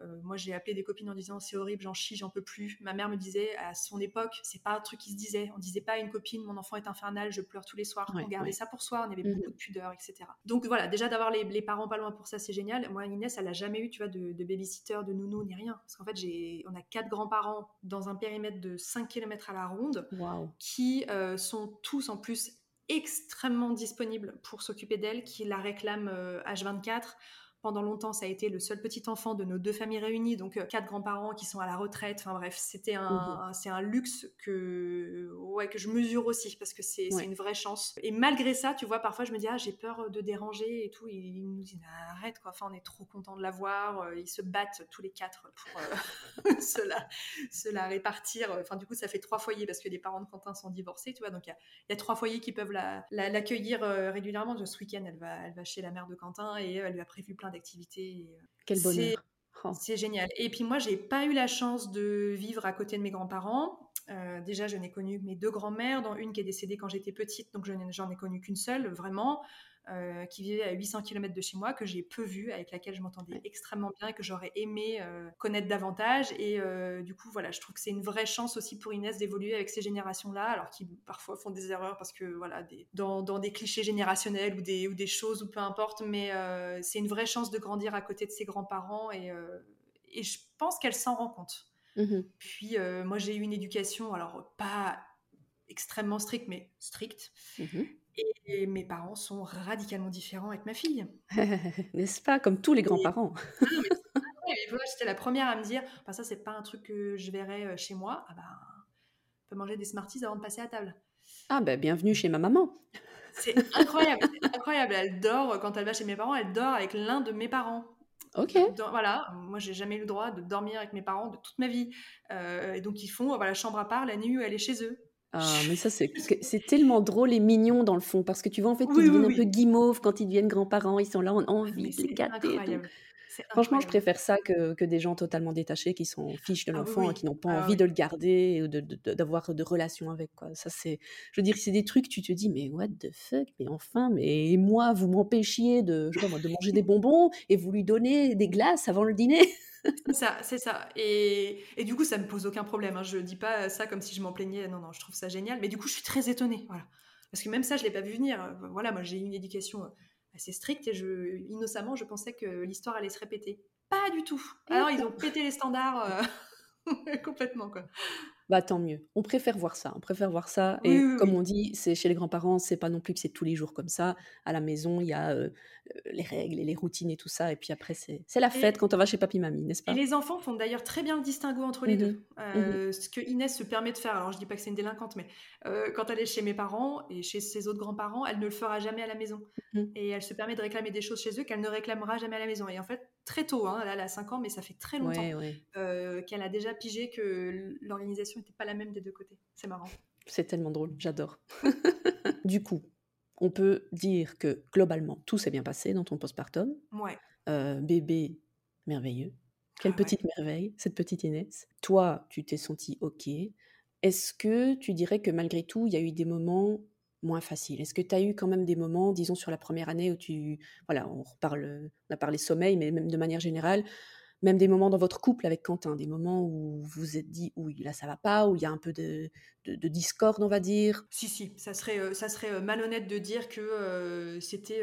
euh, 0.00 0.20
moi, 0.22 0.36
j'ai 0.36 0.52
appelé 0.52 0.74
des 0.74 0.84
copines 0.84 1.10
en 1.10 1.14
disant 1.14 1.40
c'est 1.40 1.56
horrible, 1.56 1.82
j'en 1.82 1.94
chie, 1.94 2.16
j'en 2.16 2.30
peux 2.30 2.42
plus. 2.42 2.78
Ma 2.80 2.92
mère 2.92 3.08
me 3.08 3.16
disait 3.16 3.56
à 3.56 3.74
son 3.74 3.98
époque, 4.00 4.38
c'est 4.42 4.62
pas 4.62 4.76
un 4.76 4.80
truc 4.80 5.00
qui 5.00 5.10
se 5.10 5.16
disait. 5.16 5.50
On 5.56 5.58
disait 5.58 5.80
pas 5.80 5.92
à 5.92 5.98
une 5.98 6.10
copine, 6.10 6.42
mon 6.44 6.56
enfant 6.56 6.76
est 6.76 6.86
infernal, 6.86 7.32
je 7.32 7.40
pleure 7.40 7.64
tous 7.64 7.76
les 7.76 7.84
soirs. 7.84 8.10
on 8.14 8.28
gardait 8.28 8.52
ça 8.52 8.66
pour 8.66 8.82
soi, 8.82 9.06
on 9.08 9.12
avait 9.12 9.22
beaucoup 9.22 9.36
mhm. 9.36 9.52
de 9.52 9.56
pudeur, 9.56 9.92
etc. 9.92 10.14
Donc 10.44 10.66
voilà, 10.66 10.86
déjà 10.86 11.08
d'avoir 11.08 11.30
les, 11.30 11.62
parents 11.62 11.88
pas 11.88 11.98
loin 11.98 12.12
pour 12.12 12.26
ça, 12.26 12.38
c'est 12.38 12.52
génial. 12.52 12.88
Moi, 12.90 13.06
Inès, 13.06 13.36
elle 13.36 13.48
a 13.48 13.52
jamais 13.52 13.80
eu, 13.80 13.90
tu 13.90 13.98
vois, 13.98 14.08
de, 14.08 14.32
de 14.32 14.44
babysitter, 14.44 15.00
de 15.06 15.12
nounou, 15.12 15.44
ni 15.44 15.54
rien. 15.54 15.74
Parce 15.84 15.96
qu'en 15.96 16.04
fait, 16.04 16.16
j'ai, 16.16 16.64
on 16.68 16.74
a 16.74 16.82
quatre 16.82 17.08
grands-parents 17.08 17.68
dans 17.82 18.08
un 18.08 18.14
périmètre 18.14 18.60
de 18.60 18.76
5 18.76 19.08
km 19.08 19.50
à 19.50 19.52
la 19.52 19.66
ronde 19.66 20.08
qui 20.58 21.04
euh, 21.10 21.36
sont 21.36 21.78
tous 21.82 22.08
en 22.08 22.16
plus 22.16 22.52
extrêmement 22.88 23.70
disponibles 23.70 24.38
pour 24.42 24.62
s'occuper 24.62 24.96
d'elle, 24.96 25.24
qui 25.24 25.44
la 25.44 25.58
réclament 25.58 26.10
H24 26.46 26.88
euh, 26.88 27.00
pendant 27.60 27.82
longtemps, 27.82 28.12
ça 28.12 28.26
a 28.26 28.28
été 28.28 28.48
le 28.48 28.60
seul 28.60 28.80
petit 28.80 29.02
enfant 29.08 29.34
de 29.34 29.44
nos 29.44 29.58
deux 29.58 29.72
familles 29.72 29.98
réunies, 29.98 30.36
donc 30.36 30.56
euh, 30.56 30.64
quatre 30.64 30.86
grands-parents 30.86 31.34
qui 31.34 31.44
sont 31.44 31.58
à 31.58 31.66
la 31.66 31.76
retraite. 31.76 32.18
Enfin 32.20 32.34
bref, 32.34 32.56
c'était 32.56 32.94
un, 32.94 33.10
mmh 33.10 33.52
c'est 33.52 33.68
un 33.68 33.80
luxe 33.80 34.26
que, 34.44 35.32
ouais, 35.38 35.68
que 35.68 35.78
je 35.78 35.88
mesure 35.88 36.26
aussi 36.26 36.54
parce 36.56 36.72
que 36.72 36.82
c'est 36.82 37.08
une 37.08 37.34
vraie 37.34 37.54
chance. 37.54 37.98
Et 38.02 38.10
malgré 38.10 38.54
ça, 38.54 38.74
tu 38.74 38.86
vois, 38.86 39.00
parfois 39.00 39.24
je 39.24 39.32
me 39.32 39.38
dis, 39.38 39.48
ah, 39.48 39.56
j'ai 39.56 39.72
peur 39.72 40.10
de 40.10 40.20
déranger 40.20 40.84
et 40.84 40.90
tout. 40.90 41.08
Et 41.08 41.14
ils 41.14 41.42
nous 41.42 41.54
disent, 41.56 41.78
arrête 42.10 42.38
quoi, 42.38 42.52
enfin, 42.52 42.68
on 42.70 42.74
est 42.74 42.84
trop 42.84 43.04
content 43.04 43.36
de 43.36 43.42
la 43.42 43.50
voir. 43.50 44.02
Euh, 44.02 44.16
ils 44.16 44.28
se 44.28 44.42
battent 44.42 44.86
tous 44.90 45.02
les 45.02 45.10
quatre 45.10 45.50
pour 45.54 45.80
euh, 45.80 46.54
se, 46.60 47.72
la, 47.72 47.86
répartir. 47.88 48.56
Enfin, 48.60 48.76
du 48.76 48.86
coup, 48.86 48.94
ça 48.94 49.08
fait 49.08 49.18
trois 49.18 49.38
foyers 49.38 49.66
parce 49.66 49.80
que 49.80 49.88
les 49.88 49.98
parents 49.98 50.20
de 50.20 50.26
Quentin 50.26 50.54
sont 50.54 50.70
divorcés, 50.70 51.12
tu 51.12 51.22
vois. 51.22 51.30
Donc 51.30 51.46
il 51.46 51.54
y, 51.90 51.92
a, 51.92 51.96
trois 51.96 52.14
foyers 52.14 52.40
qui 52.40 52.52
peuvent 52.52 52.72
l'accueillir 53.10 53.80
la, 53.80 54.12
régulièrement. 54.12 54.56
Ce 54.64 54.78
week-end, 54.78 55.02
elle 55.06 55.18
va, 55.18 55.46
elle 55.46 55.54
va 55.54 55.64
chez 55.64 55.82
la 55.82 55.90
mère 55.90 56.06
de 56.06 56.14
Quentin 56.14 56.56
et 56.58 56.74
elle 56.74 56.92
lui 56.92 57.00
a 57.00 57.04
prévu 57.04 57.34
plein 57.34 57.47
d'activités. 57.50 58.26
Euh, 58.30 58.46
Quel 58.66 58.82
bonheur. 58.82 59.22
Oh. 59.64 59.72
C'est 59.78 59.96
génial. 59.96 60.28
Et 60.36 60.50
puis 60.50 60.64
moi, 60.64 60.78
j'ai 60.78 60.96
pas 60.96 61.24
eu 61.24 61.32
la 61.32 61.46
chance 61.46 61.90
de 61.90 62.34
vivre 62.36 62.64
à 62.64 62.72
côté 62.72 62.96
de 62.96 63.02
mes 63.02 63.10
grands-parents. 63.10 63.90
Euh, 64.10 64.40
déjà, 64.40 64.66
je 64.68 64.76
n'ai 64.76 64.90
connu 64.90 65.18
mes 65.18 65.34
deux 65.34 65.50
grands-mères, 65.50 66.02
dont 66.02 66.14
une 66.14 66.32
qui 66.32 66.40
est 66.40 66.44
décédée 66.44 66.76
quand 66.76 66.88
j'étais 66.88 67.12
petite, 67.12 67.52
donc 67.52 67.66
je 67.66 67.72
n'en 67.72 68.10
ai 68.10 68.16
connu 68.16 68.40
qu'une 68.40 68.56
seule, 68.56 68.88
vraiment. 68.88 69.42
Euh, 69.90 70.26
qui 70.26 70.42
vivait 70.42 70.64
à 70.64 70.72
800 70.72 71.00
km 71.00 71.32
de 71.32 71.40
chez 71.40 71.56
moi, 71.56 71.72
que 71.72 71.86
j'ai 71.86 72.02
peu 72.02 72.22
vu, 72.22 72.52
avec 72.52 72.72
laquelle 72.72 72.94
je 72.94 73.00
m'entendais 73.00 73.40
extrêmement 73.44 73.90
bien 73.98 74.08
et 74.08 74.12
que 74.12 74.22
j'aurais 74.22 74.52
aimé 74.54 74.98
euh, 75.00 75.30
connaître 75.38 75.66
davantage. 75.66 76.30
Et 76.38 76.60
euh, 76.60 77.02
du 77.02 77.14
coup, 77.14 77.30
voilà, 77.32 77.52
je 77.52 77.60
trouve 77.60 77.74
que 77.74 77.80
c'est 77.80 77.90
une 77.90 78.02
vraie 78.02 78.26
chance 78.26 78.58
aussi 78.58 78.78
pour 78.78 78.92
Inès 78.92 79.16
d'évoluer 79.16 79.54
avec 79.54 79.70
ces 79.70 79.80
générations-là, 79.80 80.44
alors 80.44 80.68
qu'ils 80.68 80.88
parfois 81.06 81.36
font 81.36 81.50
des 81.50 81.70
erreurs 81.70 81.96
parce 81.96 82.12
que, 82.12 82.26
voilà, 82.26 82.62
des, 82.62 82.86
dans, 82.92 83.22
dans, 83.22 83.38
des 83.38 83.50
clichés 83.50 83.82
générationnels 83.82 84.58
ou 84.58 84.60
des, 84.60 84.88
ou 84.88 84.94
des 84.94 85.06
choses 85.06 85.42
ou 85.42 85.50
peu 85.50 85.60
importe, 85.60 86.02
mais 86.02 86.32
c'est 86.82 86.98
une 86.98 87.08
vraie 87.08 87.26
chance 87.26 87.50
de 87.50 87.58
grandir 87.58 87.94
à 87.94 88.02
côté 88.02 88.26
de 88.26 88.30
ses 88.30 88.44
grands-parents 88.44 89.10
et, 89.10 89.32
et 90.12 90.22
je 90.22 90.38
pense 90.58 90.78
qu'elle 90.78 90.94
s'en 90.94 91.14
rend 91.14 91.30
compte. 91.30 91.66
Mmh 91.96 92.20
Puis 92.38 92.76
moi, 93.06 93.16
j'ai 93.16 93.36
eu 93.36 93.40
une 93.40 93.54
éducation, 93.54 94.12
alors 94.12 94.52
pas 94.58 94.98
extrêmement 95.70 96.18
stricte, 96.18 96.46
mais 96.48 96.70
stricte. 96.78 97.32
Mmh 97.58 97.84
et 98.46 98.66
mes 98.66 98.84
parents 98.84 99.14
sont 99.14 99.42
radicalement 99.42 100.08
différents 100.08 100.48
avec 100.48 100.66
ma 100.66 100.74
fille. 100.74 101.06
N'est-ce 101.94 102.20
pas? 102.20 102.38
Comme 102.38 102.60
tous 102.60 102.74
les 102.74 102.82
grands-parents. 102.82 103.34
J'étais 104.92 105.04
la 105.04 105.14
première 105.14 105.46
à 105.46 105.56
me 105.56 105.62
dire 105.62 105.82
bah, 106.06 106.12
ça, 106.12 106.24
c'est 106.24 106.42
pas 106.42 106.52
un 106.52 106.62
truc 106.62 106.82
que 106.82 107.16
je 107.16 107.30
verrais 107.30 107.64
euh, 107.64 107.76
chez 107.76 107.94
moi. 107.94 108.24
Ah 108.28 108.34
ben, 108.34 108.42
on 108.42 109.48
peut 109.50 109.56
manger 109.56 109.76
des 109.76 109.84
Smarties 109.84 110.24
avant 110.24 110.36
de 110.36 110.40
passer 110.40 110.60
à 110.60 110.66
table. 110.66 110.94
Ah 111.48 111.60
ben, 111.60 111.78
bienvenue 111.78 112.14
chez 112.14 112.28
ma 112.28 112.38
maman. 112.38 112.74
C'est 113.32 113.56
incroyable, 113.76 114.26
incroyable. 114.42 114.94
Elle 114.94 115.20
dort, 115.20 115.60
quand 115.60 115.76
elle 115.76 115.84
va 115.84 115.92
chez 115.92 116.04
mes 116.04 116.16
parents, 116.16 116.34
elle 116.34 116.52
dort 116.52 116.74
avec 116.74 116.92
l'un 116.94 117.20
de 117.20 117.32
mes 117.32 117.48
parents. 117.48 117.84
Ok. 118.34 118.58
voilà, 118.90 119.32
moi 119.34 119.58
j'ai 119.58 119.72
jamais 119.72 119.96
eu 119.96 120.00
le 120.00 120.06
droit 120.06 120.30
de 120.30 120.42
dormir 120.42 120.78
avec 120.78 120.92
mes 120.92 121.02
parents 121.02 121.28
de 121.28 121.36
toute 121.36 121.58
ma 121.58 121.68
vie. 121.68 121.90
Euh, 122.30 122.74
et 122.74 122.80
donc 122.80 123.02
ils 123.02 123.08
font 123.08 123.34
voilà, 123.36 123.54
chambre 123.54 123.78
à 123.78 123.88
part 123.88 124.06
la 124.06 124.16
nuit 124.16 124.38
où 124.38 124.40
elle 124.40 124.52
est 124.52 124.58
chez 124.58 124.84
eux. 124.84 124.98
Ah, 125.32 125.60
mais 125.68 125.76
ça, 125.76 125.90
c'est 125.90 126.10
c'est 126.40 126.66
tellement 126.66 127.00
drôle 127.00 127.32
et 127.34 127.40
mignon 127.40 127.84
dans 127.84 127.94
le 127.94 128.00
fond, 128.00 128.22
parce 128.22 128.40
que 128.40 128.48
tu 128.48 128.62
vois, 128.62 128.70
en 128.70 128.76
fait, 128.76 128.84
ils 128.84 128.96
deviennent 128.96 129.30
un 129.30 129.34
peu 129.34 129.44
guimauves 129.44 130.00
quand 130.00 130.20
ils 130.20 130.26
deviennent 130.26 130.48
grands-parents, 130.48 130.98
ils 130.98 131.06
sont 131.06 131.20
là, 131.20 131.34
on 131.34 131.40
a 131.40 131.44
ah, 131.48 131.52
envie 131.52 131.90
de 131.90 132.02
les 132.02 132.14
gâter 132.14 132.58
Franchement, 133.50 133.80
je 133.80 133.86
préfère 133.86 134.18
ça 134.18 134.36
que, 134.38 134.74
que 134.74 134.84
des 134.84 135.00
gens 135.00 135.14
totalement 135.14 135.52
détachés 135.52 135.94
qui 135.94 136.04
s'en 136.04 136.28
fichent 136.42 136.64
de 136.64 136.72
ah 136.72 136.78
l'enfant 136.78 137.10
et 137.10 137.14
qui 137.14 137.26
n'ont 137.26 137.34
pas 137.34 137.62
envie 137.62 137.76
de 137.76 137.84
le 137.84 137.92
garder 137.92 138.62
ou 138.62 138.68
de, 138.68 138.80
d'avoir 139.12 139.54
de, 139.54 139.62
relations 139.62 140.10
avec. 140.10 140.34
Quoi. 140.34 140.48
Ça, 140.54 140.70
c'est, 140.70 140.98
je 141.32 141.40
veux 141.40 141.44
dire, 141.44 141.56
c'est 141.56 141.70
des 141.70 141.84
trucs, 141.84 142.08
tu 142.08 142.22
te 142.22 142.32
dis, 142.32 142.48
mais 142.48 142.68
what 142.70 142.88
the 143.00 143.10
fuck, 143.12 143.48
mais 143.58 143.68
enfin, 143.68 144.10
mais 144.10 144.56
moi, 144.58 144.92
vous 144.92 145.08
m'empêchiez 145.08 145.82
de, 145.82 146.10
je 146.12 146.20
sais 146.20 146.28
pas, 146.28 146.38
de 146.38 146.48
manger 146.48 146.72
des 146.72 146.82
bonbons 146.82 147.30
et 147.48 147.56
vous 147.56 147.70
lui 147.70 147.84
donnez 147.84 148.34
des 148.34 148.48
glaces 148.48 148.88
avant 148.88 149.04
le 149.04 149.14
dîner? 149.14 149.48
C'est 150.06 150.14
ça, 150.14 150.36
c'est 150.42 150.58
ça. 150.58 150.88
Et, 150.96 151.62
et, 151.76 151.84
du 151.84 151.94
coup, 151.94 152.04
ça 152.04 152.18
me 152.18 152.26
pose 152.26 152.46
aucun 152.46 152.64
problème. 152.64 152.96
Hein. 152.96 153.02
Je 153.02 153.18
dis 153.18 153.36
pas 153.36 153.68
ça 153.68 153.86
comme 153.86 154.00
si 154.00 154.14
je 154.14 154.20
m'en 154.20 154.32
plaignais. 154.32 154.68
Non, 154.68 154.80
non, 154.80 154.92
je 154.92 155.00
trouve 155.00 155.14
ça 155.14 155.28
génial. 155.28 155.60
Mais 155.60 155.68
du 155.68 155.78
coup, 155.78 155.86
je 155.86 155.94
suis 155.94 156.02
très 156.02 156.28
étonnée. 156.28 156.64
Voilà. 156.68 156.84
Parce 157.30 157.42
que 157.42 157.48
même 157.48 157.62
ça, 157.62 157.76
je 157.76 157.84
l'ai 157.84 157.90
pas 157.90 158.00
vu 158.00 158.14
venir. 158.14 158.56
Voilà, 158.72 158.90
moi, 158.92 159.02
j'ai 159.02 159.18
eu 159.18 159.24
une 159.24 159.34
éducation 159.34 159.82
assez 160.38 160.52
stricte 160.52 160.86
et 160.86 160.94
je, 160.94 161.36
innocemment, 161.48 161.96
je 161.96 162.04
pensais 162.04 162.32
que 162.32 162.46
l'histoire 162.46 162.94
allait 162.94 163.08
se 163.08 163.18
répéter. 163.18 163.60
Pas 163.90 164.10
du 164.10 164.22
tout. 164.22 164.40
Alors, 164.68 164.90
ils 164.90 165.02
ont 165.02 165.10
pété 165.10 165.42
les 165.42 165.50
standards 165.50 166.28
euh, 166.86 167.16
complètement, 167.24 167.70
quoi 167.70 167.84
bah 168.48 168.62
tant 168.62 168.78
mieux. 168.78 169.06
On 169.14 169.22
préfère 169.22 169.58
voir 169.58 169.76
ça, 169.76 169.92
on 169.94 170.00
préfère 170.00 170.30
voir 170.30 170.48
ça. 170.48 170.80
Et 170.84 171.00
comme 171.18 171.34
on 171.34 171.42
dit, 171.42 171.72
c'est 171.74 171.94
chez 171.94 172.08
les 172.08 172.14
grands-parents, 172.14 172.58
c'est 172.58 172.76
pas 172.76 172.88
non 172.88 173.00
plus 173.00 173.14
que 173.14 173.20
c'est 173.20 173.28
tous 173.28 173.44
les 173.44 173.54
jours 173.54 173.74
comme 173.74 173.88
ça. 173.88 174.16
À 174.44 174.52
la 174.52 174.60
maison, 174.60 175.00
il 175.00 175.08
y 175.08 175.12
a 175.12 175.36
les 176.10 176.22
règles 176.22 176.58
et 176.58 176.64
les 176.64 176.74
routines 176.74 177.10
et 177.10 177.16
tout 177.16 177.28
ça. 177.28 177.52
Et 177.52 177.56
puis 177.56 177.72
après, 177.72 177.94
c'est 177.94 178.24
la 178.36 178.50
fête 178.50 178.78
quand 178.78 178.94
on 178.94 178.96
va 178.96 179.06
chez 179.06 179.18
papy-mamie, 179.18 179.64
n'est-ce 179.64 179.82
pas? 179.82 179.92
Et 179.92 179.94
les 179.94 180.14
enfants 180.14 180.38
font 180.38 180.54
d'ailleurs 180.54 180.84
très 180.84 181.02
bien 181.02 181.16
le 181.16 181.22
distinguo 181.22 181.62
entre 181.62 181.86
les 181.86 181.96
mmh 181.96 181.98
deux. 181.98 182.24
Mmh 182.36 182.92
ce 182.92 183.08
que 183.08 183.20
Inès 183.20 183.56
se 183.56 183.64
permet 183.64 183.92
de 183.92 183.98
faire, 183.98 184.16
alors 184.16 184.32
je 184.32 184.38
dis 184.38 184.46
pas 184.46 184.54
que 184.54 184.60
c'est 184.60 184.70
une 184.70 184.76
délinquante, 184.76 185.16
mais 185.16 185.26
quand 185.94 186.08
elle 186.10 186.20
est 186.20 186.26
chez 186.26 186.42
mes 186.42 186.54
parents 186.54 187.06
et 187.10 187.22
chez 187.22 187.40
ses 187.40 187.68
autres 187.68 187.78
grands-parents, 187.78 188.24
elle 188.24 188.38
ne 188.38 188.44
le 188.44 188.50
fera 188.50 188.78
jamais 188.78 189.02
à 189.02 189.06
la 189.06 189.14
maison. 189.14 189.40
Mmh 189.74 189.84
et 189.94 190.08
elle 190.08 190.22
se 190.22 190.32
permet 190.32 190.54
de 190.54 190.62
réclamer 190.62 190.90
des 190.90 191.02
choses 191.02 191.20
chez 191.20 191.38
eux 191.38 191.44
qu'elle 191.44 191.60
ne 191.60 191.68
réclamera 191.68 192.16
jamais 192.16 192.36
à 192.36 192.38
la 192.38 192.46
maison. 192.46 192.68
Et 192.68 192.78
en 192.78 192.84
fait, 192.84 193.10
très 193.28 193.44
tôt, 193.46 193.66
hein, 193.66 193.82
elle 193.86 194.00
a 194.00 194.08
5 194.08 194.32
ans, 194.32 194.40
mais 194.40 194.48
ça 194.48 194.62
fait 194.62 194.74
très 194.74 194.98
longtemps 194.98 195.40
qu'elle 196.26 196.42
a 196.42 196.48
déjà 196.48 196.74
pigé 196.74 197.10
que 197.10 197.76
l'organisation 197.82 198.40
n'était 198.40 198.54
pas 198.56 198.64
la 198.64 198.74
même 198.74 198.92
des 198.92 199.02
deux 199.02 199.12
côtés. 199.12 199.38
C'est 199.54 199.68
marrant. 199.68 199.88
C'est 200.26 200.44
tellement 200.44 200.70
drôle, 200.70 200.94
j'adore. 200.98 201.38
du 202.44 202.62
coup, 202.62 202.82
on 203.36 203.50
peut 203.50 203.86
dire 203.92 204.38
que 204.38 204.64
globalement, 204.72 205.22
tout 205.26 205.36
s'est 205.36 205.50
bien 205.50 205.62
passé 205.62 205.92
dans 205.92 206.04
ton 206.04 206.16
postpartum. 206.16 206.74
Ouais. 206.92 207.18
Euh, 207.48 207.80
bébé 207.80 208.40
merveilleux. 208.86 209.32
Quelle 209.80 209.92
ah 209.92 209.96
petite 209.96 210.22
merveille, 210.36 210.74
cette 210.78 210.94
petite 210.94 211.22
Inès. 211.22 211.68
Toi, 211.82 212.26
tu 212.30 212.44
t'es 212.44 212.56
senti 212.56 212.96
OK. 213.00 213.28
Est-ce 214.02 214.32
que 214.32 214.74
tu 214.74 214.94
dirais 214.94 215.20
que 215.20 215.30
malgré 215.30 215.62
tout, 215.62 215.86
il 215.86 215.92
y 215.92 215.96
a 215.96 216.00
eu 216.00 216.12
des 216.12 216.24
moments 216.24 216.80
moins 217.22 217.40
faciles 217.40 217.80
Est-ce 217.80 217.94
que 217.94 218.02
tu 218.02 218.14
as 218.14 218.20
eu 218.20 218.34
quand 218.34 218.46
même 218.46 218.64
des 218.64 218.76
moments, 218.76 219.12
disons 219.12 219.34
sur 219.34 219.50
la 219.50 219.58
première 219.58 219.88
année 219.88 220.10
où 220.10 220.16
tu... 220.16 220.58
Voilà, 220.88 221.08
on, 221.08 221.22
reparle, 221.22 221.90
on 222.08 222.14
a 222.14 222.16
parlé 222.16 222.38
sommeil, 222.38 222.76
mais 222.76 222.90
même 222.90 223.10
de 223.10 223.16
manière 223.16 223.40
générale, 223.40 223.84
même 224.42 224.56
des 224.56 224.68
moments 224.68 224.90
dans 224.90 224.98
votre 224.98 225.20
couple 225.20 225.46
avec 225.46 225.62
Quentin, 225.62 225.96
des 225.96 226.06
moments 226.06 226.42
où 226.44 226.82
vous 226.82 227.00
vous 227.00 227.16
êtes 227.16 227.30
dit, 227.30 227.52
oui, 227.56 227.76
là 227.82 227.92
ça 227.92 228.06
va 228.06 228.16
pas, 228.16 228.46
où 228.46 228.54
il 228.54 228.62
y 228.62 228.66
a 228.66 228.70
un 228.70 228.76
peu 228.76 228.92
de, 228.92 229.30
de, 229.64 229.88
discorde, 229.88 230.42
on 230.42 230.48
va 230.48 230.60
dire? 230.60 231.06
Si, 231.10 231.28
si, 231.28 231.54
ça 231.56 231.74
serait, 231.74 231.98
euh, 231.98 232.14
ça 232.14 232.28
serait 232.28 232.52
euh, 232.52 232.60
malhonnête 232.60 233.08
de 233.08 233.18
dire 233.18 233.48
que 233.48 233.60
euh, 233.60 234.40
c'était 234.40 234.82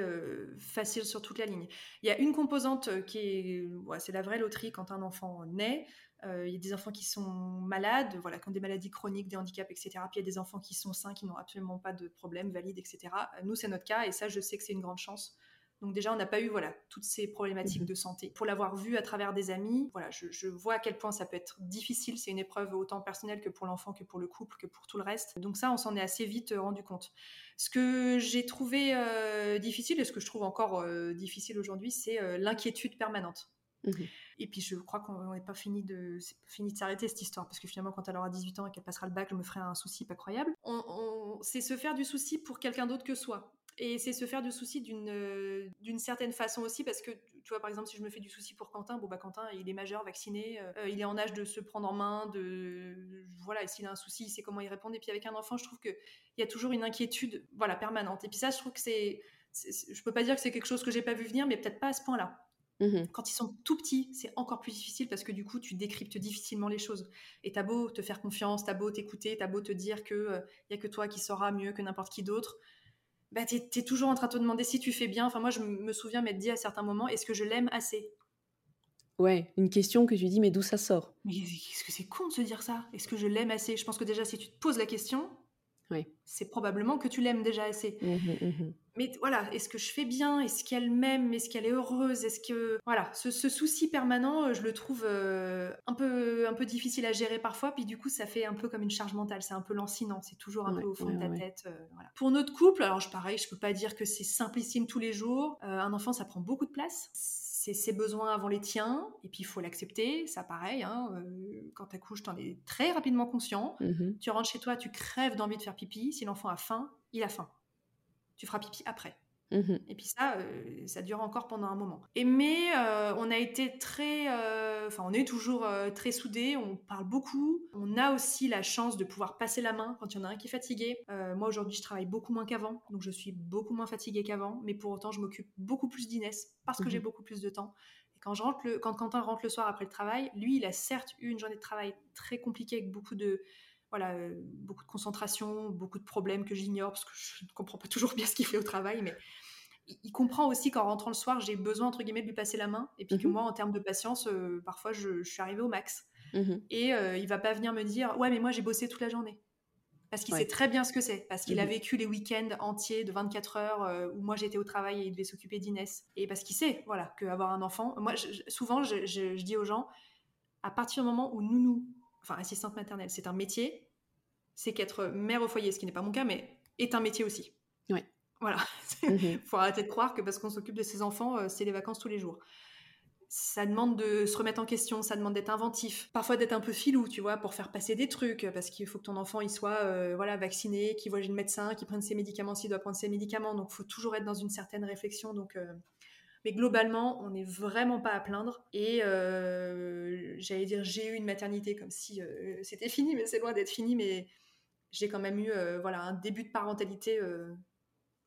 facile 0.59 1.05
sur 1.05 1.21
toute 1.21 1.39
la 1.39 1.45
ligne. 1.45 1.67
Il 2.03 2.07
y 2.07 2.11
a 2.11 2.17
une 2.17 2.33
composante 2.33 3.05
qui 3.05 3.19
est, 3.19 3.69
c'est 3.99 4.11
la 4.11 4.21
vraie 4.21 4.39
loterie 4.39 4.71
quand 4.71 4.91
un 4.91 5.01
enfant 5.01 5.45
naît. 5.45 5.85
Il 6.23 6.49
y 6.49 6.55
a 6.55 6.59
des 6.59 6.73
enfants 6.73 6.91
qui 6.91 7.05
sont 7.05 7.21
malades, 7.21 8.17
voilà, 8.21 8.39
qui 8.39 8.49
ont 8.49 8.51
des 8.51 8.59
maladies 8.59 8.89
chroniques, 8.89 9.27
des 9.27 9.37
handicaps, 9.37 9.69
etc. 9.69 9.91
Puis 10.11 10.15
il 10.15 10.19
y 10.19 10.23
a 10.23 10.25
des 10.25 10.39
enfants 10.39 10.59
qui 10.59 10.73
sont 10.73 10.91
sains, 10.91 11.13
qui 11.13 11.25
n'ont 11.25 11.37
absolument 11.37 11.77
pas 11.77 11.93
de 11.93 12.07
problème, 12.07 12.51
valides, 12.51 12.79
etc. 12.79 13.09
Nous, 13.43 13.53
c'est 13.53 13.67
notre 13.67 13.83
cas, 13.83 14.05
et 14.05 14.11
ça, 14.11 14.27
je 14.27 14.39
sais 14.39 14.57
que 14.57 14.63
c'est 14.63 14.73
une 14.73 14.81
grande 14.81 14.97
chance. 14.97 15.37
Donc 15.81 15.93
déjà, 15.93 16.13
on 16.13 16.15
n'a 16.15 16.25
pas 16.25 16.39
eu 16.39 16.47
voilà 16.47 16.73
toutes 16.89 17.03
ces 17.03 17.27
problématiques 17.27 17.81
mhm. 17.81 17.87
de 17.87 17.93
santé. 17.93 18.29
Pour 18.29 18.45
l'avoir 18.45 18.75
vu 18.75 18.97
à 18.97 19.01
travers 19.01 19.33
des 19.33 19.51
amis, 19.51 19.89
voilà, 19.93 20.09
je, 20.09 20.47
vois 20.47 20.75
à 20.75 20.79
quel 20.79 20.97
point 20.97 21.11
ça 21.11 21.25
peut 21.25 21.35
être 21.35 21.57
difficile. 21.59 22.17
C'est 22.17 22.31
une 22.31 22.39
épreuve 22.39 22.73
autant 22.73 23.01
personnelle 23.01 23.41
que 23.41 23.49
pour 23.49 23.67
l'enfant, 23.67 23.93
que 23.93 24.03
pour 24.03 24.19
le 24.19 24.27
couple, 24.27 24.57
que 24.57 24.67
pour 24.67 24.87
tout 24.87 24.97
le 24.97 25.03
reste. 25.03 25.37
Donc 25.39 25.57
ça, 25.57 25.71
on 25.71 25.77
s'en 25.77 25.95
est 25.95 26.01
assez 26.01 26.25
vite 26.25 26.53
euh, 26.53 26.61
rendu 26.61 26.83
compte. 26.83 27.11
Ce 27.57 27.69
que 27.69 28.19
j'ai 28.19 28.45
trouvé 28.45 28.93
euh, 28.95 29.59
difficile 29.59 29.99
et 29.99 30.05
ce 30.05 30.11
que 30.11 30.19
je 30.19 30.25
trouve 30.25 30.43
encore 30.43 30.79
euh, 30.79 31.13
difficile 31.13 31.59
aujourd'hui, 31.59 31.91
c'est 31.91 32.37
l'inquiétude 32.37 32.97
permanente. 32.97 33.49
Mhm. 33.85 34.07
Et 34.39 34.47
puis 34.47 34.61
je 34.61 34.75
crois 34.75 34.99
qu'on 34.99 35.33
n'est 35.33 35.41
pas 35.41 35.53
fini 35.53 35.83
de, 35.83 36.17
de 36.59 36.75
s'arrêter 36.75 37.07
cette 37.07 37.21
histoire, 37.21 37.47
parce 37.47 37.59
que 37.59 37.67
finalement 37.67 37.91
quand 37.91 38.07
elle 38.07 38.17
aura 38.17 38.29
18 38.29 38.59
ans 38.59 38.67
et 38.67 38.71
qu'elle 38.71 38.83
passera 38.83 39.07
le 39.07 39.13
bac, 39.13 39.29
je 39.29 39.35
me 39.35 39.43
ferai 39.43 39.61
un 39.61 39.75
souci 39.75 40.05
pas 40.05 40.15
croyable. 40.15 40.51
On, 40.63 41.39
c'est 41.41 41.61
se 41.61 41.77
faire 41.77 41.95
du 41.95 42.03
souci 42.03 42.37
pour 42.37 42.59
quelqu'un 42.59 42.85
d'autre 42.85 43.03
que 43.03 43.15
soi. 43.15 43.51
Et 43.77 43.97
c'est 43.97 44.13
se 44.13 44.25
faire 44.25 44.41
du 44.41 44.51
souci 44.53 44.79
d'une 44.81 45.69
d'une 45.81 45.99
certaine 45.99 46.31
façon 46.31 46.61
aussi, 46.61 46.83
parce 46.85 47.01
que 47.01 47.11
tu 47.11 47.49
vois, 47.49 47.59
par 47.59 47.69
exemple, 47.69 47.89
si 47.89 47.97
je 47.97 48.01
me 48.01 48.09
fais 48.09 48.21
du 48.21 48.29
souci 48.29 48.55
pour 48.55 48.71
Quentin, 48.71 48.97
bon 48.97 49.07
bah 49.07 49.17
Quentin, 49.17 49.43
il 49.53 49.69
est 49.69 49.73
majeur, 49.73 50.03
vacciné, 50.05 50.61
il 50.87 50.99
est 50.99 51.05
en 51.05 51.17
âge 51.17 51.33
de 51.33 51.43
se 51.43 51.59
prendre 51.59 51.87
en 51.89 51.93
main, 51.93 52.25
de 52.27 53.25
voilà, 53.43 53.63
et 53.63 53.67
s'il 53.67 53.85
a 53.85 53.91
un 53.91 53.95
souci, 53.95 54.25
il 54.25 54.29
sait 54.29 54.41
comment 54.41 54.61
y 54.61 54.67
répondre. 54.69 54.95
Et 54.95 54.99
puis 54.99 55.11
avec 55.11 55.25
un 55.25 55.33
enfant, 55.35 55.57
je 55.57 55.65
trouve 55.65 55.79
qu'il 55.79 55.95
y 56.37 56.41
a 56.41 56.47
toujours 56.47 56.71
une 56.71 56.83
inquiétude, 56.83 57.45
voilà, 57.57 57.75
permanente. 57.75 58.23
Et 58.23 58.29
puis 58.29 58.37
ça, 58.37 58.49
je 58.49 58.57
trouve 58.57 58.71
que 58.71 58.79
c'est, 58.79 59.21
je 59.53 60.03
peux 60.03 60.13
pas 60.13 60.23
dire 60.23 60.35
que 60.35 60.41
c'est 60.41 60.51
quelque 60.51 60.65
chose 60.65 60.83
que 60.83 60.91
j'ai 60.91 61.01
pas 61.01 61.13
vu 61.13 61.25
venir, 61.25 61.45
mais 61.45 61.57
peut-être 61.57 61.79
pas 61.79 61.89
à 61.89 61.93
ce 61.93 62.03
point-là. 62.03 62.41
Mmh 62.81 63.05
Quand 63.13 63.29
ils 63.29 63.33
sont 63.33 63.55
tout 63.63 63.77
petits, 63.77 64.09
c'est 64.13 64.33
encore 64.35 64.59
plus 64.59 64.73
difficile 64.73 65.07
parce 65.07 65.23
que 65.23 65.31
du 65.31 65.45
coup, 65.45 65.59
tu 65.59 65.75
décryptes 65.75 66.17
difficilement 66.17 66.67
les 66.67 66.77
choses. 66.77 67.09
Et 67.43 67.51
t'as 67.51 67.63
beau 67.63 67.89
te 67.89 68.01
faire 68.01 68.21
confiance, 68.21 68.65
t'as 68.65 68.73
beau 68.73 68.91
t'écouter, 68.91 69.37
t'as 69.37 69.47
beau 69.47 69.61
te 69.61 69.71
dire 69.71 70.03
qu'il 70.03 70.43
il 70.69 70.73
y 70.75 70.77
a 70.77 70.81
que 70.81 70.87
toi 70.87 71.07
qui 71.07 71.19
sauras 71.19 71.51
mieux 71.51 71.71
que 71.71 71.81
n'importe 71.81 72.11
qui 72.11 72.23
d'autre. 72.23 72.57
Bah, 73.31 73.45
tu 73.45 73.55
es, 73.55 73.83
toujours 73.83 74.09
en 74.09 74.15
train 74.15 74.27
de 74.27 74.33
te 74.33 74.37
demander 74.37 74.63
si 74.63 74.79
tu 74.79 74.91
fais 74.91 75.07
bien. 75.07 75.25
Enfin, 75.25 75.39
moi, 75.39 75.49
je 75.49 75.59
me 75.59 75.93
souviens 75.93 76.21
m'être 76.21 76.37
dit 76.37 76.51
à 76.51 76.55
certains 76.55 76.83
moments, 76.83 77.07
est-ce 77.07 77.25
que 77.25 77.33
je 77.33 77.43
l'aime 77.43 77.69
assez? 77.71 78.13
Ouais, 79.17 79.53
une 79.57 79.69
question 79.69 80.05
que 80.05 80.15
tu 80.15 80.25
dis, 80.25 80.39
mais 80.39 80.51
d'où 80.51 80.61
ça 80.61 80.77
sort? 80.77 81.13
Mais 81.23 81.35
est-ce 81.37 81.83
que 81.85 81.91
c'est 81.91 82.05
con 82.05 82.27
de 82.27 82.33
se 82.33 82.41
dire 82.41 82.61
ça? 82.61 82.85
Est-ce 82.93 83.07
que 83.07 83.15
je 83.15 83.27
l'aime 83.27 83.51
assez? 83.51 83.77
Je 83.77 83.85
pense 83.85 83.97
que 83.97 84.03
déjà, 84.03 84.25
si 84.25 84.37
tu 84.37 84.47
te 84.47 84.59
poses 84.59 84.77
la 84.77 84.85
question, 84.85 85.29
oui. 85.89 86.05
c'est 86.25 86.49
probablement 86.49 86.97
que 86.97 87.07
tu 87.07 87.21
l'aimes 87.21 87.43
déjà 87.43 87.63
assez. 87.63 87.97
Mmh 88.01 88.45
mmh 88.45 88.73
mais 88.97 89.11
voilà, 89.19 89.51
est-ce 89.53 89.69
que 89.69 89.77
je 89.77 89.91
fais 89.91 90.05
bien? 90.05 90.39
Est-ce 90.39 90.63
qu'elle 90.63 90.89
m'aime? 90.89 91.33
Est-ce 91.33 91.49
qu'elle 91.49 91.65
est 91.65 91.71
heureuse? 91.71 92.23
Est-ce 92.23 92.39
que 92.39 92.79
voilà, 92.85 93.09
ce, 93.13 93.31
souci 93.49 93.89
permanent, 93.89 94.53
je 94.53 94.61
le 94.61 94.73
trouve 94.73 95.03
euh, 95.05 95.73
un 95.87 95.93
peu 95.93 96.47
un 96.47 96.53
peu 96.53 96.65
difficile 96.65 97.05
à 97.05 97.11
gérer 97.11 97.39
parfois. 97.39 97.73
Puis 97.73 97.85
du 97.85 97.97
coup, 97.97 98.09
ça 98.09 98.25
fait 98.25 98.45
un 98.45 98.53
peu 98.53 98.69
comme 98.69 98.83
une 98.83 98.91
charge 98.91 99.13
mentale. 99.13 99.41
C'est 99.41 99.53
un 99.53 99.61
peu 99.61 99.73
lancinant. 99.73 100.21
C'est 100.21 100.37
toujours 100.37 100.67
un 100.67 100.75
peu 100.75 100.85
au 100.85 100.93
fond 100.93 101.09
de 101.09 101.19
ta 101.19 101.29
tête. 101.29 101.63
Euh, 101.65 101.85
voilà. 101.93 102.09
Pour 102.15 102.31
notre 102.31 102.53
couple, 102.53 102.83
alors 102.83 102.99
je 102.99 103.09
pareil, 103.09 103.37
je 103.37 103.49
peux 103.49 103.59
pas 103.59 103.73
dire 103.73 103.95
que 103.95 104.05
c'est 104.05 104.23
simplissime 104.23 104.87
tous 104.87 104.99
les 104.99 105.13
jours. 105.13 105.59
Euh, 105.63 105.79
un 105.79 105.93
enfant, 105.93 106.13
ça 106.13 106.25
prend 106.25 106.39
beaucoup 106.39 106.65
de 106.65 106.71
place 106.71 107.09
c'est 107.65 107.73
ses 107.73 107.93
besoins 107.93 108.31
avant 108.31 108.47
les 108.47 108.61
tiens, 108.61 109.07
et 109.23 109.27
puis 109.27 109.39
il 109.39 109.43
faut 109.43 109.59
l'accepter, 109.59 110.27
ça 110.27 110.43
pareil, 110.43 110.83
hein, 110.83 111.09
euh, 111.15 111.71
quand 111.73 111.87
tu 111.87 111.95
accouches, 111.95 112.21
tu 112.21 112.29
en 112.29 112.37
es 112.37 112.59
très 112.67 112.91
rapidement 112.91 113.25
conscient, 113.25 113.75
mmh 113.79 114.19
tu 114.21 114.29
rentres 114.29 114.49
chez 114.49 114.59
toi, 114.59 114.77
tu 114.77 114.91
crèves 114.91 115.35
d'envie 115.35 115.57
de 115.57 115.63
faire 115.63 115.75
pipi, 115.75 116.13
si 116.13 116.25
l'enfant 116.25 116.49
a 116.49 116.57
faim, 116.57 116.91
il 117.11 117.23
a 117.23 117.27
faim. 117.27 117.49
Tu 118.37 118.45
feras 118.45 118.59
pipi 118.59 118.83
après. 118.85 119.17
Mmh 119.51 119.75
et 119.87 119.95
puis 119.95 120.07
ça, 120.07 120.37
euh, 120.37 120.87
ça 120.87 121.03
dure 121.03 121.21
encore 121.21 121.47
pendant 121.47 121.67
un 121.67 121.75
moment. 121.75 122.01
Et 122.15 122.25
mais 122.25 122.75
euh, 122.75 123.13
on 123.17 123.29
a 123.29 123.37
été 123.37 123.77
très, 123.77 124.27
euh, 124.27 124.87
enfin 124.87 125.03
on 125.05 125.13
est 125.13 125.27
toujours 125.27 125.67
très 125.93 126.11
soudés, 126.11 126.57
on 126.57 126.75
parle 126.75 127.05
beaucoup. 127.05 127.61
On 127.73 127.95
a 127.97 128.13
aussi 128.13 128.47
la 128.47 128.63
chance 128.63 128.97
de 128.97 129.03
pouvoir 129.03 129.37
passer 129.37 129.61
la 129.61 129.73
main 129.73 129.97
quand 129.99 130.13
il 130.13 130.17
y 130.17 130.21
en 130.21 130.23
a 130.23 130.29
un 130.29 130.35
qui 130.35 130.47
est 130.47 130.49
fatigué. 130.49 130.97
moi 131.35 131.47
aujourd'hui 131.47 131.75
je 131.75 131.83
travaille 131.83 132.07
beaucoup 132.07 132.33
moins 132.33 132.45
qu'avant, 132.45 132.83
donc 132.89 133.01
je 133.01 133.11
suis 133.11 133.31
beaucoup 133.31 133.73
moins 133.73 133.87
fatiguée 133.87 134.23
qu'avant, 134.23 134.61
mais 134.63 134.73
pour 134.73 134.91
autant 134.91 135.11
je 135.11 135.19
m'occupe 135.19 135.47
beaucoup 135.57 135.87
plus 135.87 136.07
d'Inès 136.07 136.53
parce 136.65 136.79
que 136.79 136.89
j'ai 136.89 136.99
mmh 136.99 137.03
beaucoup 137.03 137.23
plus 137.23 137.41
de 137.41 137.49
temps. 137.49 137.73
Et 138.15 138.19
quand, 138.19 138.33
je 138.33 138.41
rentre 138.41 138.59
le, 138.63 138.79
quand 138.79 138.93
Quentin 138.93 139.21
rentre 139.21 139.41
le 139.43 139.49
soir 139.49 139.67
après 139.67 139.85
le 139.85 139.91
travail, 139.91 140.31
lui 140.35 140.57
il 140.57 140.65
a 140.65 140.71
certes 140.71 141.13
eu 141.19 141.29
une 141.29 141.37
journée 141.37 141.55
de 141.55 141.61
travail 141.61 141.93
très 142.15 142.39
compliquée 142.39 142.77
avec 142.77 142.91
beaucoup 142.91 143.15
de 143.15 143.41
voilà, 143.97 144.15
beaucoup 144.41 144.83
de 144.83 144.89
concentration, 144.89 145.69
beaucoup 145.69 145.99
de 145.99 146.03
problèmes 146.03 146.45
que 146.45 146.55
j'ignore 146.55 146.91
parce 146.91 147.05
que 147.05 147.11
je 147.13 147.45
ne 147.45 147.49
comprends 147.53 147.77
pas 147.77 147.87
toujours 147.87 148.13
bien 148.13 148.25
ce 148.25 148.35
qu'il 148.35 148.45
fait 148.45 148.57
au 148.57 148.63
travail, 148.63 149.01
mais 149.01 149.15
il 150.03 150.11
comprend 150.11 150.47
aussi 150.47 150.71
qu'en 150.71 150.83
rentrant 150.83 151.09
le 151.09 151.15
soir, 151.15 151.39
j'ai 151.39 151.55
besoin, 151.55 151.87
entre 151.87 152.03
guillemets, 152.03 152.21
de 152.21 152.27
lui 152.27 152.33
passer 152.33 152.57
la 152.57 152.67
main. 152.67 152.89
Et 152.97 153.05
puis 153.05 153.17
que 153.17 153.27
mmh 153.27 153.31
moi, 153.31 153.43
en 153.43 153.53
termes 153.53 153.71
de 153.71 153.79
patience, 153.79 154.27
euh, 154.27 154.61
parfois, 154.65 154.93
je, 154.93 155.23
suis 155.23 155.41
arrivée 155.41 155.61
au 155.61 155.67
max. 155.67 156.05
Mmh 156.33 156.55
et 156.69 156.93
euh, 156.93 157.17
il 157.17 157.27
va 157.27 157.37
pas 157.37 157.53
venir 157.53 157.71
me 157.73 157.83
dire 157.83 158.17
Ouais, 158.17 158.29
mais 158.29 158.39
moi, 158.39 158.51
j'ai 158.51 158.61
bossé 158.61 158.89
toute 158.89 159.01
la 159.01 159.09
journée. 159.09 159.39
Parce 160.09 160.23
qu'il 160.23 160.35
sait 160.35 160.47
très 160.47 160.67
bien 160.67 160.83
ce 160.83 160.93
que 160.93 161.01
c'est. 161.01 161.25
Parce 161.29 161.43
qu'il 161.43 161.59
a 161.59 161.65
mmh 161.65 161.69
vécu 161.69 161.97
les 161.97 162.05
week-ends 162.05 162.49
entiers 162.59 163.03
de 163.03 163.11
24 163.11 163.57
heures 163.57 163.83
euh, 163.83 164.09
où 164.13 164.21
moi, 164.21 164.35
j'étais 164.35 164.57
au 164.57 164.63
travail 164.63 165.01
et 165.01 165.05
il 165.05 165.11
devait 165.11 165.23
s'occuper 165.23 165.59
d'Inès. 165.59 166.05
Et 166.15 166.25
parce 166.25 166.43
qu'il 166.43 166.55
sait, 166.55 166.83
voilà, 166.87 167.13
qu'avoir 167.19 167.51
un 167.51 167.61
enfant. 167.61 167.93
Moi, 167.97 168.13
souvent, 168.47 168.81
je, 168.83 169.35
dis 169.41 169.57
aux 169.57 169.65
gens 169.65 169.87
à 170.63 170.71
partir 170.71 171.03
du 171.03 171.09
moment 171.09 171.31
où 171.35 171.43
nounou, 171.43 171.85
enfin, 172.23 172.35
assistante 172.39 172.75
maternelle, 172.75 173.11
c'est 173.11 173.27
un 173.27 173.33
métier, 173.33 173.84
c'est 174.55 174.73
qu'être 174.73 175.07
mère 175.07 175.41
au 175.41 175.47
foyer, 175.47 175.71
ce 175.71 175.79
qui 175.79 175.85
n'est 175.85 175.91
pas 175.91 176.01
mon 176.01 176.11
cas, 176.11 176.23
mais 176.23 176.49
est 176.79 176.95
un 176.95 177.01
métier 177.01 177.23
aussi. 177.23 177.53
Ouais. 177.89 178.05
Voilà. 178.41 178.57
Il 179.03 179.09
mmh 179.13 179.39
faut 179.45 179.57
arrêter 179.57 179.83
de 179.83 179.87
croire 179.87 180.13
que 180.13 180.21
parce 180.21 180.39
qu'on 180.39 180.49
s'occupe 180.49 180.75
de 180.75 180.83
ses 180.83 181.01
enfants, 181.01 181.37
euh, 181.37 181.47
c'est 181.49 181.65
les 181.65 181.71
vacances 181.71 181.99
tous 181.99 182.07
les 182.07 182.19
jours. 182.19 182.39
Ça 183.27 183.65
demande 183.65 183.97
de 183.97 184.25
se 184.25 184.37
remettre 184.37 184.61
en 184.61 184.65
question, 184.65 185.01
ça 185.01 185.15
demande 185.15 185.33
d'être 185.33 185.49
inventif, 185.49 186.09
parfois 186.13 186.37
d'être 186.37 186.53
un 186.53 186.61
peu 186.61 186.71
filou, 186.71 187.07
tu 187.07 187.21
vois, 187.21 187.37
pour 187.37 187.53
faire 187.53 187.71
passer 187.71 187.95
des 187.95 188.07
trucs, 188.07 188.47
parce 188.53 188.69
qu'il 188.69 188.87
faut 188.87 188.99
que 188.99 189.03
ton 189.03 189.17
enfant 189.17 189.41
il 189.41 189.49
soit 189.49 189.79
euh, 189.81 190.15
voilà 190.15 190.37
vacciné, 190.37 190.95
qu'il 190.95 191.09
voit 191.09 191.19
le 191.19 191.33
médecin, 191.33 191.73
qu'il 191.73 191.87
prenne 191.87 192.01
ses 192.01 192.15
médicaments 192.15 192.55
s'il 192.55 192.69
doit 192.69 192.79
prendre 192.79 192.95
ses 192.95 193.09
médicaments. 193.09 193.55
Donc, 193.55 193.69
il 193.71 193.75
faut 193.75 193.83
toujours 193.83 194.15
être 194.15 194.25
dans 194.25 194.35
une 194.35 194.49
certaine 194.49 194.85
réflexion. 194.85 195.33
Donc, 195.33 195.55
euh, 195.55 195.73
mais 196.45 196.53
globalement, 196.53 197.19
on 197.23 197.31
n'est 197.31 197.43
vraiment 197.43 197.99
pas 197.99 198.11
à 198.11 198.19
plaindre. 198.19 198.63
Et 198.71 198.99
j'allais 200.37 200.65
dire, 200.65 200.83
j'ai 200.83 201.07
eu 201.07 201.15
une 201.15 201.25
maternité 201.25 201.75
comme 201.75 201.89
si 201.89 202.21
c'était 202.61 202.89
fini, 202.89 203.15
mais 203.15 203.25
c'est 203.25 203.39
loin 203.39 203.51
d'être 203.51 203.71
fini. 203.71 203.95
Mais 203.95 204.27
j'ai 204.95 205.09
quand 205.09 205.19
même 205.19 205.39
eu 205.39 205.51
voilà 205.81 206.01
un 206.01 206.13
début 206.13 206.43
de 206.43 206.51
parentalité 206.51 207.19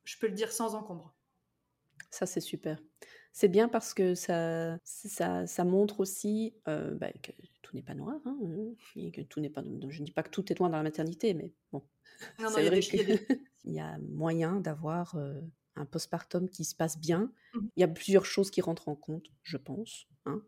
je 0.09 0.17
peux 0.17 0.27
le 0.27 0.33
dire 0.33 0.51
sans 0.51 0.73
encombre. 0.73 1.13
Ça, 2.09 2.25
c'est 2.25 2.41
super. 2.41 2.79
C'est 3.31 3.47
bien 3.47 3.69
parce 3.69 3.93
que 3.93 4.15
ça, 4.15 4.79
ça, 4.83 5.45
ça 5.45 5.63
montre 5.63 5.99
aussi 5.99 6.55
euh, 6.67 6.95
bah, 6.95 7.11
que 7.21 7.31
tout 7.61 7.75
n'est 7.75 7.83
pas 7.83 7.93
noir, 7.93 8.19
hein, 8.25 8.37
euh, 8.41 9.11
que 9.11 9.21
tout 9.21 9.39
n'est 9.39 9.51
pas. 9.51 9.63
Je 9.87 9.99
ne 9.99 10.05
dis 10.05 10.11
pas 10.11 10.23
que 10.23 10.31
tout 10.31 10.51
est 10.51 10.59
noir 10.59 10.71
dans 10.71 10.77
la 10.77 10.83
maternité, 10.83 11.35
mais 11.35 11.53
bon. 11.71 11.83
Non, 12.39 12.49
non, 12.49 12.57
il 12.57 12.73
y, 12.73 13.73
y, 13.75 13.79
a 13.79 13.99
moyen 13.99 14.59
d'avoir 14.59 15.15
euh, 15.15 15.39
un 15.75 15.85
postpartum 15.85 16.49
qui 16.49 16.65
se 16.65 16.75
passe 16.75 16.97
bien. 16.97 17.31
Mmh. 17.53 17.59
Il 17.75 17.81
y 17.81 17.83
a 17.83 17.87
plusieurs 17.87 18.25
choses 18.25 18.49
qui 18.49 18.61
rentrent 18.61 18.89
en 18.89 18.95
compte, 18.95 19.27
je 19.43 19.57
pense. 19.57 20.07
Hein 20.25 20.41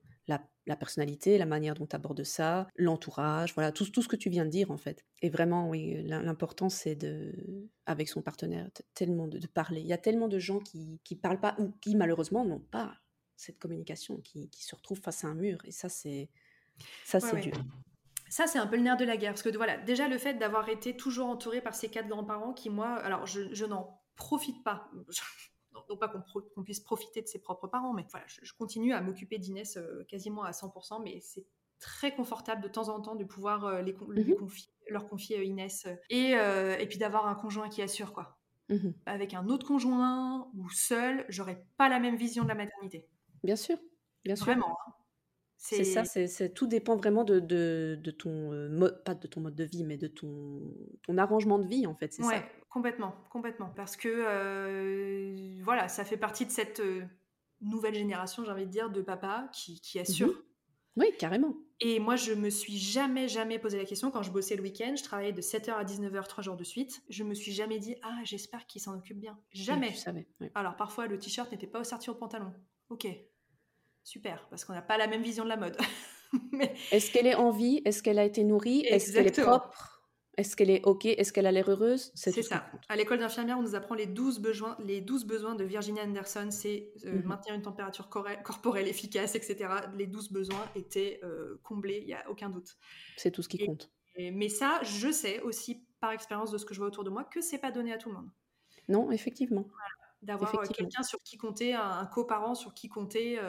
la, 0.66 0.76
personnalité, 0.76 1.38
la 1.38 1.46
manière 1.46 1.74
dont 1.74 1.86
tu 1.86 1.96
abordes 1.96 2.24
ça, 2.24 2.68
l'entourage, 2.76 3.54
voilà, 3.54 3.72
tout, 3.72 3.90
tout 3.90 4.02
ce 4.02 4.08
que 4.08 4.16
tu 4.16 4.30
viens 4.30 4.46
de 4.46 4.50
dire 4.50 4.72
en 4.72 4.78
fait. 4.78 5.06
Et 5.22 5.30
vraiment, 5.30 5.70
oui, 5.70 6.04
l'important 6.04 6.70
c'est 6.70 6.96
de, 6.96 7.70
avec 7.86 8.10
son 8.10 8.22
partenaire, 8.22 8.70
tellement 8.94 9.28
de, 9.28 9.46
parler. 9.48 9.82
Il 9.82 9.88
y 9.88 9.94
a 9.94 9.98
tellement 9.98 10.28
de 10.28 10.40
gens 10.40 10.60
qui 10.60 11.00
ne 11.10 11.16
parlent 11.16 11.40
pas 11.40 11.56
ou 11.60 11.72
qui 11.82 11.96
malheureusement 11.96 12.46
n'ont 12.46 12.60
pas 12.60 12.96
cette 13.42 13.60
communication, 13.60 14.18
qui, 14.18 14.50
qui, 14.50 14.64
se 14.64 14.76
retrouvent 14.76 15.02
face 15.02 15.24
à 15.24 15.28
un 15.28 15.34
mur. 15.34 15.58
Et 15.66 15.72
ça, 15.72 15.90
c'est 15.90 16.30
ça 17.04 17.20
c'est 17.20 17.40
dur. 17.40 17.54
Ça, 18.30 18.48
c'est 18.48 18.60
un 18.60 18.68
peu 18.68 18.78
le 18.78 18.84
nerf 18.84 18.98
de 18.98 19.04
la 19.04 19.18
guerre. 19.18 19.34
Parce 19.34 19.42
que 19.42 19.56
voilà, 19.56 19.78
déjà, 19.78 20.08
le 20.08 20.18
fait 20.18 20.36
d'avoir 20.36 20.70
été 20.70 20.96
toujours 20.96 21.28
entouré 21.28 21.60
par 21.60 21.76
ces 21.76 21.90
quatre 21.90 22.08
grands-parents 22.08 22.54
qui, 22.54 22.70
moi, 22.70 22.96
alors 22.96 23.26
je, 23.26 23.54
je 23.54 23.66
n'en 23.66 24.00
profite 24.16 24.64
pas 24.64 24.90
non 25.90 25.98
pas 25.98 26.08
qu'on 26.08 26.64
puisse 26.64 26.80
profiter 26.80 27.22
de 27.22 27.28
ses 27.28 27.40
propres 27.40 27.68
parents, 27.68 27.94
mais 27.94 28.06
voilà, 28.10 28.26
je, 28.28 28.54
continue 28.54 28.94
à 28.94 29.02
m'occuper 29.02 29.38
d'Inès 29.38 29.78
euh, 29.78 30.04
quasiment 30.08 30.44
à 30.44 30.52
100%, 30.52 31.02
mais 31.04 31.20
c'est 31.22 31.46
très 31.80 32.14
confortable 32.14 32.62
de 32.62 32.68
temps 32.68 32.90
en 32.90 33.02
temps 33.02 33.16
de 33.16 33.24
pouvoir 33.24 33.66
euh, 33.66 33.82
les, 33.82 33.94
mhm. 33.94 34.36
confier, 34.36 34.72
leur 34.90 35.08
confier 35.08 35.40
euh, 35.40 35.44
Inès 35.44 35.88
et, 36.10 36.32
et 36.32 36.88
puis 36.88 36.98
d'avoir 36.98 37.28
un 37.28 37.36
conjoint 37.36 37.70
qui 37.70 37.82
assure 37.82 38.14
quoi. 38.14 38.38
Mhm. 38.70 38.94
Avec 39.06 39.34
un 39.34 39.48
autre 39.50 39.68
conjoint 39.68 40.50
ou 40.56 40.70
seul, 40.70 41.26
j'aurais 41.28 41.66
pas 41.78 41.90
la 41.90 42.00
même 42.00 42.16
vision 42.16 42.44
de 42.44 42.50
la 42.50 42.56
maternité. 42.56 43.08
Bien 43.44 43.56
sûr, 43.56 43.78
bien 44.24 44.36
sûr. 44.36 44.46
Vraiment. 44.46 44.78
Hein. 44.88 44.94
C'est 45.64 45.84
ça, 45.84 46.04
c'est 46.06 46.54
tout 46.56 46.66
dépend 46.66 46.96
vraiment 46.96 47.24
de, 47.24 47.40
de, 47.40 47.98
de 48.02 48.12
ton 48.12 48.52
mode, 48.70 49.04
pas 49.04 49.14
de 49.14 49.28
ton 49.28 49.42
mode 49.42 49.54
de 49.56 49.64
vie, 49.64 49.84
mais 49.84 49.96
de 49.96 50.08
ton, 50.08 50.74
ton 51.04 51.20
arrangement 51.20 51.60
de 51.60 51.68
vie 51.68 51.86
en 51.86 51.94
fait, 51.94 52.12
c'est 52.12 52.24
ça. 52.24 52.44
Complètement, 52.68 53.14
complètement. 53.30 53.72
Parce 53.76 53.96
que, 53.96 54.08
euh, 54.10 55.62
voilà, 55.64 55.88
ça 55.88 56.04
fait 56.04 56.18
partie 56.18 56.46
de 56.46 56.52
cette 56.52 56.80
euh, 56.80 57.04
nouvelle 57.62 57.94
génération, 57.94 58.44
j'ai 58.44 58.52
envie 58.52 58.66
de 58.66 58.72
dire, 58.72 58.90
de 58.90 59.02
papa 59.02 59.50
qui, 59.54 59.80
qui 59.82 60.00
assure. 60.00 60.30
Mhm. 60.30 60.42
Oui, 60.98 61.06
carrément. 61.20 61.56
Et 61.80 62.00
moi, 62.00 62.16
je 62.16 62.34
me 62.34 62.50
suis 62.50 62.78
jamais, 62.78 63.28
jamais 63.28 63.60
posé 63.60 63.78
la 63.78 63.86
question. 63.86 64.10
Quand 64.12 64.24
je 64.24 64.32
bossais 64.32 64.56
le 64.56 64.62
week-end, 64.62 64.94
je 64.98 65.04
travaillais 65.04 65.32
de 65.32 65.42
7h 65.42 65.72
à 65.74 65.84
19h, 65.84 66.28
trois 66.28 66.44
jours 66.44 66.58
de 66.58 66.64
suite. 66.64 67.02
Je 67.10 67.24
me 67.24 67.34
suis 67.34 67.52
jamais 67.52 67.80
dit, 67.80 67.96
ah, 68.04 68.20
j'espère 68.24 68.66
qu'il 68.68 68.82
s'en 68.82 68.98
occupe 68.98 69.20
bien. 69.20 69.40
Jamais. 69.52 69.94
savais, 69.94 70.28
Alors, 70.54 70.76
parfois, 70.76 71.08
le 71.08 71.18
t-shirt 71.18 71.52
n'était 71.52 71.68
pas 71.68 71.82
au 71.82 72.12
au 72.12 72.16
pantalon. 72.16 72.54
Ok, 72.90 73.08
super, 74.04 74.48
parce 74.50 74.66
qu'on 74.66 74.74
n'a 74.74 74.82
pas 74.82 74.98
la 74.98 75.08
même 75.08 75.22
vision 75.22 75.44
de 75.44 75.50
la 75.50 75.58
mode. 75.58 75.78
Mais... 76.52 76.74
Est-ce 76.92 77.12
qu'elle 77.12 77.28
est 77.28 77.36
en 77.36 77.52
vie? 77.52 77.82
Est-ce 77.86 78.02
qu'elle 78.04 78.20
a 78.20 78.26
été 78.26 78.44
nourrie? 78.44 78.82
Est-ce 78.86 79.14
qu'elle 79.14 79.28
est 79.28 79.42
propre? 79.42 79.92
Est-ce 80.38 80.56
qu'elle 80.56 80.70
est 80.70 80.84
OK? 80.86 81.06
Est-ce 81.06 81.34
qu'elle 81.34 81.46
a 81.46 81.52
l'air 81.52 81.70
heureuse? 81.70 82.12
C'est 82.16 82.42
ça. 82.42 82.66
À 82.88 82.96
l'école 82.96 83.20
d'infirmière, 83.20 83.60
on 83.60 83.62
nous 83.62 83.76
apprend 83.76 83.96
les 83.96 84.06
12 84.06 84.40
besoins, 84.40 84.78
les 84.80 85.02
12 85.02 85.26
besoins 85.26 85.56
de 85.56 85.66
Virginia 85.66 86.04
Anderson, 86.04 86.48
c'est 86.52 86.94
euh, 87.06 87.12
mhm. 87.12 87.24
maintenir 87.26 87.56
une 87.56 87.62
température 87.62 88.10
corporelle 88.10 88.88
efficace, 88.88 89.36
etc. 89.36 89.70
Les 89.98 90.08
12 90.08 90.32
besoins 90.32 90.66
étaient 90.76 91.20
euh, 91.24 91.60
comblés, 91.64 92.00
il 92.02 92.08
n'y 92.08 92.14
a 92.14 92.30
aucun 92.30 92.50
doute. 92.50 92.78
C'est 93.18 93.32
tout 93.32 93.42
ce 93.42 93.50
qui 93.50 93.66
compte. 93.66 93.92
mais 94.18 94.48
ça, 94.48 94.80
je 94.84 95.12
sais 95.12 95.42
aussi 95.42 95.86
par 96.00 96.12
expérience 96.12 96.50
de 96.50 96.58
ce 96.58 96.66
que 96.66 96.74
je 96.74 96.80
vois 96.80 96.88
autour 96.88 97.04
de 97.04 97.10
moi 97.10 97.26
que 97.26 97.42
c'est 97.42 97.60
pas 97.60 97.72
donné 97.72 97.92
à 97.92 97.98
tout 97.98 98.10
le 98.10 98.16
monde. 98.16 98.30
Non, 98.88 99.12
effectivement. 99.12 99.68
D'avoir 100.22 100.52
quelqu'un 100.70 101.04
sur 101.04 101.20
qui 101.24 101.38
compter, 101.38 101.74
un, 101.74 102.06
coparent 102.06 102.56
sur 102.56 102.74
qui 102.74 102.90
compter, 102.90 103.40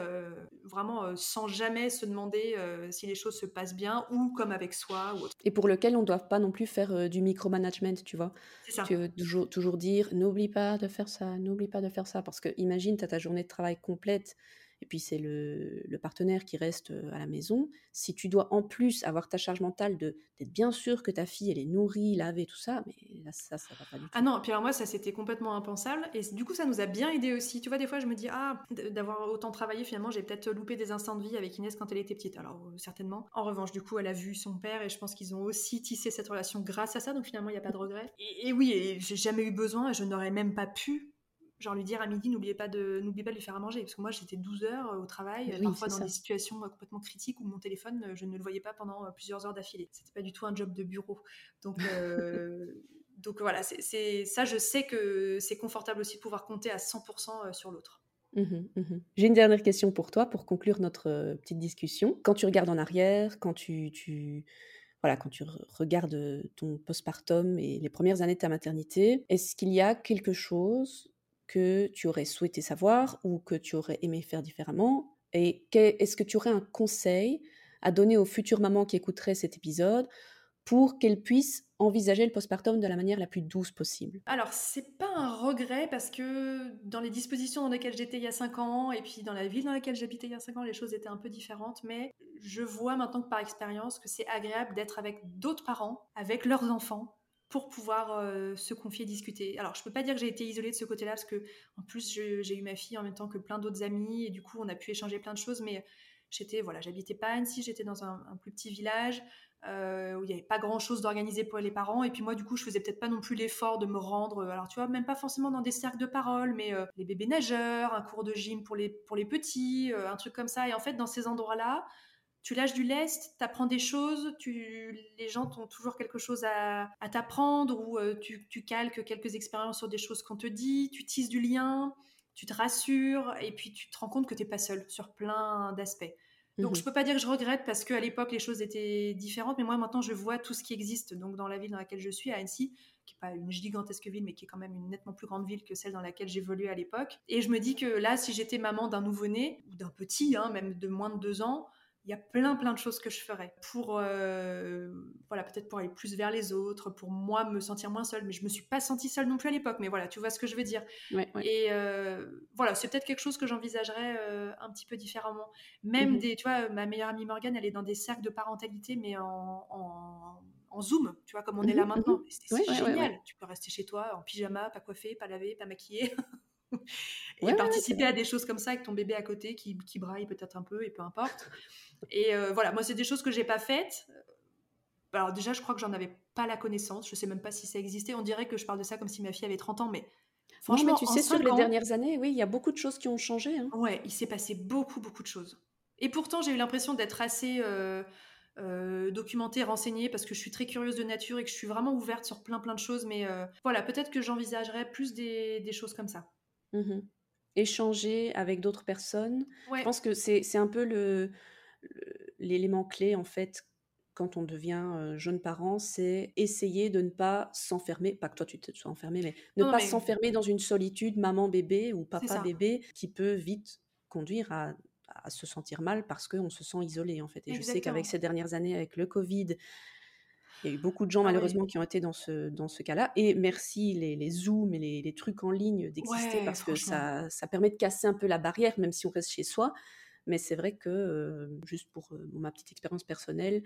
vraiment 0.63 1.15
sans 1.15 1.47
jamais 1.47 1.89
se 1.89 2.05
demander 2.05 2.55
si 2.91 3.07
les 3.07 3.15
choses 3.15 3.39
se 3.39 3.45
passent 3.45 3.75
bien 3.75 4.05
ou 4.11 4.33
comme 4.33 4.51
avec 4.51 4.73
soi 4.73 5.13
ou 5.15 5.25
autre. 5.25 5.35
Et 5.45 5.51
pour 5.51 5.67
lequel 5.67 5.95
on 5.95 6.01
ne 6.01 6.05
doit 6.05 6.19
pas 6.19 6.39
non 6.39 6.51
plus 6.51 6.65
faire 6.65 7.09
du 7.09 7.21
micromanagement, 7.21 7.95
tu 8.05 8.17
vois. 8.17 8.33
Ça. 8.69 8.83
Tu 8.83 8.95
veux 8.95 9.09
toujours, 9.09 9.49
toujours 9.49 9.77
dire 9.77 10.09
n'oublie 10.13 10.49
pas 10.49 10.77
de 10.77 10.87
faire 10.87 11.09
ça, 11.09 11.37
n'oublie 11.37 11.67
pas 11.67 11.81
de 11.81 11.89
faire 11.89 12.07
ça, 12.07 12.21
parce 12.21 12.39
que 12.39 12.49
imagine, 12.57 12.97
tu 12.97 13.03
as 13.03 13.07
ta 13.07 13.19
journée 13.19 13.43
de 13.43 13.47
travail 13.47 13.77
complète 13.81 14.35
et 14.83 14.85
puis 14.85 14.99
c'est 14.99 15.17
le, 15.17 15.97
partenaire 16.01 16.43
qui 16.43 16.57
reste 16.57 16.91
à 17.13 17.19
la 17.19 17.27
maison, 17.27 17.69
si 17.93 18.13
tu 18.13 18.27
dois 18.27 18.53
en 18.53 18.61
plus 18.61 19.05
avoir 19.05 19.29
ta 19.29 19.37
charge 19.37 19.61
mentale 19.61 19.97
de 19.97 20.17
d'être 20.37 20.51
bien 20.51 20.73
sûr 20.73 21.01
que 21.01 21.11
ta 21.11 21.25
fille 21.25 21.51
elle 21.51 21.59
est 21.59 21.65
nourrie, 21.65 22.15
lavée, 22.15 22.45
tout 22.45 22.57
ça, 22.57 22.83
mais 22.85 22.95
là 23.23 23.31
ça 23.31 23.57
ça 23.57 23.73
va 23.79 23.85
pas 23.89 23.97
du 23.97 24.03
tout. 24.03 24.09
Ah 24.13 24.21
non, 24.21 24.41
puis 24.41 24.51
alors 24.51 24.61
moi 24.61 24.73
ça 24.73 24.85
c'était 24.85 25.13
complètement 25.13 25.55
impensable 25.55 26.09
et 26.13 26.21
du 26.33 26.43
coup 26.43 26.53
ça 26.53 26.65
nous 26.65 26.81
a 26.81 26.85
bien 26.85 27.09
aidé 27.09 27.31
aussi. 27.31 27.61
Tu 27.61 27.69
vois 27.69 27.77
des 27.77 27.87
fois 27.87 27.99
je 27.99 28.07
me 28.07 28.15
dis 28.15 28.27
ah 28.29 28.61
d'avoir 28.91 29.29
autant 29.31 29.51
travaillé 29.51 29.85
finalement 29.85 30.11
j'ai 30.11 30.23
peut-être 30.23 30.51
loupé 30.51 30.75
des 30.75 30.91
instants 30.91 31.15
de 31.15 31.23
vie 31.23 31.37
avec 31.37 31.57
Inès 31.57 31.77
quand 31.77 31.89
elle 31.93 31.99
était 31.99 32.15
petite. 32.15 32.37
Alors 32.37 32.59
certainement. 32.75 33.27
En 33.33 33.43
revanche 33.43 33.71
du 33.71 33.81
coup 33.81 33.97
elle 33.97 34.07
a 34.07 34.13
vu 34.13 34.35
son 34.35 34.57
père 34.57 34.81
et 34.81 34.89
je 34.89 34.97
pense 34.97 35.15
qu'ils 35.15 35.33
ont 35.33 35.43
aussi 35.43 35.81
tissé 35.81 36.11
cette 36.11 36.27
relation 36.27 36.59
grâce 36.59 36.97
à 36.97 36.99
ça 36.99 37.13
donc 37.13 37.25
finalement 37.25 37.49
il 37.49 37.53
n'y 37.53 37.59
a 37.59 37.61
pas 37.61 37.71
de 37.71 37.77
regret. 37.77 38.11
Et, 38.19 38.49
et 38.49 38.53
oui 38.53 38.73
et 38.73 38.99
j'ai 38.99 39.15
jamais 39.15 39.43
eu 39.43 39.51
besoin 39.51 39.91
et 39.91 39.93
je 39.93 40.03
n'aurais 40.03 40.31
même 40.31 40.53
pas 40.53 40.67
pu 40.67 41.12
genre 41.63 41.75
lui 41.75 41.83
dire 41.83 42.01
à 42.01 42.07
midi 42.07 42.29
n'oubliez 42.29 42.53
pas 42.53 42.67
de 42.67 42.99
n'oubliez 43.01 43.23
pas 43.23 43.31
de 43.31 43.35
lui 43.35 43.41
faire 43.41 43.55
à 43.55 43.59
manger. 43.59 43.81
Parce 43.81 43.95
que 43.95 44.01
moi 44.01 44.11
j'étais 44.11 44.37
12 44.37 44.65
heures 44.65 44.93
euh, 44.93 45.01
au 45.01 45.05
travail 45.05 45.57
parfois 45.63 45.87
dans 45.87 45.99
des 45.99 46.09
situations 46.09 46.63
euh, 46.63 46.67
complètement 46.67 46.99
critiques 46.99 47.39
où 47.39 47.45
mon 47.45 47.57
téléphone 47.57 48.03
euh, 48.05 48.15
je 48.15 48.25
ne 48.25 48.37
le 48.37 48.43
voyais 48.43 48.59
pas 48.59 48.73
pendant 48.73 49.11
plusieurs 49.13 49.45
heures 49.45 49.53
d'affilée. 49.53 49.89
C'était 49.91 50.11
pas 50.13 50.21
du 50.21 50.33
tout 50.33 50.45
un 50.45 50.55
job 50.55 50.73
de 50.73 50.83
bureau. 50.83 51.21
Donc 51.63 51.77
donc 53.17 53.39
voilà 53.39 53.63
c'est 53.63 54.25
ça 54.25 54.45
je 54.45 54.57
sais 54.57 54.83
que 54.83 55.39
c'est 55.39 55.57
confortable 55.57 56.01
aussi 56.01 56.17
de 56.17 56.21
pouvoir 56.21 56.45
compter 56.45 56.69
à 56.69 56.77
100% 56.77 57.53
sur 57.53 57.71
l'autre. 57.71 58.01
Mmh 58.35 58.67
mmh 58.75 58.97
J'ai 59.15 59.27
une 59.27 59.33
dernière 59.33 59.61
question 59.61 59.91
pour 59.91 60.11
toi 60.11 60.25
pour 60.25 60.45
conclure 60.45 60.79
notre 60.81 61.37
petite 61.41 61.59
discussion. 61.59 62.19
Quand 62.23 62.33
tu 62.33 62.45
regardes 62.45 62.69
en 62.69 62.79
arrière, 62.79 63.39
quand 63.39 63.53
tu, 63.53 63.91
tu 63.91 64.43
voilà, 65.03 65.17
quand 65.17 65.29
tu 65.29 65.43
regardes 65.77 66.43
ton 66.55 66.77
postpartum 66.79 67.59
et 67.59 67.79
les 67.79 67.89
premières 67.89 68.21
années 68.21 68.35
de 68.35 68.39
ta 68.39 68.49
maternité, 68.49 69.25
est-ce 69.29 69.55
qu'il 69.55 69.69
y 69.69 69.81
a 69.81 69.93
quelque 69.95 70.33
chose 70.33 71.12
que 71.47 71.87
tu 71.87 72.07
aurais 72.07 72.25
souhaité 72.25 72.61
savoir 72.61 73.19
ou 73.23 73.39
que 73.39 73.55
tu 73.55 73.75
aurais 73.75 73.99
aimé 74.01 74.21
faire 74.21 74.41
différemment 74.41 75.17
Et 75.33 75.67
est-ce 75.73 76.15
que 76.15 76.23
tu 76.23 76.37
aurais 76.37 76.51
un 76.51 76.61
conseil 76.61 77.41
à 77.81 77.91
donner 77.91 78.17
aux 78.17 78.25
futures 78.25 78.59
mamans 78.59 78.85
qui 78.85 78.95
écouteraient 78.95 79.35
cet 79.35 79.57
épisode 79.57 80.07
pour 80.65 80.99
qu'elles 80.99 81.21
puissent 81.21 81.67
envisager 81.79 82.25
le 82.25 82.31
postpartum 82.31 82.79
de 82.79 82.87
la 82.87 82.95
manière 82.95 83.19
la 83.19 83.27
plus 83.27 83.41
douce 83.41 83.71
possible? 83.71 84.21
Alors, 84.25 84.53
c'est 84.53 84.97
pas 84.97 85.09
un 85.15 85.35
regret 85.35 85.87
parce 85.89 86.09
que 86.09 86.71
dans 86.85 87.01
les 87.01 87.09
dispositions 87.09 87.63
dans 87.63 87.69
lesquelles 87.69 87.97
j'étais 87.97 88.17
il 88.17 88.23
y 88.23 88.27
a 88.27 88.31
5 88.31 88.57
ans 88.57 88.91
et 88.93 89.01
puis 89.01 89.21
dans 89.23 89.33
la 89.33 89.47
ville 89.47 89.65
dans 89.65 89.73
laquelle 89.73 89.95
j'habitais 89.95 90.27
il 90.27 90.31
y 90.31 90.35
a 90.35 90.39
5 90.39 90.55
ans, 90.57 90.63
les 90.63 90.73
choses 90.73 90.93
étaient 90.93 91.09
un 91.09 91.17
peu 91.17 91.29
différentes. 91.29 91.83
Mais 91.83 92.11
je 92.41 92.61
vois 92.61 92.95
maintenant 92.95 93.21
que 93.21 93.27
par 93.27 93.39
expérience 93.39 93.99
que 93.99 94.07
c'est 94.07 94.25
agréable 94.27 94.75
d'être 94.75 94.99
avec 94.99 95.19
d'autres 95.37 95.65
parents, 95.65 96.09
avec 96.15 96.45
leurs 96.45 96.63
enfants, 96.71 97.17
pour 97.53 97.69
pouvoir 97.69 98.17
euh, 98.17 98.55
se 98.55 98.73
confier, 98.73 99.05
discuter. 99.05 99.59
Alors, 99.59 99.75
je 99.75 99.83
peux 99.83 99.91
pas 99.91 100.01
dire 100.01 100.15
que 100.15 100.19
j'ai 100.19 100.27
été 100.27 100.43
isolée 100.43 100.71
de 100.71 100.75
ce 100.75 100.85
côté-là 100.85 101.11
parce 101.11 101.23
que, 101.23 101.43
en 101.77 101.83
plus, 101.83 102.11
j'ai 102.11 102.57
eu 102.57 102.63
ma 102.63 102.75
fille 102.75 102.97
en 102.97 103.03
même 103.03 103.13
temps 103.13 103.27
que 103.27 103.37
plein 103.37 103.59
d'autres 103.59 103.83
amis 103.83 104.25
et 104.25 104.31
du 104.31 104.41
coup, 104.41 104.57
on 104.59 104.67
a 104.69 104.73
pu 104.73 104.89
échanger 104.89 105.19
plein 105.19 105.33
de 105.33 105.37
choses. 105.37 105.61
Mais 105.61 105.85
j'étais, 106.31 106.61
voilà, 106.61 106.81
j'habitais 106.81 107.13
pas 107.13 107.27
Annecy, 107.27 107.61
j'étais 107.61 107.83
dans 107.83 108.03
un, 108.03 108.39
plus 108.41 108.51
petit 108.51 108.71
village 108.71 109.21
euh, 109.67 110.15
où 110.15 110.23
il 110.23 110.29
n'y 110.29 110.33
avait 110.33 110.41
pas 110.41 110.57
grand-chose 110.57 111.01
d'organisé 111.01 111.43
pour 111.43 111.59
les 111.59 111.69
parents. 111.69 112.03
Et 112.03 112.09
puis 112.09 112.23
moi, 112.23 112.33
du 112.33 112.43
coup, 112.43 112.57
je 112.57 112.63
faisais 112.63 112.79
peut-être 112.79 112.99
pas 112.99 113.07
non 113.07 113.21
plus 113.21 113.35
l'effort 113.35 113.77
de 113.77 113.85
me 113.85 113.99
rendre. 113.99 114.39
Euh, 114.39 114.49
alors, 114.49 114.67
tu 114.67 114.79
vois, 114.79 114.87
même 114.87 115.05
pas 115.05 115.15
forcément 115.15 115.51
dans 115.51 115.61
des 115.61 115.69
cercles 115.69 115.99
de 115.99 116.07
parole, 116.07 116.55
mais 116.55 116.73
les 116.97 117.05
bébés 117.05 117.27
nageurs, 117.27 117.93
un 117.93 118.01
cours 118.01 118.23
de 118.23 118.33
gym 118.33 118.63
pour 118.63 118.75
les 118.75 118.89
pour 118.89 119.15
les 119.15 119.25
petits, 119.25 119.93
un 119.95 120.15
truc 120.15 120.33
comme 120.33 120.47
ça. 120.47 120.67
Et 120.67 120.73
en 120.73 120.79
fait, 120.79 120.93
dans 120.93 121.05
ces 121.05 121.27
endroits-là 121.27 121.85
tu 122.43 122.55
lâches 122.55 122.73
du 122.73 122.83
lest, 122.83 123.35
tu 123.37 123.43
apprends 123.43 123.65
des 123.65 123.79
choses, 123.79 124.35
tu, 124.37 124.99
les 125.17 125.29
gens 125.29 125.49
ont 125.57 125.67
toujours 125.67 125.95
quelque 125.95 126.17
chose 126.17 126.43
à, 126.43 126.89
t'apprendre 127.11 127.87
ou 127.87 127.97
euh, 127.97 128.15
tu, 128.15 128.65
calques 128.65 129.03
quelques 129.05 129.35
expériences 129.35 129.77
sur 129.77 129.87
des 129.87 129.97
choses 129.97 130.21
qu'on 130.21 130.35
te 130.35 130.47
dit, 130.47 130.91
tu 130.91 131.05
tisses 131.05 131.29
du 131.29 131.39
lien, 131.39 131.93
tu 132.35 132.45
te 132.45 132.53
rassures 132.53 133.33
et 133.41 133.53
puis 133.53 133.71
tu 133.71 133.89
te 133.89 133.97
rends 133.97 134.09
compte 134.09 134.27
que 134.27 134.35
tu 134.35 134.43
n'es 134.43 134.49
pas 134.49 134.57
seul 134.57 134.85
sur 134.89 135.13
plein 135.13 135.71
d'aspects. 135.73 136.13
Donc 136.57 136.71
mhm. 136.71 136.75
je 136.75 136.83
peux 136.83 136.93
pas 136.93 137.03
dire 137.03 137.15
que 137.15 137.21
je 137.21 137.27
regrette 137.27 137.63
parce 137.65 137.83
qu'à 137.83 137.99
l'époque 137.99 138.31
les 138.31 138.39
choses 138.39 138.61
étaient 138.61 139.13
différentes, 139.13 139.57
mais 139.57 139.63
moi 139.63 139.77
maintenant 139.77 140.01
je 140.01 140.13
vois 140.13 140.37
tout 140.37 140.53
ce 140.53 140.63
qui 140.63 140.73
existe 140.73 141.13
donc 141.13 141.35
dans 141.37 141.47
la 141.47 141.57
ville 141.57 141.71
dans 141.71 141.77
laquelle 141.77 142.01
je 142.01 142.11
suis, 142.11 142.29
à 142.31 142.35
Annecy, 142.35 142.75
qui 143.05 143.15
n'est 143.15 143.29
pas 143.29 143.35
une 143.35 143.51
gigantesque 143.51 144.07
ville, 144.07 144.23
mais 144.23 144.33
qui 144.33 144.45
est 144.45 144.47
quand 144.47 144.59
même 144.59 144.75
une 144.75 144.89
nettement 144.89 145.13
plus 145.13 145.27
grande 145.27 145.47
ville 145.47 145.63
que 145.63 145.75
celle 145.75 145.93
dans 145.93 146.01
laquelle 146.01 146.27
j'évoluais 146.27 146.69
à 146.69 146.75
l'époque. 146.75 147.19
Et 147.29 147.41
je 147.41 147.49
me 147.49 147.59
dis 147.59 147.75
que 147.75 147.85
là, 147.85 148.17
si 148.17 148.33
j'étais 148.33 148.57
maman 148.57 148.89
d'un 148.89 149.01
nouveau-né, 149.01 149.63
ou 149.71 149.75
d'un 149.75 149.89
petit, 149.89 150.35
hein, 150.35 150.49
même 150.51 150.77
de 150.77 150.87
moins 150.89 151.09
de 151.09 151.19
deux 151.19 151.41
ans, 151.41 151.69
il 152.05 152.09
y 152.09 152.13
a 152.13 152.17
plein 152.17 152.55
plein 152.55 152.73
de 152.73 152.77
choses 152.77 152.99
que 152.99 153.09
je 153.09 153.21
ferais 153.21 153.53
pour 153.71 153.97
euh, 153.97 154.91
voilà 155.29 155.43
peut-être 155.43 155.69
pour 155.69 155.79
aller 155.79 155.89
plus 155.89 156.15
vers 156.15 156.31
les 156.31 156.51
autres 156.51 156.89
pour 156.89 157.11
moi 157.11 157.45
me 157.45 157.61
sentir 157.61 157.91
moins 157.91 158.03
seule 158.03 158.25
mais 158.25 158.33
je 158.33 158.43
me 158.43 158.49
suis 158.49 158.63
pas 158.63 158.81
sentie 158.81 159.07
seule 159.07 159.27
non 159.27 159.37
plus 159.37 159.49
à 159.49 159.51
l'époque 159.51 159.77
mais 159.79 159.87
voilà 159.87 160.07
tu 160.07 160.19
vois 160.19 160.29
ce 160.29 160.39
que 160.39 160.47
je 160.47 160.55
veux 160.55 160.63
dire. 160.63 160.83
Et 161.41 161.67
euh, 161.71 162.25
voilà 162.55 162.75
c'est 162.75 162.89
peut-être 162.89 163.05
quelque 163.05 163.21
chose 163.21 163.37
que 163.37 163.47
j'envisagerais 163.47 164.17
euh, 164.19 164.51
un 164.59 164.69
petit 164.71 164.85
peu 164.85 164.97
différemment. 164.97 165.47
Même 165.83 166.13
mhm. 166.13 166.19
des 166.19 166.35
tu 166.35 166.43
vois 166.43 166.67
ma 166.69 166.85
meilleure 166.85 167.09
amie 167.09 167.25
Morgane 167.25 167.55
elle 167.55 167.65
est 167.65 167.71
dans 167.71 167.83
des 167.83 167.95
cercles 167.95 168.21
de 168.21 168.29
parentalité 168.29 168.97
mais 168.97 169.15
en, 169.17 169.65
en, 169.69 170.81
zoom 170.81 171.15
tu 171.25 171.33
vois 171.33 171.43
comme 171.43 171.59
on 171.59 171.63
est 171.63 171.73
là 171.73 171.83
mhm, 171.83 171.89
maintenant. 171.89 172.17
mhm. 172.17 172.25
c'est 172.27 172.73
génial. 172.73 173.19
tu 173.23 173.35
peux 173.35 173.45
rester 173.45 173.69
chez 173.69 173.85
toi 173.85 174.11
en 174.17 174.23
pyjama 174.23 174.69
pas 174.71 174.79
coiffé 174.79 175.15
pas 175.15 175.27
lavé 175.27 175.55
pas 175.55 175.67
maquillé 175.67 176.13
et 177.41 177.53
participer 177.55 178.03
à 178.03 178.13
des 178.13 178.23
choses 178.23 178.45
comme 178.45 178.59
ça 178.59 178.71
avec 178.71 178.83
ton 178.83 178.93
bébé 178.93 179.13
à 179.13 179.21
côté 179.21 179.55
qui, 179.55 179.77
qui 179.77 179.99
braille 179.99 180.25
peut-être 180.25 180.57
un 180.57 180.63
peu 180.63 180.85
et 180.85 180.89
peu 180.89 181.01
importe 181.01 181.49
et 182.11 182.33
euh, 182.33 182.51
voilà, 182.53 182.71
moi, 182.71 182.83
c'est 182.83 182.93
des 182.93 183.03
choses 183.03 183.21
que 183.21 183.31
j'ai 183.31 183.43
pas 183.43 183.59
faites. 183.59 184.07
Alors 185.13 185.31
déjà, 185.31 185.53
je 185.53 185.61
crois 185.61 185.75
que 185.75 185.81
j'en 185.81 185.93
avais 185.93 186.17
pas 186.33 186.47
la 186.47 186.57
connaissance. 186.57 187.07
Je 187.09 187.15
sais 187.15 187.27
même 187.27 187.41
pas 187.41 187.51
si 187.51 187.67
ça 187.67 187.79
existait. 187.79 188.15
On 188.15 188.21
dirait 188.21 188.47
que 188.47 188.57
je 188.57 188.65
parle 188.65 188.79
de 188.79 188.83
ça 188.83 188.97
comme 188.97 189.07
si 189.07 189.21
ma 189.21 189.31
fille 189.31 189.45
avait 189.45 189.57
30 189.57 189.81
ans, 189.81 189.89
mais 189.89 190.07
franchement, 190.61 190.95
tu 190.95 191.05
sais, 191.05 191.21
sur 191.21 191.37
les 191.37 191.51
dernières 191.51 191.91
années, 191.91 192.17
oui, 192.17 192.29
il 192.29 192.37
y 192.37 192.41
a 192.41 192.47
beaucoup 192.47 192.71
de 192.71 192.77
choses 192.77 192.97
qui 192.97 193.07
ont 193.07 193.17
changé. 193.17 193.57
Hein. 193.57 193.69
Ouais, 193.73 194.01
il 194.05 194.11
s'est 194.11 194.25
passé 194.25 194.55
beaucoup, 194.55 194.99
beaucoup 194.99 195.21
de 195.21 195.27
choses. 195.27 195.61
Et 195.99 196.09
pourtant, 196.09 196.41
j'ai 196.41 196.51
eu 196.51 196.57
l'impression 196.57 196.95
d'être 196.95 197.21
assez 197.21 197.59
euh, 197.63 198.03
euh, 198.57 199.11
documentée, 199.11 199.63
renseignée, 199.63 200.09
parce 200.09 200.25
que 200.25 200.33
je 200.33 200.39
suis 200.39 200.51
très 200.51 200.65
curieuse 200.65 200.95
de 200.95 201.03
nature 201.03 201.37
et 201.37 201.43
que 201.43 201.49
je 201.49 201.55
suis 201.55 201.67
vraiment 201.67 201.93
ouverte 201.93 202.25
sur 202.25 202.41
plein, 202.41 202.59
plein 202.59 202.73
de 202.73 202.79
choses. 202.79 203.05
Mais 203.05 203.27
voilà, 203.63 203.83
peut-être 203.83 204.09
que 204.09 204.21
j'envisagerais 204.21 204.89
plus 204.89 205.13
des, 205.13 205.71
choses 205.71 205.93
comme 205.93 206.07
ça. 206.07 206.27
Mmh 206.73 206.99
Échanger 207.55 208.33
avec 208.33 208.61
d'autres 208.61 208.83
personnes. 208.83 209.45
Je 209.77 209.83
pense 209.83 210.01
que 210.01 210.15
c'est 210.15 210.57
un 210.57 210.65
peu 210.65 210.83
le 210.83 211.31
l'élément 212.39 212.83
clé, 212.83 213.13
en 213.13 213.23
fait, 213.23 213.63
quand 214.13 214.37
on 214.37 214.43
devient 214.43 215.13
jeune 215.17 215.39
parent, 215.39 215.79
c'est 215.79 216.33
essayer 216.35 216.89
de 216.89 217.01
ne 217.01 217.09
pas 217.09 217.49
s'enfermer, 217.53 218.13
pas 218.13 218.29
que 218.29 218.35
toi 218.35 218.45
tu 218.45 218.59
te 218.59 218.71
sois 218.71 218.91
enfermé, 218.91 219.21
mais 219.21 219.35
ne 219.57 219.69
pas 219.69 219.79
s'enfermer 219.79 220.31
dans 220.31 220.41
une 220.41 220.59
solitude 220.59 221.17
maman-bébé 221.17 221.93
ou 221.93 222.05
papa-bébé 222.05 222.85
qui 222.93 223.07
peut 223.07 223.33
vite 223.33 223.81
conduire 224.09 224.51
à, 224.51 224.75
se 225.29 225.45
sentir 225.45 225.81
mal 225.81 226.07
parce 226.07 226.27
qu'on 226.27 226.49
se 226.49 226.63
sent 226.63 226.79
isolé 226.81 227.21
en 227.21 227.27
fait. 227.27 227.43
Et 227.45 227.53
je 227.53 227.61
sais 227.61 227.81
qu'avec 227.81 228.05
ces 228.05 228.19
dernières 228.19 228.53
années, 228.53 228.75
avec 228.75 228.97
le 228.97 229.05
Covid, 229.05 229.57
il 230.63 230.69
y 230.69 230.73
a 230.73 230.75
eu 230.75 230.79
beaucoup 230.79 231.05
de 231.05 231.11
gens 231.11 231.21
ah 231.21 231.25
malheureusement 231.25 231.65
qui 231.65 231.77
ont 231.77 231.83
été 231.83 231.99
dans 231.99 232.13
ce, 232.13 232.49
dans 232.49 232.67
ce 232.67 232.83
cas-là. 232.83 233.11
Et 233.15 233.35
merci 233.35 233.93
les, 233.93 234.15
les 234.15 234.29
Zooms 234.29 234.73
et 234.73 235.01
les, 235.01 235.13
trucs 235.15 235.43
en 235.43 235.51
ligne 235.51 235.89
d'exister 235.91 236.43
parce 236.45 236.63
que 236.63 236.75
ça, 236.75 237.29
ça 237.29 237.47
permet 237.47 237.69
de 237.69 237.75
casser 237.75 238.07
un 238.07 238.13
peu 238.13 238.27
la 238.27 238.37
barrière, 238.37 238.73
même 238.79 238.91
si 238.91 239.05
on 239.07 239.11
reste 239.11 239.31
chez 239.31 239.43
soi. 239.43 239.73
Mais 240.25 240.37
c'est 240.37 240.55
vrai 240.55 240.75
que, 240.75 241.49
juste 241.67 241.89
pour 241.91 242.07
ma 242.31 242.51
petite 242.51 242.71
expérience 242.71 243.03
personnelle, 243.03 243.63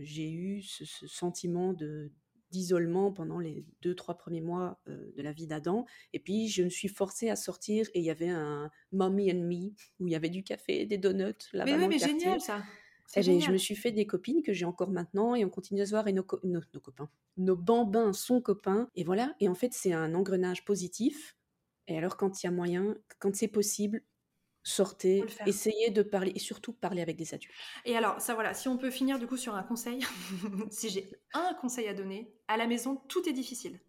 j'ai 0.00 0.30
eu 0.30 0.62
ce, 0.62 1.06
sentiment 1.06 1.72
de 1.72 2.10
d'isolement 2.50 3.10
pendant 3.10 3.40
les 3.40 3.66
deux, 3.82 3.96
trois 3.96 4.16
premiers 4.16 4.40
mois 4.40 4.80
de 4.86 5.20
la 5.22 5.32
vie 5.32 5.48
d'Adam. 5.48 5.86
Et 6.12 6.20
puis, 6.20 6.48
je 6.48 6.62
me 6.62 6.68
suis 6.68 6.86
forcée 6.86 7.28
à 7.28 7.34
sortir 7.34 7.88
et 7.94 7.98
il 7.98 8.04
y 8.04 8.10
avait 8.10 8.28
un 8.28 8.70
Mommy 8.92 9.32
and 9.32 9.40
Me 9.40 9.72
où 9.98 10.06
il 10.06 10.12
y 10.12 10.14
avait 10.14 10.28
du 10.28 10.44
café, 10.44 10.86
des 10.86 10.98
donuts. 10.98 11.34
Là 11.52 11.64
mais 11.64 11.74
oui, 11.74 11.88
mais 11.88 11.98
génial 11.98 12.40
ça! 12.40 12.62
Et 13.16 13.22
je 13.22 13.50
me 13.50 13.58
suis 13.58 13.76
fait 13.76 13.92
des 13.92 14.06
copines 14.06 14.42
que 14.42 14.52
j'ai 14.52 14.64
encore 14.64 14.90
maintenant 14.90 15.34
et 15.34 15.44
on 15.44 15.50
continue 15.50 15.82
à 15.82 15.86
se 15.86 15.90
voir 15.90 16.08
et 16.08 16.12
nos, 16.12 16.26
nos, 16.42 16.60
nos 16.72 16.80
copains, 16.80 17.08
nos 17.36 17.56
bambins 17.56 18.12
sont 18.12 18.40
copains. 18.40 18.88
Et 18.94 19.04
voilà, 19.04 19.34
et 19.40 19.48
en 19.48 19.54
fait, 19.54 19.72
c'est 19.72 19.92
un 19.92 20.14
engrenage 20.14 20.64
positif. 20.64 21.36
Et 21.86 21.96
alors, 21.96 22.16
quand 22.16 22.42
il 22.42 22.46
y 22.46 22.48
a 22.48 22.50
moyen, 22.50 22.96
quand 23.18 23.34
c'est 23.36 23.48
possible, 23.48 24.02
sortez, 24.62 25.24
essayez 25.46 25.90
de 25.90 26.02
parler 26.02 26.32
et 26.34 26.38
surtout 26.38 26.72
parler 26.72 27.02
avec 27.02 27.16
des 27.16 27.34
adultes. 27.34 27.54
Et 27.84 27.96
alors, 27.96 28.20
ça 28.20 28.34
voilà, 28.34 28.54
si 28.54 28.68
on 28.68 28.78
peut 28.78 28.90
finir 28.90 29.18
du 29.18 29.26
coup 29.26 29.36
sur 29.36 29.54
un 29.54 29.62
conseil, 29.62 30.00
si 30.70 30.88
j'ai 30.88 31.10
un 31.34 31.54
conseil 31.54 31.86
à 31.86 31.94
donner, 31.94 32.34
à 32.48 32.56
la 32.56 32.66
maison, 32.66 32.96
tout 33.08 33.28
est 33.28 33.32
difficile 33.32 33.80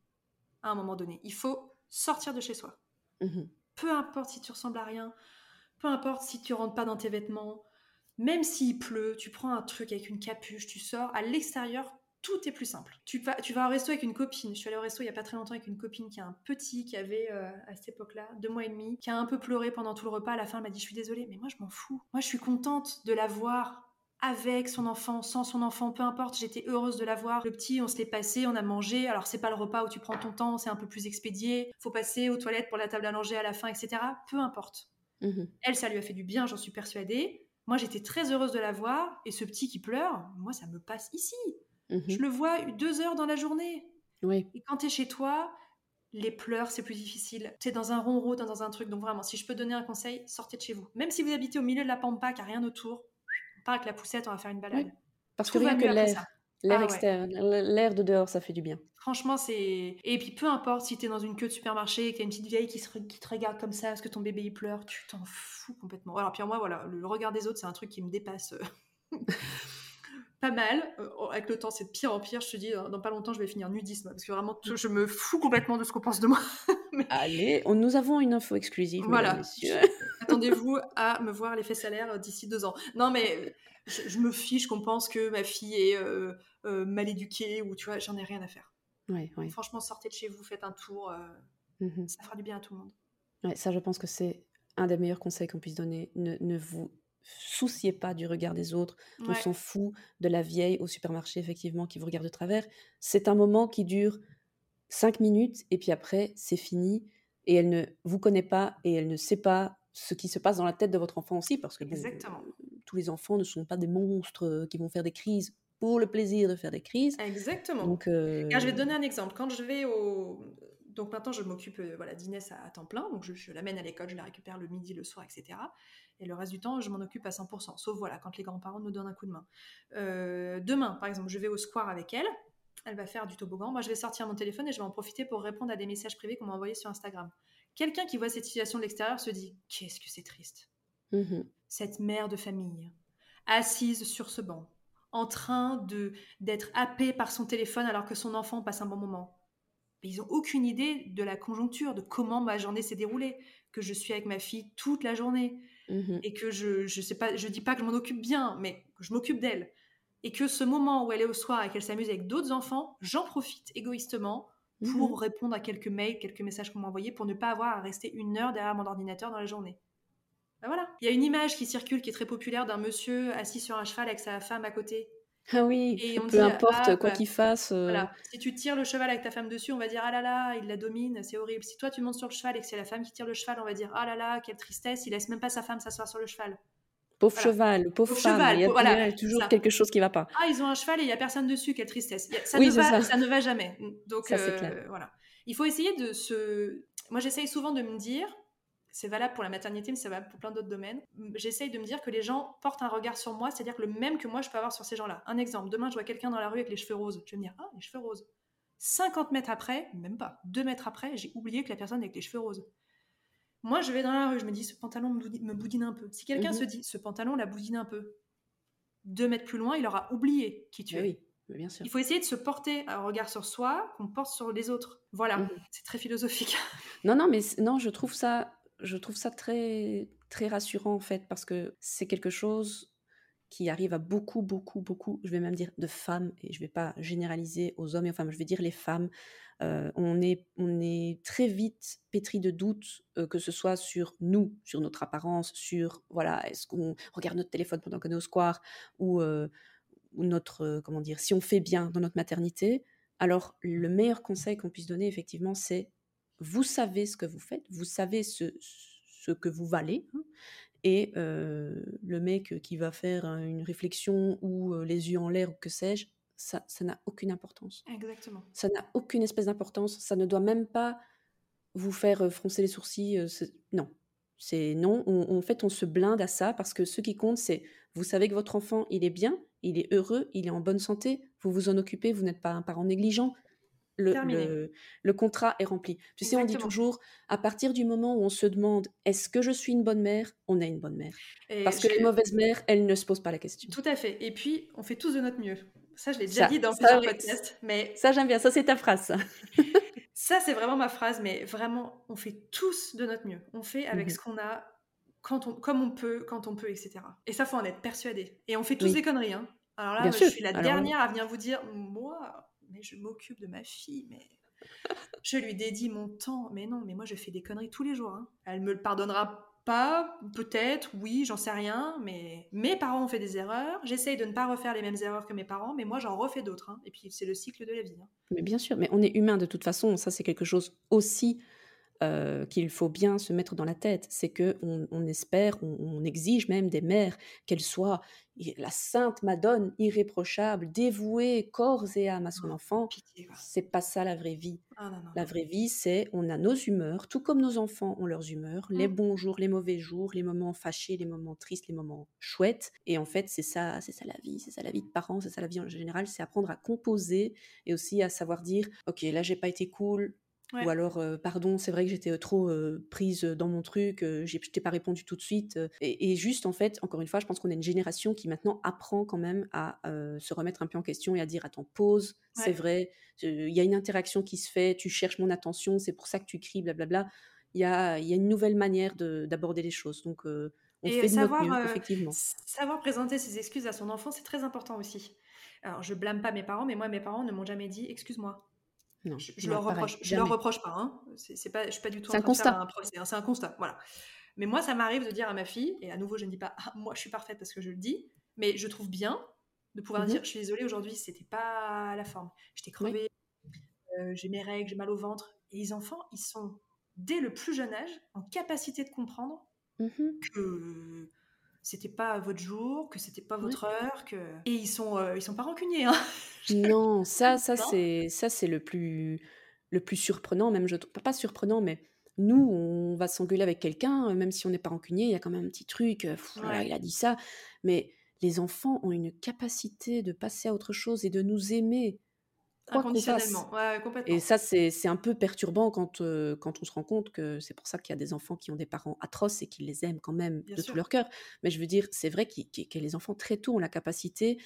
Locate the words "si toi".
181.63-181.91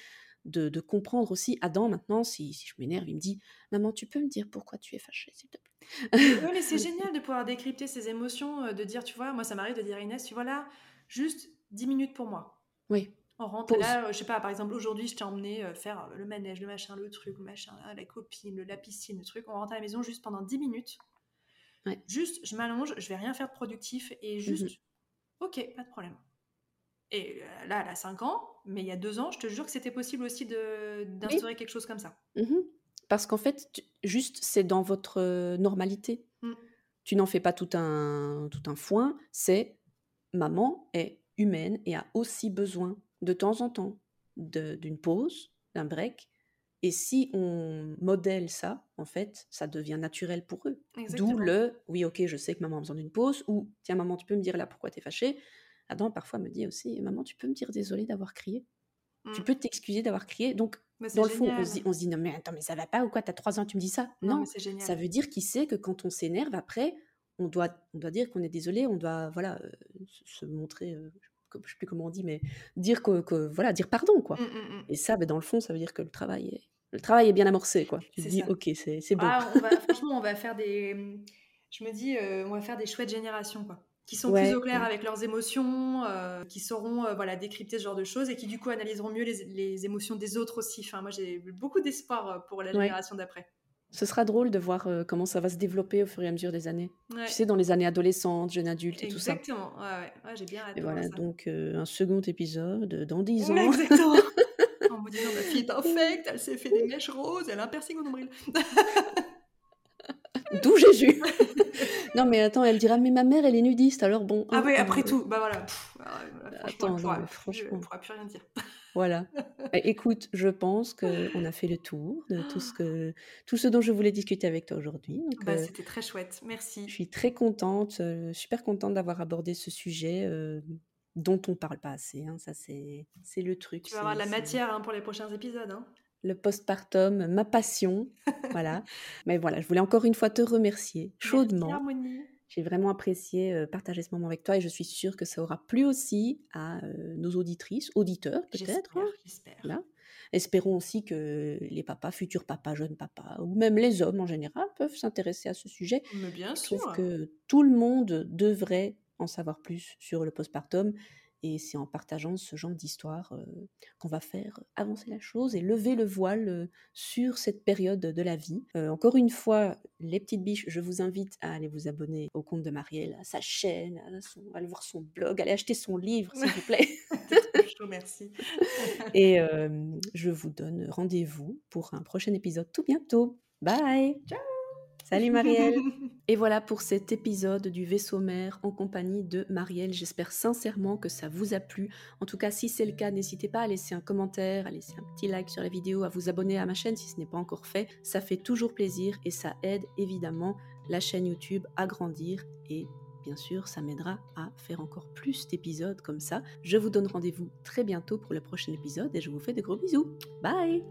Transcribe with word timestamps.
de, 0.46 0.68
de 0.70 0.80
comprendre 0.80 1.30
aussi. 1.32 1.58
Adam, 1.62 1.88
maintenant, 1.90 2.24
si, 2.24 2.54
si 2.54 2.66
je 2.68 2.74
m'énerve, 2.78 3.08
il 3.08 3.16
me 3.16 3.20
dit 3.20 3.38
Maman, 3.72 3.92
tu 3.92 4.06
peux 4.06 4.20
me 4.20 4.28
dire 4.28 4.48
pourquoi 4.50 4.78
tu 4.78 4.96
es 4.96 4.98
fâchée, 4.98 5.32
s'il 5.34 5.50
te 5.50 5.58
plaît 5.58 6.40
Oui, 6.40 6.50
mais 6.52 6.62
c'est 6.62 6.78
génial 6.78 7.12
de 7.12 7.18
pouvoir 7.20 7.44
décrypter 7.44 7.86
ses 7.86 8.08
émotions, 8.08 8.64
euh, 8.64 8.72
de 8.72 8.82
dire, 8.84 9.04
tu 9.04 9.14
vois, 9.16 9.32
moi 9.32 9.44
ça 9.44 9.54
m'arrive 9.54 9.76
de 9.76 9.82
dire 9.82 9.98
Inès, 10.00 10.24
tu 10.24 10.34
vois 10.34 10.44
là, 10.44 10.68
juste 11.08 11.50
10 11.70 11.86
minutes 11.86 12.14
pour 12.14 12.26
moi. 12.26 12.60
Oui, 12.90 13.14
On 13.42 13.46
rentre 13.48 13.74
pause. 13.74 13.80
là, 13.82 14.12
je 14.12 14.18
sais 14.18 14.24
pas, 14.26 14.38
par 14.40 14.50
exemple, 14.50 14.74
aujourd'hui, 14.74 15.08
je 15.08 15.16
t'ai 15.16 15.24
emmené 15.24 15.64
euh, 15.64 15.74
faire 15.74 16.08
le 16.14 16.24
manège, 16.26 16.60
le 16.60 16.66
machin, 16.66 16.94
le 16.94 17.08
truc, 17.10 17.36
le 17.38 17.44
machin, 17.44 17.72
là, 17.86 17.94
la 17.94 18.04
copine, 18.04 18.54
le- 18.54 18.64
la 18.64 18.76
piscine, 18.76 19.18
le 19.18 19.24
truc. 19.24 19.48
On 19.48 19.52
rentre 19.54 19.72
à 19.72 19.76
la 19.76 19.80
maison 19.80 20.02
juste 20.02 20.22
pendant 20.22 20.42
10 20.42 20.58
minutes. 20.58 20.98
Ouais. 21.86 22.02
Juste, 22.06 22.44
je 22.46 22.54
m'allonge, 22.56 22.94
je 22.98 23.08
vais 23.08 23.16
rien 23.16 23.32
faire 23.32 23.48
de 23.48 23.52
productif 23.54 24.12
et 24.20 24.38
juste, 24.40 24.64
Mhm. 24.64 25.46
ok, 25.46 25.74
pas 25.74 25.82
de 25.84 25.88
problème. 25.88 26.16
Et 27.10 27.42
euh, 27.42 27.66
là, 27.66 27.80
elle 27.82 27.88
a 27.88 27.94
5 27.94 28.22
ans, 28.22 28.46
mais 28.66 28.82
il 28.82 28.86
y 28.86 28.92
a 28.92 28.96
2 28.96 29.18
ans, 29.18 29.30
je 29.32 29.38
te 29.38 29.46
jure 29.48 29.64
que 29.64 29.70
c'était 29.70 29.90
possible 29.90 30.22
aussi 30.24 30.44
de- 30.46 31.06
Oui. 31.08 31.18
d'instaurer 31.18 31.56
quelque 31.56 31.70
chose 31.70 31.86
comme 31.86 31.98
ça. 31.98 32.16
Mhm. 32.36 32.62
Parce 33.08 33.26
qu'en 33.26 33.38
fait, 33.38 33.68
tu- 33.72 33.82
juste, 34.04 34.38
c'est 34.44 34.62
dans 34.64 34.82
votre 34.82 35.18
euh, 35.18 35.56
normalité. 35.56 36.24
Mm. 36.42 36.52
Tu 37.02 37.16
n'en 37.16 37.26
fais 37.26 37.40
pas 37.40 37.52
tout 37.54 37.70
un, 37.72 38.48
tout 38.52 38.62
un 38.70 38.76
foin, 38.76 39.18
c'est 39.32 39.78
maman 40.34 40.88
est 40.92 41.18
humaine 41.38 41.80
et 41.86 41.96
a 41.96 42.06
aussi 42.14 42.50
besoin 42.50 42.96
de 43.22 43.32
temps 43.32 43.60
en 43.60 43.70
temps 43.70 44.00
d'une 44.36 44.98
pause, 44.98 45.52
d'un 45.74 45.84
break. 45.84 46.28
Et 46.82 46.92
si 46.92 47.30
on 47.34 47.96
modèle 48.00 48.48
ça, 48.48 48.86
en 48.96 49.04
fait, 49.04 49.46
ça 49.50 49.66
devient 49.66 49.98
naturel 50.00 50.46
pour 50.46 50.66
eux. 50.66 50.82
D'où 51.08 51.36
le 51.36 51.82
oui, 51.88 52.04
ok, 52.04 52.22
je 52.26 52.36
sais 52.36 52.54
que 52.54 52.60
maman 52.60 52.78
a 52.78 52.80
besoin 52.80 52.96
d'une 52.96 53.10
pause, 53.10 53.44
ou 53.48 53.70
tiens, 53.82 53.96
maman, 53.96 54.16
tu 54.16 54.24
peux 54.26 54.36
me 54.36 54.40
dire 54.42 54.56
là 54.56 54.66
pourquoi 54.66 54.90
t'es 54.90 55.00
fâchée? 55.02 55.38
Adam, 55.88 56.10
parfois, 56.10 56.38
me 56.38 56.48
dit 56.48 56.66
aussi 56.66 57.00
maman, 57.02 57.22
tu 57.24 57.36
peux 57.36 57.48
me 57.48 57.54
dire 57.54 57.70
désolé 57.70 58.06
d'avoir 58.06 58.32
crié. 58.34 58.64
Tu 59.32 59.42
Mm. 59.42 59.44
peux 59.44 59.54
t'excuser 59.54 60.02
d'avoir 60.02 60.26
crié. 60.26 60.54
Donc, 60.54 60.78
dans 61.14 61.24
le 61.24 61.28
fond, 61.28 61.54
on 61.58 61.64
se, 61.64 61.72
dit, 61.72 61.82
on 61.84 61.92
se 61.92 61.98
dit 61.98 62.08
non, 62.08 62.18
mais 62.18 62.34
attends, 62.34 62.52
mais 62.52 62.60
ça 62.62 62.74
va 62.74 62.86
pas 62.86 63.04
ou 63.04 63.10
quoi? 63.10 63.22
T'as 63.22 63.32
trois 63.34 63.60
ans, 63.60 63.66
tu 63.66 63.76
me 63.76 63.80
dis 63.80 63.88
ça 63.88 64.10
Non, 64.22 64.44
ça 64.78 64.94
veut 64.94 65.08
dire 65.08 65.28
qu'il 65.28 65.42
sait 65.42 65.66
que 65.66 65.74
quand 65.76 66.04
on 66.04 66.10
s'énerve, 66.10 66.54
après, 66.54 66.94
on 67.38 67.48
doit, 67.48 67.68
on 67.94 67.98
doit 67.98 68.10
dire 68.10 68.30
qu'on 68.30 68.42
est 68.42 68.48
désolé, 68.48 68.86
on 68.86 68.96
doit 68.96 69.30
voilà, 69.30 69.60
euh, 69.62 69.70
se, 70.06 70.24
se 70.40 70.46
montrer, 70.46 70.94
euh, 70.94 71.10
je 71.58 71.58
ne 71.58 71.68
sais 71.68 71.76
plus 71.78 71.86
comment 71.86 72.06
on 72.06 72.10
dit, 72.10 72.24
mais 72.24 72.40
dire 72.76 73.02
que, 73.02 73.20
que- 73.20 73.48
voilà, 73.52 73.72
dire 73.72 73.88
pardon, 73.88 74.20
quoi. 74.20 74.36
Mm, 74.36 74.44
mm, 74.44 74.74
mm. 74.78 74.84
Et 74.88 74.96
ça, 74.96 75.16
ben, 75.16 75.26
dans 75.26 75.36
le 75.36 75.40
fond, 75.42 75.60
ça 75.60 75.72
veut 75.72 75.78
dire 75.78 75.92
que 75.92 76.02
le 76.02 76.10
travail 76.10 76.48
est, 76.48 76.60
le 76.92 77.00
travail 77.00 77.28
est 77.28 77.32
bien 77.32 77.46
amorcé, 77.46 77.86
quoi. 77.86 78.00
Tu 78.12 78.22
te 78.22 78.28
dis, 78.28 78.40
ça. 78.40 78.50
ok, 78.50 78.70
c'est 78.74 79.14
bon. 79.16 79.26
Ah, 79.28 79.48
on 79.54 79.60
va, 79.60 79.70
franchement, 79.80 80.18
on 80.18 80.20
va 80.20 80.34
faire 80.34 80.54
des. 80.56 81.18
Je 81.70 81.84
me 81.84 81.92
dis, 81.92 82.16
euh, 82.16 82.44
on 82.46 82.50
va 82.50 82.60
faire 82.60 82.76
des 82.76 82.86
chouettes 82.86 83.10
générations, 83.10 83.64
quoi. 83.64 83.84
Qui 84.06 84.16
sont 84.16 84.30
Ouais, 84.32 84.46
plus 84.48 84.56
au 84.56 84.60
clair 84.60 84.80
ouais. 84.80 84.86
avec 84.86 85.04
leurs 85.04 85.22
émotions, 85.22 86.04
euh, 86.04 86.44
qui 86.44 86.58
sauront 86.58 87.04
euh, 87.06 87.14
voilà, 87.14 87.36
décrypter 87.36 87.78
ce 87.78 87.84
genre 87.84 87.94
de 87.94 88.02
choses 88.02 88.28
et 88.28 88.34
qui, 88.34 88.48
du 88.48 88.58
coup, 88.58 88.70
analyseront 88.70 89.10
mieux 89.10 89.22
les, 89.22 89.44
les 89.44 89.84
émotions 89.84 90.16
des 90.16 90.36
autres 90.36 90.58
aussi. 90.58 90.80
Enfin, 90.84 91.00
moi, 91.00 91.12
j'ai 91.12 91.38
beaucoup 91.38 91.80
d'espoir 91.80 92.44
pour 92.46 92.64
la 92.64 92.72
Ouais. 92.72 92.86
génération 92.86 93.14
d'après. 93.14 93.46
Ce 93.92 94.06
sera 94.06 94.24
drôle 94.24 94.50
de 94.50 94.58
voir 94.58 94.86
euh, 94.86 95.02
comment 95.04 95.26
ça 95.26 95.40
va 95.40 95.48
se 95.48 95.56
développer 95.56 96.02
au 96.02 96.06
fur 96.06 96.22
et 96.22 96.28
à 96.28 96.32
mesure 96.32 96.52
des 96.52 96.68
années. 96.68 96.90
Ouais. 97.14 97.24
Tu 97.26 97.32
sais, 97.32 97.46
dans 97.46 97.56
les 97.56 97.70
années 97.72 97.86
adolescentes, 97.86 98.52
jeunes 98.52 98.68
adultes 98.68 99.02
et 99.02 99.08
tout 99.08 99.18
ça. 99.18 99.32
Exactement. 99.32 99.72
Ouais, 99.78 100.12
ouais. 100.30 100.36
J'ai 100.36 100.44
bien 100.44 100.62
hâte 100.62 100.76
Et 100.76 100.80
voilà, 100.80 101.02
ça. 101.02 101.08
donc 101.08 101.44
euh, 101.46 101.76
un 101.76 101.84
second 101.84 102.20
épisode 102.20 103.04
dans 103.06 103.22
10 103.22 103.50
ans. 103.50 103.56
Exactement. 103.56 104.14
en 104.90 105.00
me 105.02 105.10
disant, 105.10 105.30
ma 105.34 105.40
fille 105.40 105.60
est 105.60 105.70
infecte, 105.70 106.28
elle 106.30 106.38
s'est 106.38 106.56
fait 106.56 106.70
des 106.70 106.84
mèches 106.84 107.10
roses, 107.10 107.48
elle 107.50 107.58
a 107.58 107.64
un 107.64 107.68
piercing 107.68 107.98
au 107.98 108.02
nombril. 108.02 108.28
D'où 110.62 110.76
Jésus 110.76 111.20
Non, 112.16 112.26
mais 112.26 112.40
attends, 112.40 112.64
elle 112.64 112.78
dira, 112.78 112.98
mais 112.98 113.10
ma 113.10 113.22
mère, 113.24 113.44
elle 113.46 113.54
est 113.54 113.62
nudiste, 113.62 114.02
alors 114.02 114.24
bon. 114.24 114.46
Ah 114.50 114.56
hein, 114.58 114.64
ouais, 114.64 114.78
euh, 114.78 114.82
après 114.82 115.02
tout, 115.04 115.24
bah 115.26 115.38
voilà. 115.38 115.60
Pff, 115.60 115.96
voilà, 115.96 116.58
franchement, 116.58 116.64
Attends, 116.64 116.88
non, 116.90 116.96
pourra 116.96 117.16
plus- 117.18 117.26
franchement. 117.28 117.68
elle 117.72 117.80
pourra 117.80 117.98
plus 118.00 118.12
rien 118.12 118.24
dire. 118.24 118.40
Voilà. 118.96 119.26
Eh, 119.72 119.88
Écoute, 119.88 120.28
je 120.32 120.48
pense 120.48 120.94
qu'on 120.94 121.44
a 121.44 121.52
fait 121.52 121.68
le 121.68 121.78
tour 121.78 122.24
de 122.28 122.42
tout 122.42 122.58
ce, 122.58 122.72
que, 122.72 123.14
tout 123.46 123.56
ce 123.56 123.68
dont 123.68 123.80
je 123.80 123.92
voulais 123.92 124.10
discuter 124.10 124.48
avec 124.48 124.66
toi 124.66 124.76
aujourd'hui. 124.78 125.22
Bah, 125.46 125.52
euh, 125.52 125.64
C'était 125.64 125.84
très 125.84 126.02
chouette, 126.02 126.40
merci. 126.44 126.88
je 126.88 126.92
suis 126.94 127.08
très 127.08 127.32
contente, 127.32 127.98
euh, 128.00 128.32
super 128.32 128.64
contente 128.64 128.94
d'avoir 128.94 129.20
abordé 129.20 129.54
ce 129.54 129.70
sujet 129.70 130.24
euh, 130.26 130.60
dont 131.14 131.40
on 131.46 131.54
parle 131.54 131.78
pas 131.78 131.90
assez. 131.92 132.26
hein. 132.26 132.36
Ça, 132.38 132.52
c'est 132.52 133.06
le 133.36 133.56
truc. 133.56 133.84
Tu 133.84 133.94
vas 133.94 134.00
avoir 134.00 134.14
de 134.14 134.18
la 134.18 134.26
matière 134.26 134.74
hein, 134.74 134.80
pour 134.80 134.92
les 134.92 135.02
prochains 135.02 135.32
épisodes. 135.32 135.70
Hein. 135.70 135.86
Le 136.22 136.34
postpartum, 136.34 137.26
ma 137.26 137.44
passion. 137.44 138.08
voilà. 138.50 138.84
Mais 139.26 139.38
voilà, 139.38 139.60
je 139.60 139.66
voulais 139.66 139.80
encore 139.80 140.04
une 140.04 140.14
fois 140.14 140.30
te 140.30 140.42
remercier 140.42 141.12
Merci, 141.14 141.28
chaudement. 141.28 141.82
J'ai 142.48 142.62
vraiment 142.62 142.90
apprécié 142.90 143.54
euh, 143.54 143.66
partager 143.66 144.02
ce 144.02 144.08
moment 144.12 144.26
avec 144.26 144.42
toi 144.42 144.56
et 144.56 144.60
je 144.60 144.68
suis 144.68 144.84
sûre 144.84 145.16
que 145.16 145.24
ça 145.24 145.40
aura 145.40 145.64
plu 145.68 145.84
aussi 145.84 146.40
à 146.52 146.84
euh, 146.84 147.14
nos 147.16 147.30
auditrices, 147.36 147.90
auditeurs 147.94 148.42
peut-être. 148.50 148.66
J'espère, 148.66 149.02
hein. 149.02 149.08
j'espère. 149.24 149.56
Voilà. 149.62 149.82
Espérons 150.32 150.76
aussi 150.76 151.04
que 151.04 151.58
les 151.60 151.82
papas, 151.82 152.10
futurs 152.10 152.44
papas, 152.44 152.74
jeunes 152.74 152.96
papas, 152.96 153.38
ou 153.40 153.54
même 153.54 153.76
les 153.76 154.02
hommes 154.02 154.20
en 154.20 154.26
général, 154.26 154.66
peuvent 154.76 154.94
s'intéresser 154.94 155.48
à 155.48 155.54
ce 155.54 155.68
sujet. 155.68 156.02
Mais 156.14 156.30
bien 156.30 156.54
Je 156.54 156.60
sûr. 156.60 156.78
trouve 156.78 156.92
que 156.94 157.32
tout 157.46 157.62
le 157.62 157.70
monde 157.70 158.26
devrait 158.28 158.96
en 159.18 159.26
savoir 159.26 159.60
plus 159.60 159.96
sur 159.98 160.24
le 160.24 160.30
postpartum 160.30 160.92
Et 161.42 161.58
c'est 161.58 161.78
en 161.78 161.86
partageant 161.86 162.36
ce 162.36 162.56
genre 162.56 162.70
d'histoire 162.70 163.34
qu'on 163.98 164.08
va 164.08 164.20
faire 164.20 164.60
avancer 164.76 165.08
la 165.08 165.20
chose 165.20 165.54
et 165.54 165.60
lever 165.60 165.94
le 165.94 166.04
voile 166.04 166.68
sur 166.92 167.38
cette 167.38 167.64
période 167.64 168.00
de 168.00 168.22
la 168.22 168.36
vie. 168.36 168.62
encore 168.74 169.16
une 169.16 169.30
fois, 169.30 169.76
les 170.00 170.20
petites 170.20 170.42
biches, 170.42 170.64
je 170.68 170.80
vous 170.80 171.00
invite 171.02 171.36
à 171.40 171.54
aller 171.54 171.68
vous 171.68 171.88
abonner 171.88 172.28
au 172.34 172.42
compte 172.42 172.62
de 172.62 172.70
Marielle, 172.70 173.16
à 173.20 173.24
sa 173.24 173.40
chaîne, 173.40 173.98
à, 173.98 174.56
aller 174.58 174.66
voir 174.66 174.82
son 174.82 175.00
blog, 175.00 175.40
à 175.40 175.44
aller 175.44 175.52
acheter 175.52 175.74
son 175.74 175.96
livre, 175.96 176.32
s'il 176.34 176.50
vous 176.50 176.62
plaît. 176.62 176.88
merci. 177.88 178.30
et 179.14 179.38
je 180.14 180.30
vous 180.30 180.50
donne 180.50 180.86
rendez-vous 180.88 181.60
pour 181.70 181.94
un 181.94 182.02
prochain 182.02 182.32
épisode 182.34 182.70
tout 182.72 182.84
bientôt. 182.84 183.38
Bye. 183.60 184.20
Ciao. 184.26 184.49
Salut 185.10 185.32
Marielle 185.32 185.74
Et 186.28 186.36
voilà 186.36 186.60
pour 186.60 186.82
cet 186.82 187.10
épisode 187.10 187.66
du 187.66 187.84
vaisseau 187.84 188.20
mère 188.20 188.60
en 188.62 188.70
compagnie 188.70 189.24
de 189.24 189.44
Marielle. 189.48 189.92
J'espère 189.92 190.30
sincèrement 190.30 190.96
que 190.96 191.08
ça 191.08 191.28
vous 191.28 191.52
a 191.52 191.58
plu. 191.58 191.88
En 192.20 192.26
tout 192.26 192.36
cas, 192.36 192.52
si 192.52 192.68
c'est 192.68 192.86
le 192.86 192.92
cas, 192.92 193.10
n'hésitez 193.10 193.48
pas 193.48 193.62
à 193.62 193.66
laisser 193.66 193.96
un 193.96 194.00
commentaire, 194.00 194.68
à 194.68 194.70
laisser 194.70 194.94
un 194.96 195.14
petit 195.16 195.26
like 195.26 195.50
sur 195.50 195.62
la 195.62 195.68
vidéo, 195.68 196.04
à 196.04 196.08
vous 196.08 196.28
abonner 196.28 196.58
à 196.58 196.66
ma 196.66 196.74
chaîne 196.74 196.94
si 196.94 197.08
ce 197.08 197.18
n'est 197.18 197.26
pas 197.26 197.38
encore 197.38 197.66
fait. 197.66 197.88
Ça 198.04 198.20
fait 198.20 198.36
toujours 198.36 198.72
plaisir 198.72 199.18
et 199.24 199.32
ça 199.32 199.56
aide 199.64 199.82
évidemment 199.98 200.56
la 200.88 201.00
chaîne 201.00 201.26
YouTube 201.26 201.66
à 201.74 201.88
grandir 201.88 202.44
et 202.68 202.86
bien 203.24 203.34
sûr, 203.34 203.66
ça 203.66 203.82
m'aidera 203.82 204.20
à 204.36 204.52
faire 204.56 204.80
encore 204.80 205.12
plus 205.12 205.48
d'épisodes 205.48 206.00
comme 206.00 206.20
ça. 206.20 206.44
Je 206.62 206.76
vous 206.76 206.90
donne 206.90 207.08
rendez-vous 207.08 207.50
très 207.64 207.82
bientôt 207.82 208.18
pour 208.18 208.32
le 208.32 208.40
prochain 208.40 208.72
épisode 208.72 209.10
et 209.16 209.20
je 209.20 209.30
vous 209.30 209.40
fais 209.40 209.52
de 209.52 209.60
gros 209.60 209.76
bisous. 209.76 210.16
Bye 210.40 210.84